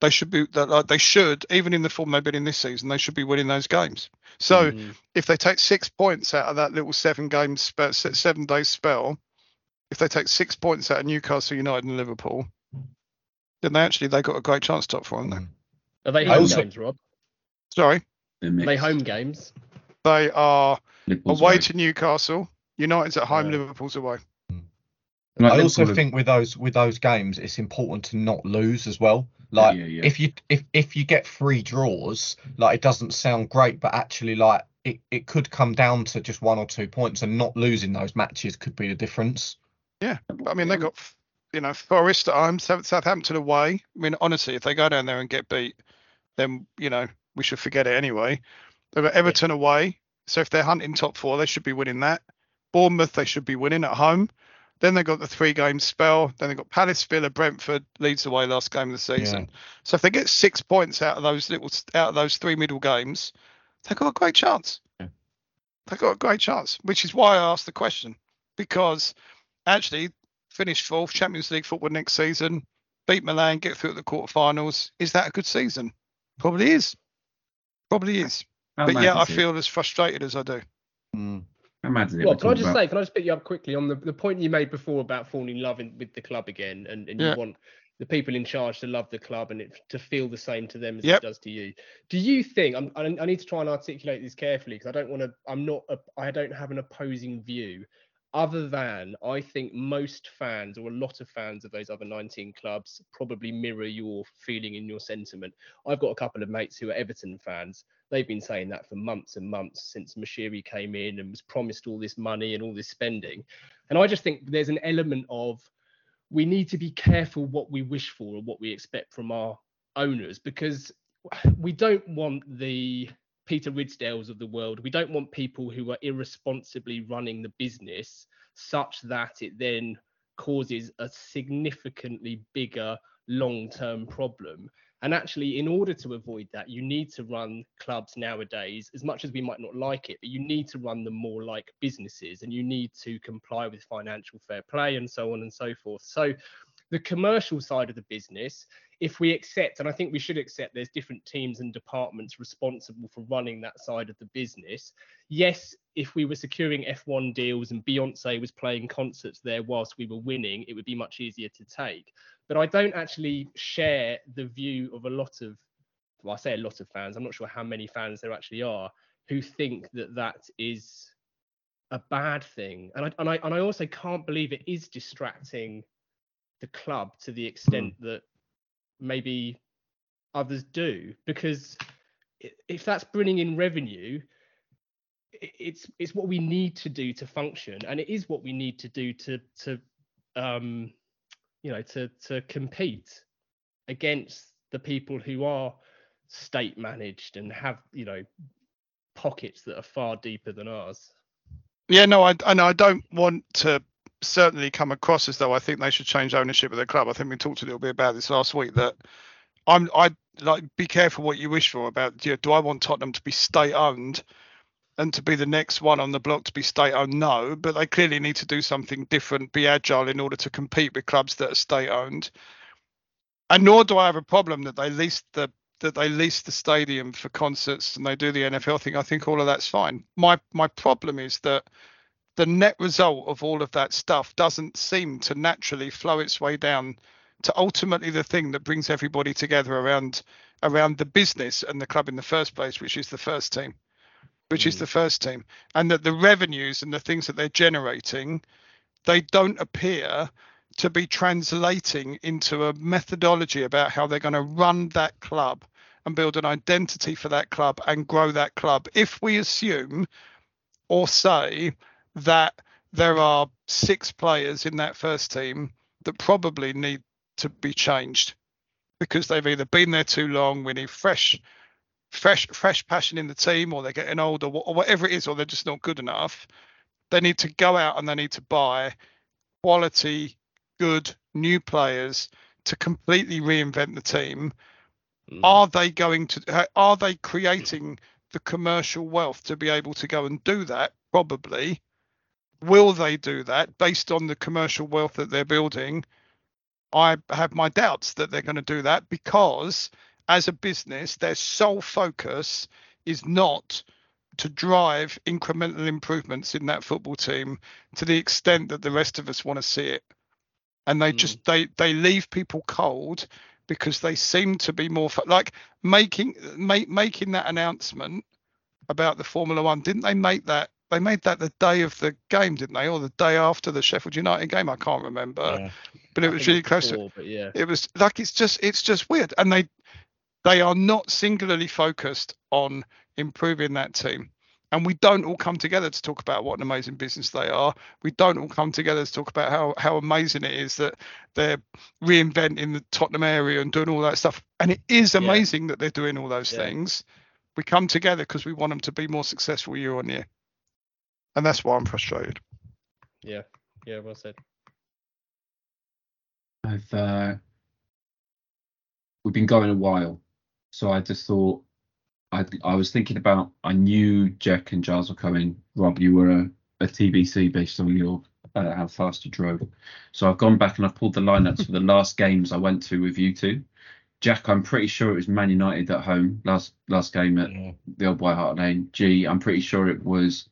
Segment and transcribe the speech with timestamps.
[0.00, 2.56] they should be that like they should even in the form they've been in this
[2.56, 4.08] season, they should be winning those games.
[4.38, 4.94] So Mm.
[5.14, 9.18] if they take six points out of that little seven game spell, seven day spell,
[9.90, 12.46] if they take six points out of Newcastle United and Liverpool,
[13.60, 15.30] then they actually they got a great chance top four, haven't
[16.04, 16.08] they?
[16.08, 16.96] are they home also- games, Rob?
[17.74, 18.00] Sorry,
[18.40, 19.52] They're they home games?
[20.06, 21.58] They are Liverpool's away away.
[21.58, 22.48] to Newcastle.
[22.78, 23.58] United's at home, Yeah.
[23.58, 24.18] Liverpool's away.
[24.52, 24.62] Mm.
[25.38, 28.86] Like I also have- think with those with those games, it's important to not lose
[28.86, 29.28] as well.
[29.50, 30.04] Like yeah, yeah.
[30.04, 34.34] if you if if you get three draws, like it doesn't sound great, but actually
[34.34, 37.92] like it, it could come down to just one or two points, and not losing
[37.92, 39.56] those matches could be the difference.
[40.00, 40.94] But, I mean, they got
[41.52, 43.82] you know Forest at home, South- Southampton away.
[43.96, 45.76] I mean, honestly, if they go down there and get beat,
[46.36, 48.40] then you know we should forget it anyway.
[48.96, 52.22] They've got Everton away, so if they're hunting top four, they should be winning that.
[52.72, 54.30] Bournemouth, they should be winning at home.
[54.80, 56.32] Then they got the three game spell.
[56.38, 59.50] Then they got Palace, Villa, Brentford, Leeds away last game of the season.
[59.84, 62.78] So if they get six points out of those little out of those three middle
[62.78, 63.34] games,
[63.84, 64.80] they've got a great chance.
[64.98, 65.08] Yeah.
[65.86, 68.16] They've got a great chance, which is why I asked the question
[68.56, 69.14] because
[69.66, 70.08] actually
[70.50, 72.64] finish fourth Champions League football next season,
[73.06, 74.90] beat Milan, get through at the quarterfinals.
[74.98, 75.92] Is that a good season?
[76.38, 76.96] Probably is.
[77.90, 78.46] Probably is.
[78.76, 79.34] How but yeah, I is it?
[79.36, 80.60] feel as frustrated as I do.
[81.14, 81.44] Mm.
[81.82, 82.12] How mad?
[82.12, 83.94] Well, can I just about- say, can I just pick you up quickly on the,
[83.94, 87.08] the point you made before about falling in love in, with the club again, and,
[87.08, 87.30] and Yeah.
[87.32, 87.56] you want
[87.98, 90.76] the people in charge to love the club and it to feel the same to
[90.76, 91.22] them as Yep.
[91.22, 91.72] it does to you.
[92.10, 92.76] Do you think?
[92.76, 95.32] I'm, I, I need to try and articulate this carefully because I don't want to.
[95.48, 95.82] I'm not.
[95.88, 97.84] A, I don't have an opposing view.
[98.34, 102.52] Other than I think most fans or a lot of fans of those other 19
[102.60, 105.54] clubs probably mirror your feeling and your sentiment.
[105.86, 108.96] I've got a couple of mates who are Everton fans they've been saying that for
[108.96, 112.74] months and months since Moshiri came in and was promised all this money and all
[112.74, 113.42] this spending.
[113.90, 115.60] And I just think there's an element of
[116.30, 119.58] we need to be careful what we wish for and what we expect from our
[119.94, 120.92] owners because
[121.58, 123.08] we don't want the
[123.46, 124.80] Peter Ridsdales of the world.
[124.80, 129.96] We don't want people who are irresponsibly running the business such that it then
[130.36, 132.96] causes a significantly bigger
[133.28, 134.68] long term problem.
[135.02, 139.24] And actually, in order to avoid that, you need to run clubs nowadays, as much
[139.24, 142.42] as we might not like it, but you need to run them more like businesses
[142.42, 146.02] and you need to comply with financial fair play and so on and so forth.
[146.02, 146.32] So,
[146.90, 148.66] the commercial side of the business,
[149.00, 153.08] if we accept, and I think we should accept, there's different teams and departments responsible
[153.12, 154.92] for running that side of the business.
[155.28, 160.06] Yes, if we were securing F1 deals and Beyonce was playing concerts there whilst we
[160.06, 162.12] were winning, it would be much easier to take.
[162.48, 165.58] But I don't actually share the view of a lot of,
[166.22, 168.62] well, I say a lot of fans, I'm not sure how many fans there actually
[168.62, 168.90] are,
[169.28, 171.10] who think that that is
[171.90, 172.90] a bad thing.
[172.94, 175.84] And I, and I, and I also can't believe it is distracting
[176.62, 178.06] the club to the extent hmm.
[178.06, 178.22] that
[179.00, 179.60] maybe
[180.34, 181.76] others do because
[182.68, 184.20] if that's bringing in revenue
[185.32, 188.78] it's it's what we need to do to function and it is what we need
[188.78, 189.78] to do to to
[190.36, 190.92] um
[191.62, 193.22] you know to to compete
[193.88, 195.74] against the people who are
[196.28, 198.22] state managed and have you know
[199.14, 201.12] pockets that are far deeper than ours.
[201.88, 203.82] Yeah, no, I and I don't want to
[204.22, 207.08] certainly come across as though I think they should change ownership of the club.
[207.08, 208.96] I think we talked a little bit about this last week that
[209.66, 210.10] I'm I
[210.40, 213.22] like be careful what you wish for about you know, do I want Tottenham to
[213.22, 214.22] be state owned
[214.98, 217.14] and to be the next one on the block to be state owned?
[217.14, 220.94] No, but they clearly need to do something different, be agile in order to compete
[220.94, 222.30] with clubs that are state owned.
[223.50, 225.50] And nor do I have a problem that they lease the
[225.80, 228.96] that they lease the stadium for concerts and they do the NFL thing.
[228.96, 230.04] I think all of that's fine.
[230.16, 231.64] My my problem is that
[232.36, 236.56] the net result of all of that stuff doesn't seem to naturally flow its way
[236.56, 236.96] down
[237.42, 240.22] to ultimately the thing that brings everybody together around
[240.62, 243.74] around the business and the club in the first place, which is the first team,
[244.50, 244.80] which is Mm.
[244.80, 248.42] the first team, and that the revenues and the things that they're generating,
[249.06, 250.30] they don't appear
[250.78, 255.64] to be translating into a methodology about how they're going to run that club
[256.06, 258.88] and build an identity for that club and grow that club.
[258.94, 260.06] If we assume
[260.88, 261.72] or say
[262.16, 262.54] that
[262.92, 265.72] there are six players in that first team
[266.04, 267.02] that probably need
[267.36, 268.34] to be changed
[268.98, 271.40] because they've either been there too long, we need fresh
[272.10, 275.34] fresh fresh passion in the team or they're getting old or, whatever it is or
[275.34, 276.46] they're just not good enough.
[277.10, 278.94] They need to go out and they need to buy
[279.62, 280.36] quality
[280.78, 282.28] good new players
[282.64, 284.52] to completely reinvent the team.
[285.30, 285.40] Mm.
[285.42, 287.98] are they going to are they creating
[288.32, 290.92] the commercial wealth to be able to go and do that?
[291.10, 291.80] Probably
[292.62, 296.04] will they do that based on the commercial wealth that they're building
[296.92, 299.90] i have my doubts that they're going to do that because
[300.28, 302.68] as a business their sole focus
[303.06, 303.82] is not
[304.38, 307.58] to drive incremental improvements in that football team
[307.96, 310.02] to the extent that the rest of us want to see it
[310.86, 311.16] and they Mm.
[311.18, 313.28] just they they leave people cold
[313.68, 315.52] because they seem to be more like
[315.82, 318.24] making make, making that announcement
[318.88, 319.80] about the Formula One.
[319.80, 320.70] Didn't they make that?
[320.90, 323.82] They made that the day of the game, didn't they, or the day after the
[323.82, 324.68] Sheffield United game?
[324.68, 325.70] I can't remember, Yeah.
[326.14, 326.88] but it I was really close.
[326.88, 329.68] To, before, but yeah it was like it's just it's just weird, and they
[330.44, 332.84] they are not singularly focused on
[333.16, 334.30] improving that team.
[334.72, 337.72] And we don't all come together to talk about what an amazing business they are.
[338.02, 340.94] We don't all come together to talk about how how amazing it is that
[341.34, 341.58] they're
[342.02, 344.42] reinventing the Tottenham area and doing all that stuff.
[344.60, 345.20] And it is Yeah.
[345.20, 346.58] amazing that they're doing all those Yeah.
[346.58, 347.04] things.
[347.56, 350.26] We come together because we want them to be more successful year on year.
[351.36, 352.40] And that's why I'm frustrated.
[353.22, 353.42] yeah
[353.86, 354.34] yeah well said
[356.64, 357.34] I've uh,
[359.24, 360.20] we've been going a while,
[360.70, 361.62] so I just thought
[362.32, 365.56] I I was thinking about I knew Jack and Giles were coming.
[365.76, 368.22] Rob, you were a, a TBC based on your
[368.56, 369.60] uh, how fast you drove,
[370.12, 372.82] so I've gone back and I've pulled the lineups for the last games I went
[372.84, 373.62] to with you two.
[374.20, 377.72] Jack, I'm pretty sure it was Man United at home last last game at Yeah.
[377.98, 378.88] the old White Hart Lane.
[378.92, 380.48] G, I'm pretty sure it was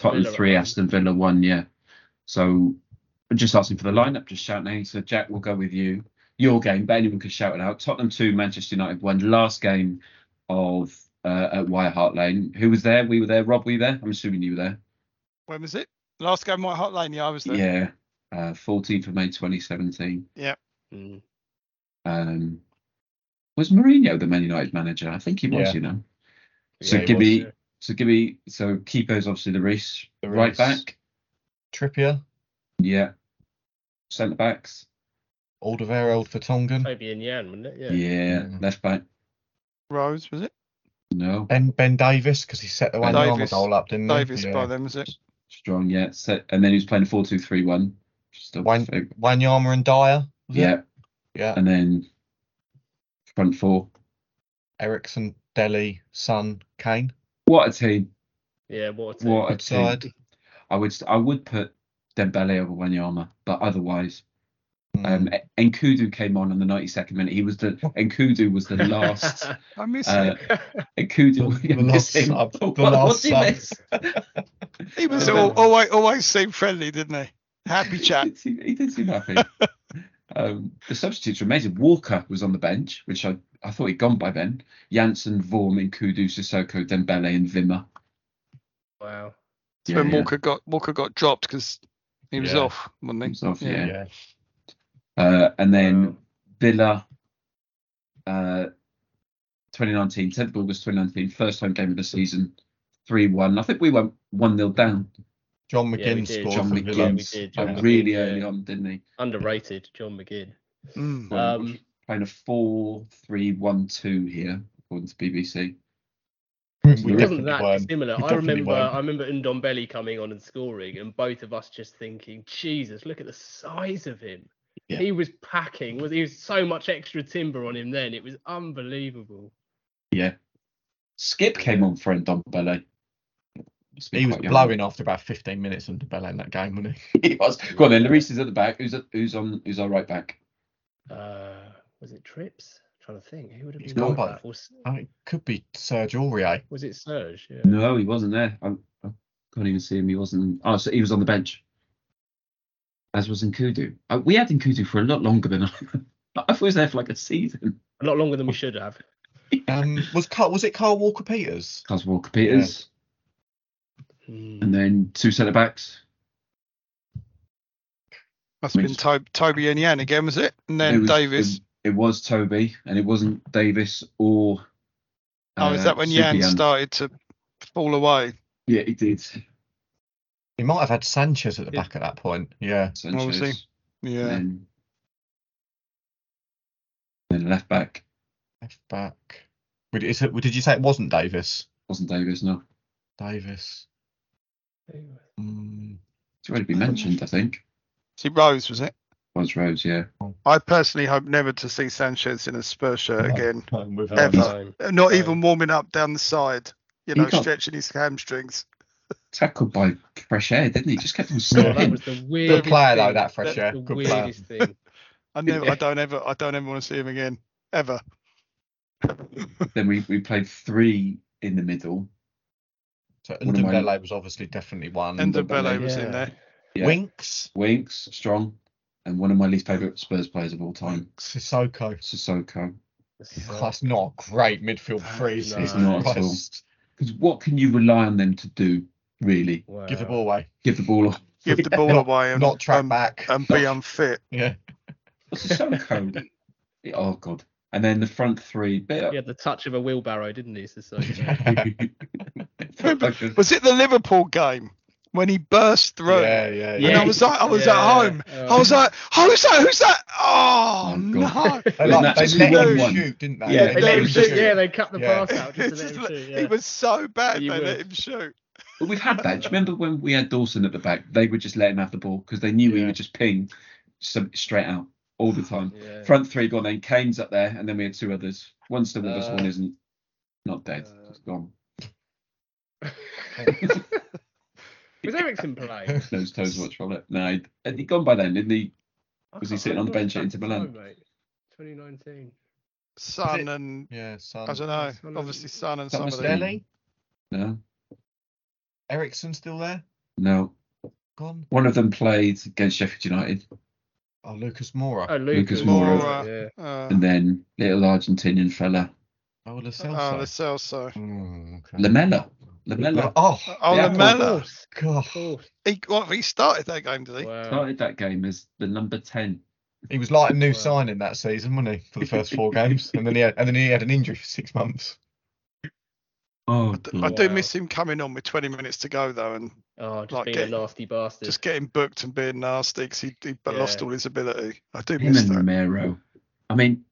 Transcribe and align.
Tottenham 0.00 0.24
Villa 0.24 0.34
three, 0.34 0.52
home. 0.54 0.60
Aston 0.60 0.88
Villa 0.88 1.12
one. 1.12 1.42
Yeah. 1.42 1.64
So 2.26 2.74
just 3.34 3.54
asking 3.54 3.76
for 3.76 3.84
the 3.84 3.90
lineup, 3.90 4.26
just 4.26 4.42
shout 4.42 4.64
names. 4.64 4.90
So 4.90 5.00
Jack, 5.00 5.28
we'll 5.30 5.40
go 5.40 5.54
with 5.54 5.72
you. 5.72 6.04
Your 6.38 6.58
game, 6.58 6.86
but 6.86 6.94
anyone 6.96 7.18
can 7.20 7.28
shout 7.30 7.54
it 7.54 7.60
out. 7.60 7.80
Tottenham 7.80 8.08
two, 8.08 8.32
Manchester 8.32 8.74
United 8.74 9.02
one. 9.02 9.18
Last 9.30 9.60
game 9.60 10.00
of 10.48 10.96
uh, 11.24 11.48
at 11.52 11.68
White 11.68 11.92
Hart 11.92 12.14
Lane. 12.14 12.54
Who 12.54 12.70
was 12.70 12.82
there? 12.82 13.04
We 13.04 13.20
were 13.20 13.26
there. 13.26 13.44
Rob, 13.44 13.66
were 13.66 13.72
you 13.72 13.78
there? 13.78 13.98
I'm 14.02 14.10
assuming 14.10 14.42
you 14.42 14.52
were 14.52 14.62
there. 14.62 14.78
When 15.46 15.60
was 15.60 15.74
it? 15.74 15.86
Last 16.18 16.46
game, 16.46 16.62
White 16.62 16.76
Hart 16.76 16.94
Lane. 16.94 17.12
Yeah, 17.12 17.26
I 17.26 17.30
was 17.30 17.44
there. 17.44 17.56
Yeah. 17.56 17.90
Uh, 18.32 18.52
14th 18.52 19.08
of 19.08 19.14
May 19.14 19.26
2017. 19.26 20.24
Mm. 20.94 21.20
Um, 22.06 22.60
was 23.56 23.70
Mourinho 23.70 24.18
the 24.18 24.26
Man 24.26 24.42
United 24.42 24.72
manager? 24.72 25.10
I 25.10 25.18
think 25.18 25.40
he 25.40 25.48
was. 25.48 25.68
Yeah. 25.68 25.72
You 25.74 25.80
know. 25.80 26.02
So 26.82 26.96
Yeah, 26.96 27.04
give 27.04 27.18
was, 27.18 27.26
me. 27.26 27.34
yeah. 27.42 27.50
So 27.80 27.94
give 27.94 28.06
me. 28.06 28.36
So 28.48 28.78
keeper's 28.84 29.26
obviously 29.26 29.52
the 29.52 29.60
race 29.60 30.06
The 30.22 30.30
Right 30.30 30.48
Reece. 30.50 30.58
back. 30.58 30.98
Trippier, 31.72 32.22
Yeah. 32.78 33.12
Centre 34.10 34.34
backs. 34.36 34.86
Alderweireld 35.62 36.28
Vertonghen, 36.28 36.84
Toby 36.84 37.12
and 37.12 37.22
Jan, 37.22 37.46
wasn't 37.46 37.66
it? 37.66 37.76
Yeah. 37.78 37.90
Yeah. 37.92 38.40
Mm. 38.42 38.62
Left 38.62 38.82
back. 38.82 39.02
Rose, 39.90 40.30
was 40.30 40.42
it? 40.42 40.52
No. 41.12 41.40
Ben 41.44 41.70
Ben 41.70 41.96
Davies 41.96 42.42
because 42.46 42.60
he 42.60 42.68
set 42.68 42.92
the 42.92 43.00
Ben 43.00 43.14
Wanyama 43.14 43.34
Davies. 43.36 43.50
goal 43.50 43.74
up, 43.74 43.88
didn't 43.88 44.08
he? 44.08 44.16
Davies 44.16 44.44
Yeah. 44.44 44.52
by 44.52 44.66
them, 44.66 44.84
was 44.84 44.96
it? 44.96 45.10
Strong. 45.48 45.90
Yeah. 45.90 46.10
Set, 46.12 46.44
and 46.50 46.62
then 46.64 46.70
he 46.70 46.76
was 46.76 46.84
playing 46.86 47.04
four 47.06 47.24
two 47.24 47.38
three 47.38 47.64
one. 47.64 47.96
Still. 48.32 48.62
Wan- 48.62 48.86
Wanyama 48.86 49.72
and 49.72 49.84
Dier. 49.84 50.26
was 50.48 50.56
it? 50.56 50.60
yeah. 50.60 50.80
Yeah. 51.34 51.54
And 51.56 51.66
then 51.66 52.06
front 53.36 53.54
four. 53.54 53.88
Eriksen, 54.80 55.34
Dele, 55.54 56.00
Son, 56.12 56.62
Kane. 56.78 57.12
What 57.50 57.68
a 57.68 57.72
team! 57.72 58.10
Yeah, 58.68 58.90
what 58.90 59.16
a 59.16 59.18
team. 59.18 59.32
What 59.32 59.52
a 59.52 59.56
team! 59.56 59.84
side. 59.84 60.04
I 60.70 60.76
would 60.76 60.94
I 61.08 61.16
would 61.16 61.44
put 61.44 61.74
Dembele 62.16 62.58
over 62.60 62.72
Wanyama, 62.72 63.28
but 63.44 63.60
otherwise, 63.60 64.22
um, 65.04 65.28
Mm. 65.28 65.40
Nkoudou 65.58 66.12
came 66.12 66.36
on 66.36 66.52
in 66.52 66.58
the 66.60 66.64
92nd 66.64 67.12
minute. 67.12 67.32
He 67.32 67.42
was 67.42 67.56
the 67.56 67.72
Nkoudou 67.72 68.52
was 68.52 68.66
the 68.66 68.76
last. 68.76 69.46
I 69.76 69.86
miss 69.86 70.06
uh, 70.08 70.36
it. 70.96 71.08
Nkoudou, 71.08 71.60
The- 71.60 71.68
yeah, 71.68 71.76
the 71.76 71.82
last 71.82 72.14
missing. 72.14 72.26
sub, 72.26 72.52
the 72.60 72.66
What- 72.66 72.92
last 72.92 73.04
what's 73.08 73.22
he 73.24 73.30
sub. 73.30 73.42
miss? 73.42 73.72
He 74.96 75.06
was 75.08 75.28
Uh, 75.28 75.36
al- 75.36 75.50
always 75.52 75.90
always 75.90 76.26
seemed 76.26 76.54
friendly, 76.54 76.90
didn't 76.92 77.24
he? 77.24 77.30
Happy 77.66 77.96
he, 77.96 78.02
chat. 78.04 78.24
did 78.26 78.38
seem, 78.38 78.60
he 78.62 78.74
did 78.74 78.92
seem 78.92 79.08
happy. 79.08 79.36
um, 80.36 80.72
the 80.88 80.94
substitutes 80.94 81.40
were 81.40 81.44
amazing. 81.46 81.74
Walker 81.74 82.24
was 82.28 82.42
on 82.44 82.52
the 82.52 82.58
bench, 82.58 83.02
which 83.06 83.24
I, 83.24 83.36
I 83.62 83.70
thought 83.70 83.86
he'd 83.86 83.98
gone 83.98 84.16
by 84.16 84.30
then. 84.30 84.62
Janssen, 84.92 85.42
Vorm, 85.42 85.76
Nkoudou, 85.90 86.24
Sissoko, 86.26 86.86
Dembele, 86.86 87.34
and 87.36 87.48
Wimmer. 87.48 87.84
wow. 89.00 89.34
That's 89.84 89.90
Yeah, 89.90 89.96
when 90.02 90.10
yeah. 90.10 90.16
Walker 90.16 90.38
got 90.38 90.60
Walker 90.66 90.92
got 90.92 91.14
dropped 91.14 91.42
because 91.48 91.80
he 92.30 92.40
was 92.40 92.52
Yeah. 92.52 92.60
off, 92.60 92.88
wasn't 93.02 93.22
he? 93.22 93.26
Himself, 93.28 93.62
Yeah. 93.62 93.86
yeah. 93.86 94.04
Uh, 95.16 95.50
and 95.58 95.72
then 95.72 96.04
Wow. 96.06 96.16
Villa, 96.60 97.06
uh, 98.26 98.66
2019, 99.72 100.30
10th 100.30 100.48
of 100.50 100.56
August 100.58 100.84
2019, 100.84 101.30
first 101.30 101.60
home 101.60 101.72
game 101.72 101.90
of 101.90 101.96
the 101.96 102.04
season, 102.04 102.52
3 103.06 103.26
1. 103.28 103.58
I 103.58 103.62
think 103.62 103.80
we 103.80 103.90
went 103.90 104.12
1 104.30 104.56
0 104.56 104.70
down. 104.70 105.10
John 105.68 105.86
McGinn 105.92 106.26
did. 106.26 106.40
scored 106.40 106.54
John 106.56 106.68
for 106.68 106.76
Yeah, 106.78 106.82
Villa. 106.92 107.10
McGinn, 107.12 107.30
did. 107.30 107.56
like, 107.56 107.66
John 107.76 107.82
really 107.84 108.16
early 108.16 108.40
yeah. 108.40 108.46
on, 108.46 108.64
didn't 108.64 108.86
he? 108.86 109.02
Underrated, 109.18 109.88
John 109.94 110.18
McGinn. 110.18 110.52
Mm. 110.96 111.32
Um, 111.32 111.78
Playing 112.10 112.22
a 112.22 112.26
4 112.26 113.06
3 113.24 113.52
1 113.52 113.86
2 113.86 114.26
here, 114.26 114.60
according 114.80 115.06
to 115.06 115.14
BBC. 115.14 115.76
We 116.82 117.12
it 117.12 117.20
wasn't 117.20 117.44
that 117.44 117.62
weren't. 117.62 117.86
dissimilar. 117.86 118.16
I 118.20 118.34
remember 118.34 118.64
weren't. 118.64 118.94
I 118.94 118.96
remember 118.96 119.30
Ndombele 119.30 119.88
coming 119.88 120.18
on 120.18 120.32
and 120.32 120.42
scoring, 120.42 120.98
and 120.98 121.14
both 121.14 121.44
of 121.44 121.52
us 121.52 121.70
just 121.70 121.94
thinking, 121.98 122.42
Jesus, 122.46 123.06
look 123.06 123.20
at 123.20 123.28
the 123.28 123.32
size 123.32 124.08
of 124.08 124.18
him. 124.18 124.48
Yeah. 124.88 124.98
He 124.98 125.12
was 125.12 125.28
packing. 125.40 125.98
Was 125.98 126.10
he 126.10 126.22
was 126.22 126.36
so 126.36 126.66
much 126.66 126.88
extra 126.88 127.22
timber 127.22 127.64
on 127.64 127.76
him 127.76 127.92
then? 127.92 128.12
It 128.12 128.24
was 128.24 128.34
unbelievable. 128.44 129.52
Yeah. 130.10 130.32
Skip 131.14 131.58
came 131.58 131.84
on 131.84 131.94
for 131.94 132.12
Ndombele. 132.12 132.82
He 133.54 133.62
was 133.94 134.08
quite 134.08 134.42
young. 134.42 134.50
blowing 134.50 134.80
after 134.80 135.04
about 135.04 135.20
15 135.20 135.62
minutes 135.62 135.88
under 135.88 136.06
Bella 136.06 136.30
in 136.30 136.38
that 136.38 136.50
game, 136.50 136.74
wasn't 136.74 136.98
he? 137.12 137.20
he 137.28 137.36
was. 137.36 137.56
Go 137.76 137.84
on 137.84 137.92
then. 137.92 138.02
Lloris 138.02 138.32
is 138.32 138.40
at 138.40 138.46
the 138.46 138.52
back. 138.52 138.78
Who's 138.78 138.94
at, 138.94 139.04
who's 139.12 139.36
on? 139.36 139.62
Who's 139.64 139.78
our 139.78 139.88
right 139.88 140.08
back? 140.08 140.40
Uh, 141.08 141.70
was 142.00 142.12
it 142.12 142.24
Trips? 142.24 142.80
trying 143.04 143.20
to 143.20 143.26
think. 143.28 143.52
Who 143.52 143.66
would 143.66 143.74
have 143.74 143.82
been 143.84 143.94
gone 143.94 144.14
right 144.14 144.42
by- 144.42 144.50
I 144.84 144.90
mean, 144.90 145.00
it 145.00 145.08
could 145.24 145.44
be 145.44 145.64
Serge 145.74 146.12
Aurier. 146.14 146.62
was 146.70 146.84
it 146.84 146.94
Serge? 146.96 147.46
Yeah. 147.50 147.60
No, 147.64 147.96
he 147.96 148.04
wasn't 148.04 148.32
there. 148.32 148.58
I, 148.62 148.68
I 149.04 149.10
can't 149.54 149.66
even 149.66 149.80
see 149.80 149.98
him. 149.98 150.08
He 150.08 150.16
wasn't. 150.16 150.60
Oh, 150.64 150.76
so 150.76 150.90
he 150.90 151.00
was 151.00 151.10
on 151.12 151.18
the 151.20 151.24
bench. 151.26 151.64
As 153.14 153.28
was 153.28 153.42
Nkoudou. 153.42 153.94
Uh, 154.10 154.20
we 154.24 154.34
had 154.36 154.48
Nkoudou 154.48 154.86
for 154.86 155.00
a 155.00 155.04
lot 155.04 155.22
longer 155.22 155.48
than 155.48 155.64
I. 155.64 155.70
I 156.36 156.42
thought 156.52 156.58
he 156.58 156.64
was 156.64 156.74
there 156.74 156.88
for 156.88 156.98
like 156.98 157.08
a 157.08 157.16
season. 157.16 157.80
A 158.02 158.04
lot 158.06 158.16
longer 158.18 158.36
than 158.36 158.46
we 158.46 158.52
should 158.52 158.74
have. 158.76 158.98
Um, 159.66 159.98
was 160.14 160.28
Carl, 160.28 160.52
was 160.52 160.62
it 160.62 160.74
Carl 160.74 160.96
Walker 160.96 161.24
Peters? 161.24 161.82
Carl 161.88 162.00
Walker 162.06 162.30
Peters, 162.30 162.86
Hmm. 164.24 164.58
and 164.62 164.72
then 164.72 165.10
two 165.12 165.32
centre 165.32 165.50
backs. 165.50 166.02
Must 168.62 168.76
have 168.76 168.84
been 168.86 168.94
to- 168.94 169.24
Toby 169.32 169.68
and 169.70 169.80
Jan 169.80 169.98
again, 169.98 170.24
was 170.26 170.36
it? 170.36 170.54
And 170.68 170.80
then 170.80 170.94
It 170.94 170.98
was- 171.00 171.08
Davies. 171.10 171.60
It, 171.84 171.90
it 171.90 171.94
was 171.94 172.20
Toby, 172.22 172.76
and 172.86 172.98
it 172.98 173.04
wasn't 173.04 173.50
Davies 173.52 174.04
or. 174.18 174.64
oh, 175.56 175.72
is 175.72 175.80
uh, 175.80 175.84
that 175.84 175.96
when 175.96 176.10
Yan 176.10 176.36
Subian. 176.36 176.50
started 176.50 176.90
to 176.92 177.10
fall 177.74 177.94
away? 177.94 178.32
Yeah, 178.66 178.82
he 178.82 178.94
did. 178.94 179.22
He 180.56 180.64
might 180.64 180.80
have 180.80 180.88
had 180.90 181.04
Sanchez 181.04 181.58
at 181.58 181.66
the 181.66 181.72
Yeah. 181.72 181.82
back 181.82 181.96
at 181.96 182.02
that 182.02 182.16
point. 182.16 182.52
Yeah. 182.60 182.90
Sanchez. 182.94 183.22
Obviously. 183.22 183.52
Yeah. 184.02 184.20
And 184.28 184.66
then, 187.30 187.40
then 187.40 187.48
left 187.48 187.68
back 187.68 188.04
Left 188.62 188.78
back. 188.88 189.42
Wait, 189.92 190.02
Is 190.02 190.20
it, 190.22 190.34
did 190.36 190.54
you 190.54 190.62
say 190.62 190.74
it 190.74 190.80
wasn't 190.80 191.10
Davies? 191.10 191.66
wasn't 191.88 192.10
Davies. 192.10 192.42
No, 192.42 192.62
Davies. 193.18 193.86
Mm, 195.40 195.96
it's 196.40 196.50
already 196.50 196.64
been 196.66 196.78
mentioned. 196.78 197.22
I 197.22 197.26
think 197.26 197.64
See, 198.18 198.28
Rose, 198.28 198.68
was 198.68 198.80
it? 198.80 198.94
Was 199.34 199.54
Rose. 199.54 199.84
Yeah. 199.84 200.04
I 200.44 200.58
personally 200.58 201.06
hope 201.06 201.24
never 201.24 201.52
to 201.52 201.68
see 201.68 201.88
Sanchez 201.88 202.48
in 202.48 202.56
a 202.56 202.62
Spurs 202.62 203.00
shirt 203.00 203.28
No. 203.28 203.34
again. 203.34 203.62
um, 203.72 203.98
Ever. 204.00 204.20
um, 204.20 204.32
Time. 204.32 204.74
Not 204.80 204.92
No. 204.94 205.12
even 205.12 205.40
warming 205.40 205.70
up 205.70 205.92
down 205.92 206.12
the 206.12 206.18
side, 206.18 206.72
you 207.06 207.14
know, 207.14 207.28
stretching 207.28 207.74
his 207.74 207.90
hamstrings. 207.90 208.66
Tackled 209.32 209.72
by 209.72 209.92
fresh 210.28 210.50
air, 210.52 210.68
didn't 210.68 210.88
he? 210.90 210.96
Just 210.96 211.14
kept 211.14 211.30
on 211.30 211.38
stopping. 211.40 211.74
that 211.74 211.90
was 211.90 212.00
the 212.02 212.24
weirdest 212.28 212.64
player, 212.68 212.96
though, 212.96 213.12
that 213.12 213.32
fresh 213.32 213.48
That's 213.54 213.58
air. 213.58 213.72
The 213.72 213.80
Good 213.80 214.04
player. 214.06 214.22
weirdest 214.24 214.46
thing. 214.46 214.76
I 215.34 215.40
never, 215.42 215.64
Yeah. 215.64 215.72
I 215.72 215.74
don't 215.76 215.98
ever, 215.98 216.20
I 216.26 216.34
don't 216.34 216.54
ever 216.56 216.66
want 216.66 216.82
to 216.82 216.88
see 216.88 216.98
him 216.98 217.06
again, 217.06 217.38
ever. 217.72 218.00
then 219.74 219.86
we, 219.86 220.04
we 220.08 220.20
played 220.20 220.48
three 220.48 221.18
in 221.42 221.54
the 221.56 221.62
middle. 221.62 222.08
so 223.22 223.36
One 223.42 223.56
of 223.64 223.84
my- 223.84 223.96
was 223.98 224.10
obviously 224.12 224.46
definitely 224.46 224.90
one. 224.90 225.20
And 225.20 225.32
Ndombele, 225.32 225.46
Dembele 225.46 225.80
was 225.80 225.96
in 225.96 226.10
there. 226.10 226.32
Yeah. 226.74 226.86
Winks. 226.86 227.50
Winks, 227.54 228.08
strong, 228.12 228.54
and 229.10 229.18
one 229.18 229.30
of 229.30 229.36
my 229.36 229.46
least 229.46 229.66
favourite 229.66 229.98
Spurs 229.98 230.28
players 230.28 230.52
of 230.52 230.62
all 230.62 230.72
time, 230.72 231.08
Sissoko. 231.18 231.98
Sissoko. 232.00 232.72
So- 233.22 233.60
That's 233.60 233.82
not 233.82 234.16
great 234.16 234.62
midfield 234.62 235.02
three. 235.16 235.44
No. 235.50 235.58
It's 235.62 235.74
not 235.74 236.06
at 236.06 236.16
all. 236.16 236.34
Because 236.96 237.12
what 237.14 237.40
can 237.40 237.58
you 237.58 237.70
rely 237.72 238.06
on 238.06 238.16
them 238.16 238.34
to 238.36 238.48
do, 238.48 238.84
really? 239.20 239.64
Give 239.88 239.98
the 239.98 240.06
ball 240.06 240.22
away. 240.22 240.48
Give 240.64 240.76
the 240.76 240.82
ball 240.84 241.08
off. 241.08 241.20
Give 241.44 241.62
the 241.62 241.70
ball 241.70 241.90
away 241.98 242.32
and, 242.32 242.40
Not 242.40 242.60
track 242.60 242.80
and, 242.80 242.88
back. 242.88 243.26
and 243.28 243.46
be 243.46 243.64
unfit. 243.64 244.20
yeah. 244.30 244.54
Sissoko. 245.34 246.24
oh, 246.94 247.12
God. 247.14 247.44
And 247.72 247.84
then 247.84 248.00
the 248.00 248.06
front 248.06 248.40
three. 248.40 248.80
Bit 248.80 249.10
He 249.10 249.16
had 249.16 249.26
the 249.26 249.34
touch 249.34 249.66
of 249.66 249.74
a 249.74 249.80
wheelbarrow, 249.80 250.32
didn't 250.32 250.56
he? 250.56 250.66
So, 250.66 250.96
Was 253.36 253.52
it 253.52 253.62
the 253.62 253.74
Liverpool 253.74 254.24
game 254.24 254.70
when 255.12 255.28
he 255.28 255.38
burst 255.38 255.96
through? 255.96 256.20
Yeah, 256.20 256.48
yeah, 256.48 256.74
And 256.74 256.82
yeah. 256.82 257.00
I 257.00 257.04
was 257.04 257.20
like, 257.20 257.40
I 257.40 257.44
was 257.44 257.66
Yeah. 257.66 257.72
at 257.72 257.94
home. 258.02 258.22
I 258.48 258.58
was 258.58 258.70
like, 258.70 258.92
who's 259.14 259.42
that? 259.42 259.60
Who's 259.62 259.78
that? 259.80 259.98
Oh, 260.20 260.92
Oh, 260.92 260.96
no. 260.96 261.20
God. 261.20 261.62
They, 261.64 261.72
Wasn't 261.86 262.02
like, 262.02 262.16
that 262.16 262.28
they 262.38 262.50
let 262.50 262.68
him 262.68 262.76
1-1? 262.78 262.92
shoot, 262.94 263.18
didn't 263.18 263.38
they? 263.40 263.54
Yeah, 263.54 263.66
they 263.66 263.74
they 263.74 263.80
let 263.80 263.98
him 263.98 264.04
let 264.04 264.12
shoot. 264.12 264.36
Yeah, 264.36 264.54
they 264.54 264.68
cut 264.68 264.92
the 264.92 265.00
Yeah. 265.00 265.24
pass 265.26 265.38
out 265.38 265.54
just 265.54 265.76
to 265.76 266.00
let 266.00 266.10
him 266.10 266.16
shoot. 266.16 266.28
Yeah. 266.28 266.38
He 266.40 266.46
was 266.46 266.64
so 266.66 267.08
bad 267.08 267.42
You 267.42 267.50
they 267.52 267.60
let 267.60 267.80
him 267.80 267.90
shoot. 267.90 268.34
But 268.78 268.88
we've 268.88 269.00
had 269.00 269.18
that. 269.22 269.40
Do 269.40 269.44
you 269.44 269.50
remember 269.50 269.74
when 269.74 270.00
we 270.00 270.12
had 270.12 270.28
Dawson 270.30 270.64
at 270.64 270.72
the 270.72 270.78
back? 270.78 271.04
They 271.12 271.26
would 271.26 271.40
just 271.40 271.56
let 271.56 271.70
him 271.70 271.78
have 271.78 271.90
the 271.90 271.98
ball 271.98 272.18
because 272.18 272.40
they 272.40 272.52
knew 272.52 272.72
we 272.72 272.84
would 272.84 272.94
just 272.94 273.12
ping 273.12 273.50
some 273.98 274.30
straight 274.34 274.64
out 274.66 274.86
all 275.18 275.32
the 275.32 275.42
time. 275.42 275.72
Yeah. 275.76 276.02
Front 276.04 276.28
three 276.28 276.48
gone, 276.48 276.62
then 276.62 276.80
Kane's 276.80 277.20
up 277.20 277.30
there, 277.30 277.54
and 277.58 277.68
then 277.68 277.76
we 277.76 277.84
had 277.84 277.92
two 277.94 278.12
others. 278.12 278.52
One's 278.70 278.90
still 278.90 279.02
with 279.02 279.12
us, 279.12 279.28
Uh, 279.28 279.32
one 279.34 279.44
isn't. 279.46 279.74
Not 280.46 280.64
dead, 280.64 280.86
uh, 280.88 281.08
just 281.08 281.24
gone. 281.26 281.50
was 285.04 285.14
Eriksen 285.14 285.54
playing? 285.54 286.02
Nose 286.12 286.32
toes 286.32 286.58
watch 286.58 286.76
from 286.76 286.92
it. 286.92 287.04
No, 287.08 287.32
he'd, 287.32 287.48
had 287.64 287.78
he 287.78 287.84
gone 287.84 288.04
by 288.04 288.14
then, 288.14 288.34
didn't 288.34 288.50
he? 288.50 288.72
Was 289.38 289.50
he 289.50 289.56
sitting 289.56 289.78
on 289.78 289.86
the 289.86 289.92
bench 289.92 290.16
at 290.16 290.24
Inter 290.24 290.38
Milan? 290.38 290.72
to 290.72 290.78
Mate. 290.80 290.98
2019. 291.56 292.32
Son 292.98 293.48
and 293.48 293.88
Yeah, 293.90 294.16
son. 294.18 294.50
I 294.50 294.54
don't 294.54 294.66
know. 294.66 294.92
Son 295.00 295.16
Obviously, 295.16 295.48
Son 295.48 295.80
and 295.80 295.90
That 295.90 295.96
some 295.96 296.08
of 296.08 296.18
them. 296.18 296.64
No, 297.30 297.58
Eriksen 298.90 299.34
still 299.34 299.58
there? 299.58 299.82
no. 300.18 300.52
Gone? 301.16 301.44
One 301.50 301.66
of 301.66 301.74
them 301.74 301.90
played 301.90 302.38
against 302.46 302.78
Sheffield 302.78 303.04
United, 303.04 303.46
Oh, 304.24 304.34
Lucas 304.34 304.70
Moura. 304.72 305.06
Oh, 305.08 305.16
Lucas, 305.16 305.60
Lucas 305.60 305.62
Moura. 305.62 306.50
Yeah. 306.58 306.64
Uh, 306.64 306.88
and 306.90 307.02
then 307.02 307.44
little 307.58 307.80
Argentinian 307.82 308.50
fella, 308.52 308.90
Oh, 309.46 309.54
Lo 309.54 309.62
oh, 309.66 309.70
Celso. 309.70 310.18
the 310.18 310.24
Celso. 310.24 310.92
Mm, 310.92 311.58
okay. 311.58 311.82
Lamela. 311.82 312.28
Lamela 312.66 313.12
Oh, 313.16 313.40
Oh, 313.60 313.76
Yeah, 313.76 313.86
Lamela. 313.86 314.40
course, 314.40 314.66
God. 314.74 315.06
of. 315.14 315.44
He, 315.64 315.80
well, 315.88 316.04
he 316.04 316.22
started 316.22 316.66
that 316.66 316.84
game, 316.84 317.04
did 317.04 317.18
he? 317.18 317.24
Wow. 317.26 317.42
started 317.44 317.78
that 317.78 317.96
game 317.96 318.24
as 318.24 318.46
the 318.58 318.66
number 318.66 318.98
10. 318.98 319.40
He 319.88 319.98
was 319.98 320.10
like 320.10 320.30
a 320.30 320.34
new 320.34 320.48
Wow. 320.48 320.52
signing 320.52 320.98
that 320.98 321.16
season, 321.16 321.56
wasn't 321.56 321.76
he? 321.76 321.88
For 321.90 322.00
the 322.00 322.06
first 322.06 322.34
four 322.34 322.50
games, 322.52 322.90
and 322.94 323.06
then 323.06 323.14
he 323.14 323.20
had, 323.22 323.34
and 323.38 323.48
then 323.48 323.54
he 323.54 323.68
had 323.68 323.82
an 323.82 323.90
injury 323.90 324.14
for 324.14 324.24
six 324.24 324.54
months. 324.54 324.96
Oh, 326.48 326.74
I 327.02 327.10
do 327.10 327.28
Wow. 327.28 327.34
miss 327.34 327.54
him 327.54 327.68
coming 327.68 328.00
on 328.00 328.12
with 328.12 328.24
20 328.24 328.48
minutes 328.48 328.78
to 328.78 328.88
go 328.88 329.12
though, 329.12 329.34
and 329.34 329.50
Oh, 329.78 330.02
just 330.02 330.12
Like 330.12 330.24
being 330.26 330.36
get- 330.36 330.48
a 330.48 330.50
nasty 330.50 330.84
bastard. 330.84 331.24
just 331.26 331.40
getting 331.40 331.66
booked 331.66 332.04
and 332.04 332.14
being 332.14 332.40
nasty 332.40 332.82
because 332.82 333.00
he, 333.00 333.16
he 333.22 333.34
lost 333.46 333.80
all 333.80 333.88
his 333.88 334.04
ability. 334.04 334.60
I 334.74 334.82
do 334.82 334.94
him 334.98 335.12
miss 335.12 335.22
and 335.22 335.30
that. 335.30 335.36
Romero. 335.36 335.98
I 336.50 336.54
mean, 336.54 336.84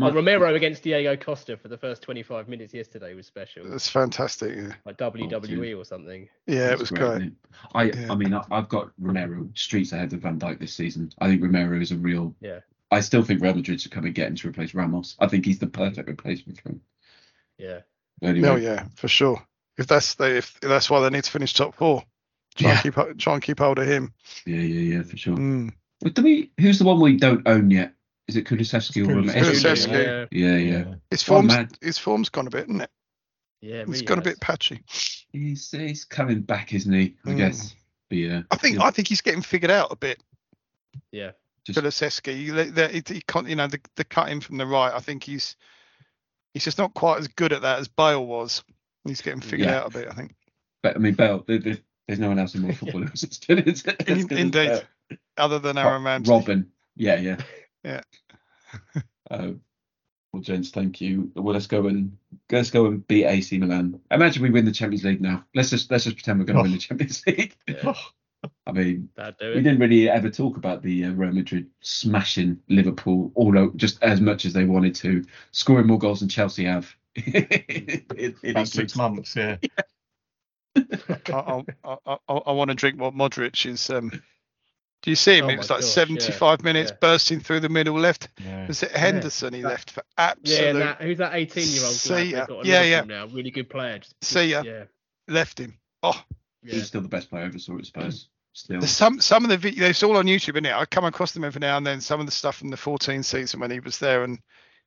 Oh, 0.00 0.04
my- 0.04 0.10
Romero 0.10 0.54
against 0.54 0.82
Diego 0.82 1.16
Costa 1.16 1.56
for 1.56 1.68
the 1.68 1.78
first 1.78 2.02
25 2.02 2.48
minutes 2.48 2.74
yesterday 2.74 3.14
was 3.14 3.26
special. 3.26 3.72
It's 3.72 3.88
fantastic. 3.88 4.56
Yeah, 4.56 4.72
Like 4.84 4.96
WWE 4.98 5.78
or 5.78 5.84
something. 5.84 6.28
yeah 6.46 6.72
it 6.72 6.78
was 6.78 6.90
great, 6.90 7.18
great. 7.18 7.32
I, 7.74 7.82
Yeah. 7.84 8.06
I 8.10 8.16
mean, 8.16 8.34
I, 8.34 8.42
I've 8.50 8.68
got 8.68 8.90
Romero 8.98 9.48
streets 9.54 9.92
ahead 9.92 10.12
of 10.12 10.20
Van 10.20 10.38
Dijk 10.38 10.58
this 10.58 10.74
season. 10.74 11.10
I 11.20 11.28
think 11.28 11.42
Romero 11.42 11.80
is 11.80 11.92
a 11.92 11.96
real. 11.96 12.34
Yeah. 12.40 12.60
I 12.90 13.00
still 13.00 13.22
think 13.22 13.40
Real 13.42 13.54
Madrid 13.54 13.80
should 13.80 13.90
come 13.92 14.04
and 14.04 14.14
get 14.14 14.28
him 14.28 14.36
to 14.36 14.48
replace 14.48 14.74
Ramos. 14.74 15.16
I 15.20 15.26
think 15.28 15.44
he's 15.44 15.58
the 15.58 15.66
perfect 15.66 16.08
replacement 16.08 16.60
for 16.60 16.70
him. 16.70 16.80
Yeah. 17.58 17.80
But 18.20 18.30
Anyway, 18.30 18.48
Oh 18.48 18.56
yeah, 18.56 18.84
for 18.96 19.08
sure. 19.08 19.44
If 19.78 19.86
that's 19.88 20.14
they, 20.16 20.38
if 20.38 20.58
that's 20.60 20.88
why 20.90 21.00
they 21.00 21.10
need 21.10 21.24
to 21.24 21.30
finish 21.30 21.54
top 21.54 21.74
four, 21.74 22.04
try 22.56 22.68
Yeah. 22.70 22.74
and 22.74 22.82
keep 22.82 23.18
try 23.18 23.34
and 23.34 23.42
keep 23.42 23.58
hold 23.60 23.78
of 23.78 23.86
him. 23.88 24.12
yeah, 24.46 24.56
yeah, 24.58 24.96
yeah, 24.96 25.02
for 25.02 25.16
sure. 25.16 25.36
Mm. 25.36 25.72
But 26.00 26.14
do 26.14 26.22
we? 26.22 26.50
Who's 26.60 26.78
the 26.78 26.84
one 26.84 27.00
we 27.00 27.16
don't 27.16 27.46
own 27.48 27.70
yet? 27.70 27.92
Is 28.28 28.36
it 28.36 28.46
Kulusevski 28.46 29.02
or 29.04 29.08
Kulusevski. 29.08 29.26
Romero? 29.26 29.32
Kulusevski. 29.52 30.28
Yeah. 30.32 30.48
Yeah, 30.48 30.56
yeah. 30.56 30.94
His 31.10 31.28
One 31.28 31.42
form's 31.48 31.48
man. 31.56 31.68
his 31.80 31.98
form's 31.98 32.28
gone 32.30 32.46
a 32.46 32.50
bit, 32.50 32.64
isn't 32.68 32.80
it? 32.80 32.90
Yeah. 33.60 33.80
It's 33.82 33.88
really 33.90 34.04
gone 34.04 34.18
a 34.18 34.22
bit 34.22 34.40
patchy. 34.40 34.82
He's 35.32 35.70
he's 35.70 36.04
coming 36.04 36.40
back, 36.42 36.72
isn't 36.72 36.92
he? 36.92 37.16
I 37.26 37.30
Mm. 37.30 37.36
guess. 37.36 37.74
But 38.08 38.18
yeah. 38.18 38.42
I 38.50 38.56
think 38.56 38.76
yeah, 38.78 38.84
I 38.84 38.90
think 38.90 39.08
he's 39.08 39.20
getting 39.20 39.42
figured 39.42 39.70
out 39.70 39.88
a 39.92 39.96
bit. 39.96 40.22
Yeah. 41.12 41.32
just, 41.64 41.78
Kulusevski, 41.78 42.38
you, 42.38 42.54
he, 42.54 43.02
he 43.14 43.20
can't, 43.22 43.48
you 43.48 43.56
know, 43.56 43.66
the, 43.66 43.80
the 43.96 44.04
cutting 44.04 44.40
from 44.40 44.58
the 44.58 44.66
right. 44.66 44.92
I 44.94 45.00
think 45.00 45.24
he's 45.24 45.56
he's 46.52 46.64
just 46.64 46.78
not 46.78 46.94
quite 46.94 47.18
as 47.18 47.28
good 47.28 47.52
at 47.52 47.62
that 47.62 47.78
as 47.78 47.88
Bale 47.88 48.24
was. 48.24 48.62
He's 49.04 49.20
getting 49.20 49.40
figured 49.40 49.68
Yeah. 49.68 49.80
out 49.80 49.86
a 49.94 49.98
bit, 49.98 50.08
I 50.10 50.14
think. 50.14 50.34
but 50.82 50.96
I 50.96 50.98
mean, 50.98 51.14
Bale, 51.14 51.44
There, 51.46 51.58
there- 51.58 51.78
there's 52.06 52.18
no 52.20 52.28
one 52.28 52.38
else 52.38 52.54
in 52.54 52.62
world 52.62 52.76
football 52.78 53.02
who's 53.02 53.24
as 53.24 53.38
good 53.38 53.66
as, 53.66 53.82
as 53.86 53.94
In- 54.06 54.26
good 54.26 54.32
as 54.38 54.44
indeed. 54.44 54.52
Bale. 54.68 55.18
Other 55.38 55.58
than 55.58 55.76
Ro- 55.76 55.82
Aaron 55.82 56.04
Ramsey. 56.04 56.30
Robin. 56.30 56.70
Yeah, 56.96 57.16
yeah. 57.18 57.36
Yeah. 57.84 58.00
uh, 59.30 59.52
well, 60.32 60.42
gents, 60.42 60.70
thank 60.70 61.00
you. 61.00 61.30
Well, 61.36 61.54
let's 61.54 61.68
go 61.68 61.86
and 61.86 62.16
let's 62.50 62.70
go 62.70 62.86
and 62.86 63.06
beat 63.06 63.26
AC 63.26 63.56
Milan. 63.58 64.00
Imagine 64.10 64.42
we 64.42 64.50
win 64.50 64.64
the 64.64 64.72
Champions 64.72 65.04
League 65.04 65.20
now. 65.20 65.44
Let's 65.54 65.70
just 65.70 65.90
let's 65.90 66.04
just 66.04 66.16
pretend 66.16 66.40
we're 66.40 66.46
going 66.46 66.56
to 66.56 66.62
win 66.62 66.72
the 66.72 66.78
Champions 66.78 67.24
League. 67.26 67.56
Yeah, 67.68 67.94
I 68.66 68.72
mean, 68.72 69.08
we 69.16 69.54
didn't 69.54 69.78
really 69.78 70.08
ever 70.08 70.30
talk 70.30 70.56
about 70.56 70.82
the 70.82 71.04
uh, 71.04 71.12
Real 71.12 71.32
Madrid 71.32 71.68
smashing 71.80 72.58
Liverpool, 72.68 73.32
although 73.36 73.70
just 73.76 74.02
as 74.02 74.20
much 74.20 74.44
as 74.44 74.52
they 74.52 74.64
wanted 74.64 74.94
to, 74.96 75.24
scoring 75.52 75.86
more 75.86 75.98
goals 75.98 76.20
than 76.20 76.28
Chelsea 76.28 76.64
have. 76.64 76.94
in, 77.16 78.34
in 78.42 78.66
six 78.66 78.96
months, 78.96 79.36
yeah. 79.36 79.56
I, 80.76 80.82
I, 81.32 81.62
I, 81.84 81.96
I, 82.28 82.34
I 82.34 82.52
want 82.52 82.70
to 82.70 82.74
drink 82.74 82.98
what 83.00 83.14
Modric 83.14 83.66
is. 83.66 83.88
Um, 83.88 84.10
do 85.04 85.10
you 85.10 85.16
see 85.16 85.36
him? 85.36 85.44
Oh 85.44 85.48
it 85.50 85.58
was 85.58 85.68
like 85.68 85.80
gosh, 85.82 85.90
75 85.90 86.64
minutes 86.64 86.90
yeah. 86.90 86.96
bursting 86.98 87.40
through 87.40 87.60
the 87.60 87.68
middle 87.68 87.94
left. 87.94 88.28
yeah. 88.42 88.66
Was 88.66 88.82
it 88.82 88.90
Henderson 88.92 89.52
he 89.52 89.60
That- 89.60 89.68
left 89.68 89.90
for 89.90 90.02
absolute? 90.16 90.60
and 90.70 90.80
that, 90.80 91.02
who's 91.02 91.18
that 91.18 91.34
18 91.34 91.68
year 91.68 91.84
old 91.84 91.92
See 91.92 92.24
ya. 92.32 92.46
got 92.46 92.64
Yeah, 92.64 92.82
yeah. 92.82 93.02
Now? 93.02 93.26
Really 93.26 93.50
good 93.50 93.68
player. 93.68 93.98
Just, 93.98 94.14
See 94.24 94.46
ya. 94.46 94.62
Yeah. 94.64 94.84
Left 95.28 95.60
him. 95.60 95.76
Oh, 96.02 96.24
yeah. 96.62 96.72
He's 96.74 96.86
still 96.86 97.02
the 97.02 97.08
best 97.08 97.28
player 97.28 97.42
I 97.42 97.46
ever 97.46 97.58
saw 97.58 97.76
at 97.78 97.84
Spurs. 97.84 98.28
Still. 98.56 98.78
there's 98.78 98.92
some 98.92 99.20
some 99.20 99.44
of 99.44 99.50
the 99.50 99.58
videos 99.58 99.90
it's 99.90 100.02
all 100.04 100.16
on 100.16 100.26
YouTube, 100.26 100.54
isn't 100.54 100.66
it? 100.66 100.72
I 100.72 100.86
come 100.86 101.04
across 101.04 101.32
them 101.32 101.42
every 101.44 101.58
now 101.58 101.76
and 101.76 101.84
then. 101.86 102.00
Some 102.00 102.20
of 102.20 102.26
the 102.26 102.32
stuff 102.32 102.56
from 102.56 102.70
the 102.70 102.76
14 102.76 103.22
season 103.24 103.58
when 103.60 103.70
he 103.72 103.80
was 103.80 103.98
there, 103.98 104.22
and 104.22 104.38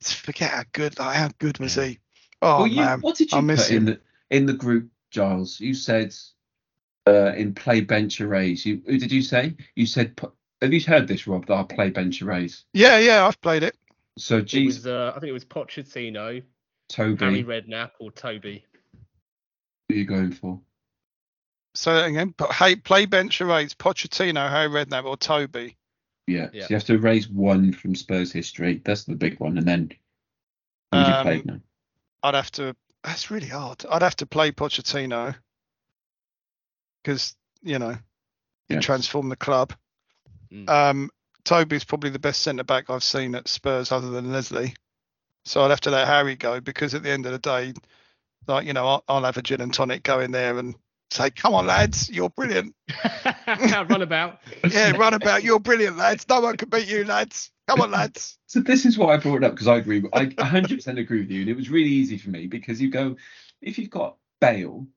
forget 0.02 0.52
how 0.52 0.64
good. 0.72 0.98
Like, 0.98 1.18
how 1.18 1.30
good 1.38 1.60
was 1.60 1.76
he? 1.76 2.00
Oh 2.42 2.60
well, 2.60 2.68
you, 2.68 2.78
man, 2.78 3.02
what 3.02 3.18
did 3.18 3.34
I 3.34 3.42
miss 3.42 3.68
put 3.68 3.72
in 3.72 3.78
him. 3.78 3.86
the 3.86 4.00
in 4.36 4.46
the 4.46 4.54
group, 4.54 4.90
Giles? 5.12 5.60
You 5.60 5.74
said 5.74 6.14
uh, 7.08 7.34
in 7.36 7.54
play 7.54 7.82
bench 7.82 8.20
arrays. 8.22 8.66
You 8.66 8.82
who 8.86 8.98
did 8.98 9.12
you 9.12 9.22
say? 9.22 9.56
You 9.76 9.86
said. 9.86 10.20
Have 10.62 10.74
you 10.74 10.82
heard 10.82 11.08
this, 11.08 11.28
Rob? 11.28 11.46
That 11.46 11.54
I 11.54 11.64
play 11.64 11.90
bench 11.92 12.22
arrays. 12.22 12.66
Yeah, 12.74 12.98
yeah, 12.98 13.26
I've 13.26 13.40
played 13.42 13.62
it. 13.64 13.78
So, 14.18 14.38
It 14.38 14.46
geez, 14.46 14.78
was, 14.78 14.88
uh, 14.88 15.14
I 15.16 15.20
think 15.20 15.30
it 15.30 15.34
was 15.34 15.46
Pochettino, 15.46 16.42
Toby, 16.90 17.26
Harry 17.26 17.44
Redknapp, 17.44 17.92
or 18.00 18.12
Toby. 18.12 18.66
Who 19.88 19.96
are 19.96 19.98
you 20.00 20.06
going 20.06 20.32
for? 20.32 20.60
So 21.76 22.04
again, 22.04 22.34
but 22.36 22.52
hey, 22.52 22.76
play 22.76 23.06
bench 23.06 23.40
arrays, 23.40 23.76
Pochettino, 23.76 24.50
Harry 24.50 24.68
Redknapp, 24.70 25.06
or 25.06 25.16
Toby. 25.16 25.78
Yeah. 26.26 26.50
Yeah. 26.52 26.64
So 26.64 26.68
you 26.70 26.76
have 26.76 26.86
to 26.86 26.94
erase 26.96 27.30
one 27.30 27.72
from 27.72 27.94
Spurs 27.94 28.32
history. 28.32 28.82
That's 28.84 29.04
the 29.04 29.16
big 29.16 29.40
one, 29.40 29.60
and 29.60 29.68
then 29.68 29.92
who 30.92 30.98
would 30.98 31.08
you 31.08 31.14
Um, 31.14 31.24
play 31.24 31.42
now? 31.46 31.60
I'd 32.24 32.34
have 32.34 32.52
to. 32.54 32.76
That's 33.04 33.30
really 33.30 33.48
hard. 33.48 33.86
I'd 33.88 34.02
have 34.02 34.16
to 34.18 34.26
play 34.26 34.52
Pochettino 34.52 35.36
because 37.08 37.38
you 37.64 37.80
know 37.80 37.98
he 38.68 38.76
Yeah. 38.76 38.82
transformed 38.82 39.32
the 39.32 39.38
club. 39.38 39.74
Mm. 40.52 40.70
Um, 40.70 41.10
Toby's 41.46 41.86
probably 41.86 42.10
the 42.10 42.20
best 42.20 42.42
centre 42.42 42.66
back 42.66 42.90
I've 42.90 43.04
seen 43.04 43.34
at 43.36 43.48
Spurs, 43.48 43.94
other 43.94 44.10
than 44.10 44.34
Ledley. 44.34 44.76
So 45.46 45.64
I'd 45.64 45.70
have 45.70 45.82
to 45.82 45.92
let 45.92 46.08
Harry 46.08 46.36
go 46.36 46.60
because 46.60 46.94
at 46.94 47.04
the 47.04 47.10
end 47.10 47.26
of 47.26 47.32
the 47.32 47.40
day, 47.40 47.74
like 48.48 48.66
you 48.66 48.74
know, 48.74 48.86
I'll, 48.86 49.04
I'll 49.08 49.24
have 49.24 49.38
a 49.38 49.42
gin 49.42 49.62
and 49.62 49.74
tonic 49.74 50.04
go 50.04 50.20
in 50.20 50.32
there 50.32 50.58
and 50.58 50.76
say, 51.12 51.30
"Come 51.30 51.54
on, 51.54 51.66
lads, 51.66 52.10
you're 52.10 52.30
brilliant. 52.30 52.76
Run 53.48 54.02
about. 54.02 54.42
Yeah, 54.70 54.92
run 54.98 55.14
about, 55.14 55.44
you're 55.44 55.62
brilliant, 55.62 55.96
lads. 55.96 56.28
No 56.28 56.42
one 56.42 56.58
can 56.58 56.68
beat 56.68 56.90
you, 56.90 57.06
lads. 57.06 57.52
Come 57.70 57.80
on, 57.82 57.92
lads." 57.92 58.38
So 58.50 58.62
this 58.62 58.86
is 58.86 58.98
why 58.98 59.14
I 59.14 59.18
brought 59.18 59.44
it 59.44 59.44
up 59.44 59.52
because 59.52 59.68
I 59.68 59.76
agree. 59.76 60.02
I 60.14 60.28
100% 60.28 60.98
agree 60.98 61.20
with 61.20 61.30
you, 61.30 61.42
and 61.42 61.50
it 61.50 61.58
was 61.58 61.70
really 61.70 61.90
easy 61.90 62.18
for 62.18 62.30
me 62.30 62.48
because 62.48 62.80
you 62.80 62.90
go, 62.90 63.18
if 63.62 63.78
you've 63.78 63.90
got 63.90 64.16
Bale, 64.40 64.88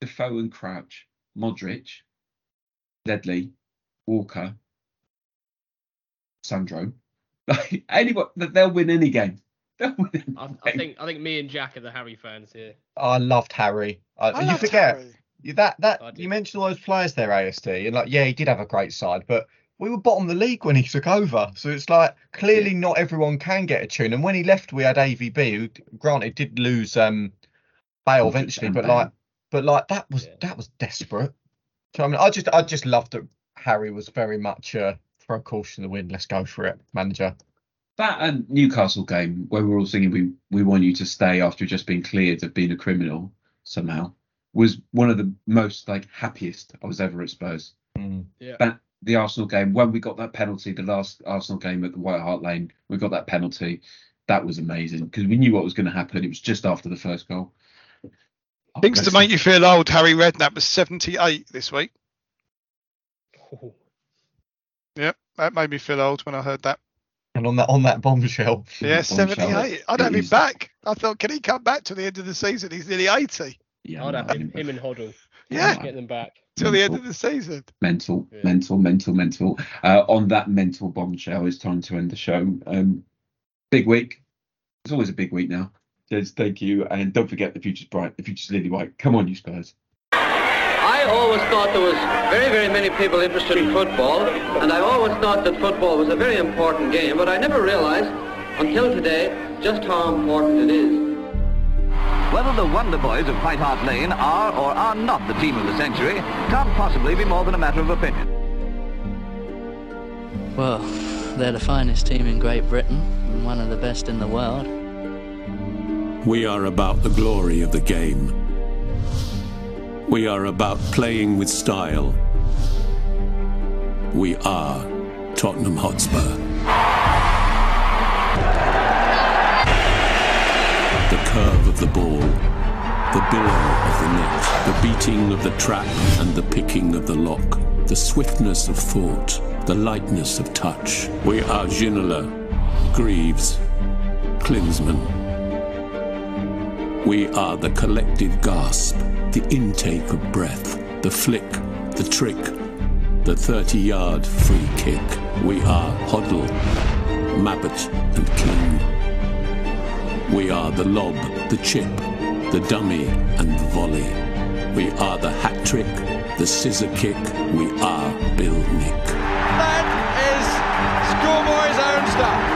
Defoe, 0.00 0.38
and 0.38 0.50
Crouch, 0.50 1.05
Modric, 1.36 1.88
Ledley, 3.04 3.50
Walker, 4.06 4.54
Sandro, 6.42 6.92
like 7.48 7.84
anyone, 7.88 8.26
they'll 8.36 8.70
win 8.70 8.90
any 8.90 9.10
game. 9.10 9.40
They'll 9.78 9.94
win 9.98 10.10
any 10.14 10.36
I, 10.38 10.48
I 10.64 10.70
think 10.70 10.96
I 10.98 11.04
think 11.04 11.20
me 11.20 11.38
and 11.38 11.50
Jack 11.50 11.76
are 11.76 11.80
the 11.80 11.90
Harry 11.90 12.16
fans 12.16 12.50
here. 12.50 12.72
I 12.96 13.18
loved 13.18 13.52
Harry. 13.52 14.00
I, 14.18 14.30
I 14.30 14.40
you 14.40 14.46
loved 14.46 14.60
forget 14.60 14.96
Harry. 14.96 15.54
that 15.54 15.78
that 15.80 16.18
you 16.18 16.30
mentioned 16.30 16.62
all 16.62 16.68
those 16.70 16.80
players 16.80 17.12
there, 17.12 17.28
ASD, 17.28 17.84
and 17.84 17.94
like 17.94 18.08
yeah, 18.08 18.24
he 18.24 18.32
did 18.32 18.48
have 18.48 18.58
a 18.58 18.64
great 18.64 18.94
side, 18.94 19.24
but 19.26 19.46
we 19.78 19.90
were 19.90 19.98
bottom 19.98 20.22
of 20.22 20.28
the 20.28 20.46
league 20.46 20.64
when 20.64 20.76
he 20.76 20.82
took 20.82 21.06
over. 21.06 21.50
So 21.56 21.68
it's 21.68 21.90
like 21.90 22.16
clearly 22.32 22.72
not 22.72 22.96
everyone 22.96 23.38
can 23.38 23.66
get 23.66 23.82
a 23.82 23.86
tune. 23.86 24.14
And 24.14 24.22
when 24.22 24.34
he 24.34 24.42
left, 24.42 24.72
we 24.72 24.82
had 24.82 24.96
AVB, 24.96 25.56
who 25.56 25.68
granted 25.98 26.34
did 26.34 26.58
lose 26.58 26.96
um 26.96 27.32
Bale 28.06 28.28
eventually, 28.28 28.70
but 28.70 28.86
like 28.86 29.10
but 29.50 29.64
like 29.64 29.88
that 29.88 30.10
was 30.10 30.26
Yeah. 30.26 30.34
that 30.40 30.56
was 30.56 30.68
desperate. 30.78 31.32
So 31.96 32.04
I 32.04 32.06
mean, 32.08 32.16
I 32.16 32.30
just 32.30 32.48
I 32.52 32.62
just 32.62 32.86
loved 32.86 33.12
that 33.12 33.26
Harry 33.56 33.90
was 33.90 34.08
very 34.08 34.38
much 34.38 34.74
uh, 34.74 34.94
throw 35.20 35.40
caution 35.40 35.82
to 35.82 35.88
the 35.88 35.92
wind. 35.92 36.12
Let's 36.12 36.26
go 36.26 36.44
for 36.44 36.66
it, 36.66 36.80
manager. 36.92 37.34
That 37.96 38.18
and 38.20 38.48
Newcastle 38.50 39.04
game 39.04 39.46
where 39.48 39.64
we're 39.64 39.78
all 39.78 39.86
singing 39.86 40.10
we 40.10 40.32
we 40.50 40.62
want 40.62 40.82
you 40.82 40.94
to 40.94 41.06
stay 41.06 41.40
after 41.40 41.64
just 41.64 41.86
being 41.86 42.02
cleared 42.02 42.42
of 42.42 42.52
being 42.52 42.72
a 42.72 42.76
criminal 42.76 43.32
somehow 43.64 44.12
was 44.52 44.78
one 44.92 45.10
of 45.10 45.18
the 45.18 45.32
most 45.46 45.88
like 45.88 46.08
happiest 46.10 46.74
I 46.82 46.86
was 46.86 47.00
ever 47.00 47.22
at 47.22 47.30
Spurs. 47.30 47.72
Yeah. 48.38 48.56
That 48.58 48.78
the 49.02 49.16
Arsenal 49.16 49.46
game 49.46 49.72
when 49.72 49.92
we 49.92 50.00
got 50.00 50.16
that 50.18 50.32
penalty, 50.32 50.72
the 50.72 50.82
last 50.82 51.22
Arsenal 51.26 51.58
game 51.58 51.84
at 51.84 51.92
the 51.92 51.98
White 51.98 52.20
Hart 52.20 52.42
Lane, 52.42 52.72
we 52.88 52.96
got 52.96 53.10
that 53.12 53.26
penalty. 53.26 53.80
That 54.28 54.44
was 54.44 54.58
amazing 54.58 55.06
because 55.06 55.24
we 55.26 55.36
knew 55.36 55.52
what 55.52 55.64
was 55.64 55.74
going 55.74 55.86
to 55.86 55.92
happen. 55.92 56.24
It 56.24 56.28
was 56.28 56.40
just 56.40 56.66
after 56.66 56.88
the 56.88 56.96
first 56.96 57.28
goal. 57.28 57.52
Oh, 58.76 58.80
Things 58.80 59.02
to 59.02 59.10
make 59.10 59.30
you 59.30 59.38
feel 59.38 59.64
old. 59.64 59.88
Harry 59.88 60.12
Redknapp 60.12 60.54
was 60.54 60.64
78 60.64 61.46
this 61.50 61.72
week. 61.72 61.92
Oh, 63.52 63.72
That 64.96 65.54
made 65.54 65.70
me 65.70 65.78
feel 65.78 66.00
old 66.00 66.22
when 66.22 66.34
I 66.34 66.42
heard 66.42 66.62
that. 66.62 66.78
And 67.34 67.46
on 67.46 67.56
that 67.56 67.68
on 67.68 67.82
that 67.82 68.00
bombshell, 68.00 68.64
Yeah, 68.80 69.02
78. 69.02 69.82
I'd 69.88 70.00
It 70.00 70.02
have 70.02 70.14
him 70.14 70.20
is- 70.20 70.30
back. 70.30 70.70
I 70.84 70.94
thought, 70.94 71.18
can 71.18 71.30
he 71.30 71.40
come 71.40 71.62
back 71.62 71.84
to 71.84 71.94
the 71.94 72.04
end 72.04 72.18
of 72.18 72.24
the 72.26 72.34
season? 72.34 72.70
He's 72.70 72.88
nearly 72.88 73.08
80 73.08 73.58
Yeah, 73.84 74.04
I'd 74.06 74.14
have 74.14 74.30
him, 74.30 74.50
him 74.52 74.68
and 74.70 74.78
Hoddle. 74.78 75.12
Yeah. 75.50 75.76
Get 75.80 75.94
them 75.94 76.06
back. 76.08 76.32
till 76.56 76.72
the 76.72 76.82
end 76.82 76.94
of 76.96 77.04
the 77.04 77.14
season. 77.14 77.62
mental, 77.80 78.26
Yeah. 78.32 78.40
mental, 78.42 78.78
mental, 78.78 79.14
mental. 79.14 79.58
Uh, 79.84 80.02
on 80.08 80.26
that 80.28 80.50
mental 80.50 80.88
bombshell, 80.88 81.46
it's 81.46 81.58
time 81.58 81.80
to 81.82 81.96
end 81.96 82.10
the 82.10 82.16
show. 82.16 82.58
Um, 82.66 83.04
big 83.70 83.86
week. 83.86 84.22
It's 84.84 84.92
always 84.92 85.08
a 85.08 85.12
big 85.12 85.30
week 85.32 85.48
now. 85.50 85.70
Jez, 86.10 86.30
thank 86.30 86.62
you, 86.62 86.84
and 86.86 87.12
don't 87.12 87.28
forget 87.28 87.52
the 87.52 87.58
future's 87.58 87.88
bright. 87.88 88.16
The 88.16 88.22
future's 88.22 88.50
lily 88.52 88.70
white. 88.70 88.96
Come 88.96 89.16
on, 89.16 89.26
you 89.26 89.34
Spurs. 89.34 89.74
I 90.12 91.02
always 91.08 91.40
thought 91.50 91.72
there 91.72 91.82
was 91.82 91.94
very, 92.30 92.48
very 92.48 92.68
many 92.68 92.90
people 92.96 93.18
interested 93.18 93.58
in 93.58 93.72
football, 93.72 94.20
and 94.20 94.72
I 94.72 94.78
always 94.78 95.12
thought 95.14 95.44
that 95.44 95.58
football 95.58 95.98
was 95.98 96.08
a 96.08 96.16
very 96.16 96.36
important 96.36 96.92
game, 96.92 97.16
but 97.16 97.28
I 97.28 97.38
never 97.38 97.60
realized 97.60 98.08
until 98.60 98.94
today 98.94 99.36
just 99.60 99.82
how 99.82 100.14
important 100.14 100.70
it 100.70 100.70
is. 100.70 101.06
Whether 102.32 102.52
the 102.54 102.66
Wonder 102.66 102.98
Boys 102.98 103.26
of 103.28 103.34
White 103.42 103.58
Hart 103.58 103.84
Lane 103.84 104.12
are 104.12 104.52
or 104.52 104.70
are 104.70 104.94
not 104.94 105.26
the 105.26 105.34
team 105.34 105.56
of 105.56 105.66
the 105.66 105.76
century 105.76 106.14
can't 106.50 106.70
possibly 106.74 107.16
be 107.16 107.24
more 107.24 107.44
than 107.44 107.54
a 107.54 107.58
matter 107.58 107.80
of 107.80 107.90
opinion. 107.90 108.28
Well, 110.56 110.78
they're 111.36 111.52
the 111.52 111.60
finest 111.60 112.06
team 112.06 112.26
in 112.26 112.38
Great 112.38 112.68
Britain 112.68 113.00
and 113.30 113.44
one 113.44 113.60
of 113.60 113.70
the 113.70 113.76
best 113.76 114.08
in 114.08 114.20
the 114.20 114.26
world. 114.26 114.75
We 116.26 116.44
are 116.44 116.64
about 116.64 117.04
the 117.04 117.10
glory 117.10 117.60
of 117.60 117.70
the 117.70 117.80
game. 117.80 118.34
We 120.08 120.26
are 120.26 120.46
about 120.46 120.78
playing 120.90 121.38
with 121.38 121.48
style. 121.48 122.12
We 124.12 124.34
are 124.38 124.82
Tottenham 125.36 125.76
Hotspur. 125.76 126.36
The 131.10 131.22
curve 131.30 131.68
of 131.68 131.78
the 131.78 131.86
ball, 131.86 132.18
the 132.18 133.24
billow 133.30 133.60
of 133.86 134.00
the 134.00 134.08
net, 134.12 134.66
the 134.66 134.78
beating 134.82 135.32
of 135.32 135.44
the 135.44 135.56
trap 135.58 135.86
and 136.18 136.34
the 136.34 136.42
picking 136.42 136.96
of 136.96 137.06
the 137.06 137.14
lock, 137.14 137.60
the 137.86 137.94
swiftness 137.94 138.66
of 138.66 138.76
thought, 138.76 139.40
the 139.66 139.76
lightness 139.76 140.40
of 140.40 140.52
touch. 140.52 141.06
We 141.24 141.42
are 141.42 141.66
Ginola, 141.66 142.26
Greaves, 142.96 143.60
Klinsmann. 144.40 145.15
We 147.06 147.28
are 147.28 147.56
the 147.56 147.70
collective 147.70 148.42
gasp, 148.42 148.98
the 149.30 149.46
intake 149.50 150.10
of 150.10 150.32
breath, 150.32 150.76
the 151.02 151.10
flick, 151.10 151.48
the 151.92 152.02
trick, 152.02 152.34
the 153.24 153.36
30 153.36 153.78
yard 153.78 154.26
free 154.26 154.68
kick. 154.76 155.00
We 155.44 155.60
are 155.62 155.96
Hoddle, 156.08 156.48
Mabbutt, 157.38 157.92
and 158.16 158.26
King. 158.36 160.34
We 160.34 160.50
are 160.50 160.72
the 160.72 160.84
lob, 160.84 161.14
the 161.48 161.58
chip, 161.58 161.96
the 162.50 162.66
dummy, 162.68 163.06
and 163.38 163.56
the 163.56 163.64
volley. 163.68 164.10
We 164.74 164.90
are 164.98 165.16
the 165.16 165.30
hat 165.30 165.64
trick, 165.64 165.86
the 166.38 166.46
scissor 166.46 166.92
kick. 166.96 167.16
We 167.54 167.70
are 167.82 168.10
Bill 168.36 168.58
Nick. 168.80 169.04
That 169.62 169.86
is 170.34 170.44
schoolboy's 171.14 171.78
own 171.86 172.04
stuff. 172.10 172.55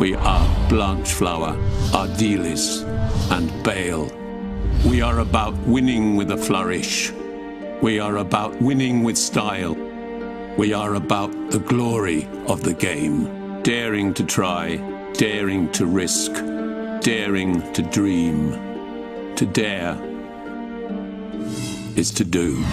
We 0.00 0.14
are 0.14 0.68
Blanchflower, 0.70 1.58
Ardiles, 1.92 2.84
and 3.30 3.62
Bale. 3.62 4.10
We 4.86 5.02
are 5.02 5.18
about 5.18 5.52
winning 5.66 6.16
with 6.16 6.30
a 6.30 6.38
flourish. 6.38 7.12
We 7.82 8.00
are 8.00 8.16
about 8.16 8.62
winning 8.62 9.02
with 9.02 9.18
style. 9.18 9.74
We 10.56 10.72
are 10.72 10.94
about 10.94 11.50
the 11.50 11.58
glory 11.58 12.26
of 12.46 12.62
the 12.62 12.72
game. 12.72 13.60
Daring 13.62 14.14
to 14.14 14.24
try, 14.24 14.76
daring 15.18 15.70
to 15.72 15.84
risk, 15.84 16.32
daring 17.02 17.70
to 17.74 17.82
dream. 17.82 18.52
To 19.36 19.44
dare 19.44 19.98
is 21.94 22.10
to 22.12 22.24
do. 22.24 22.64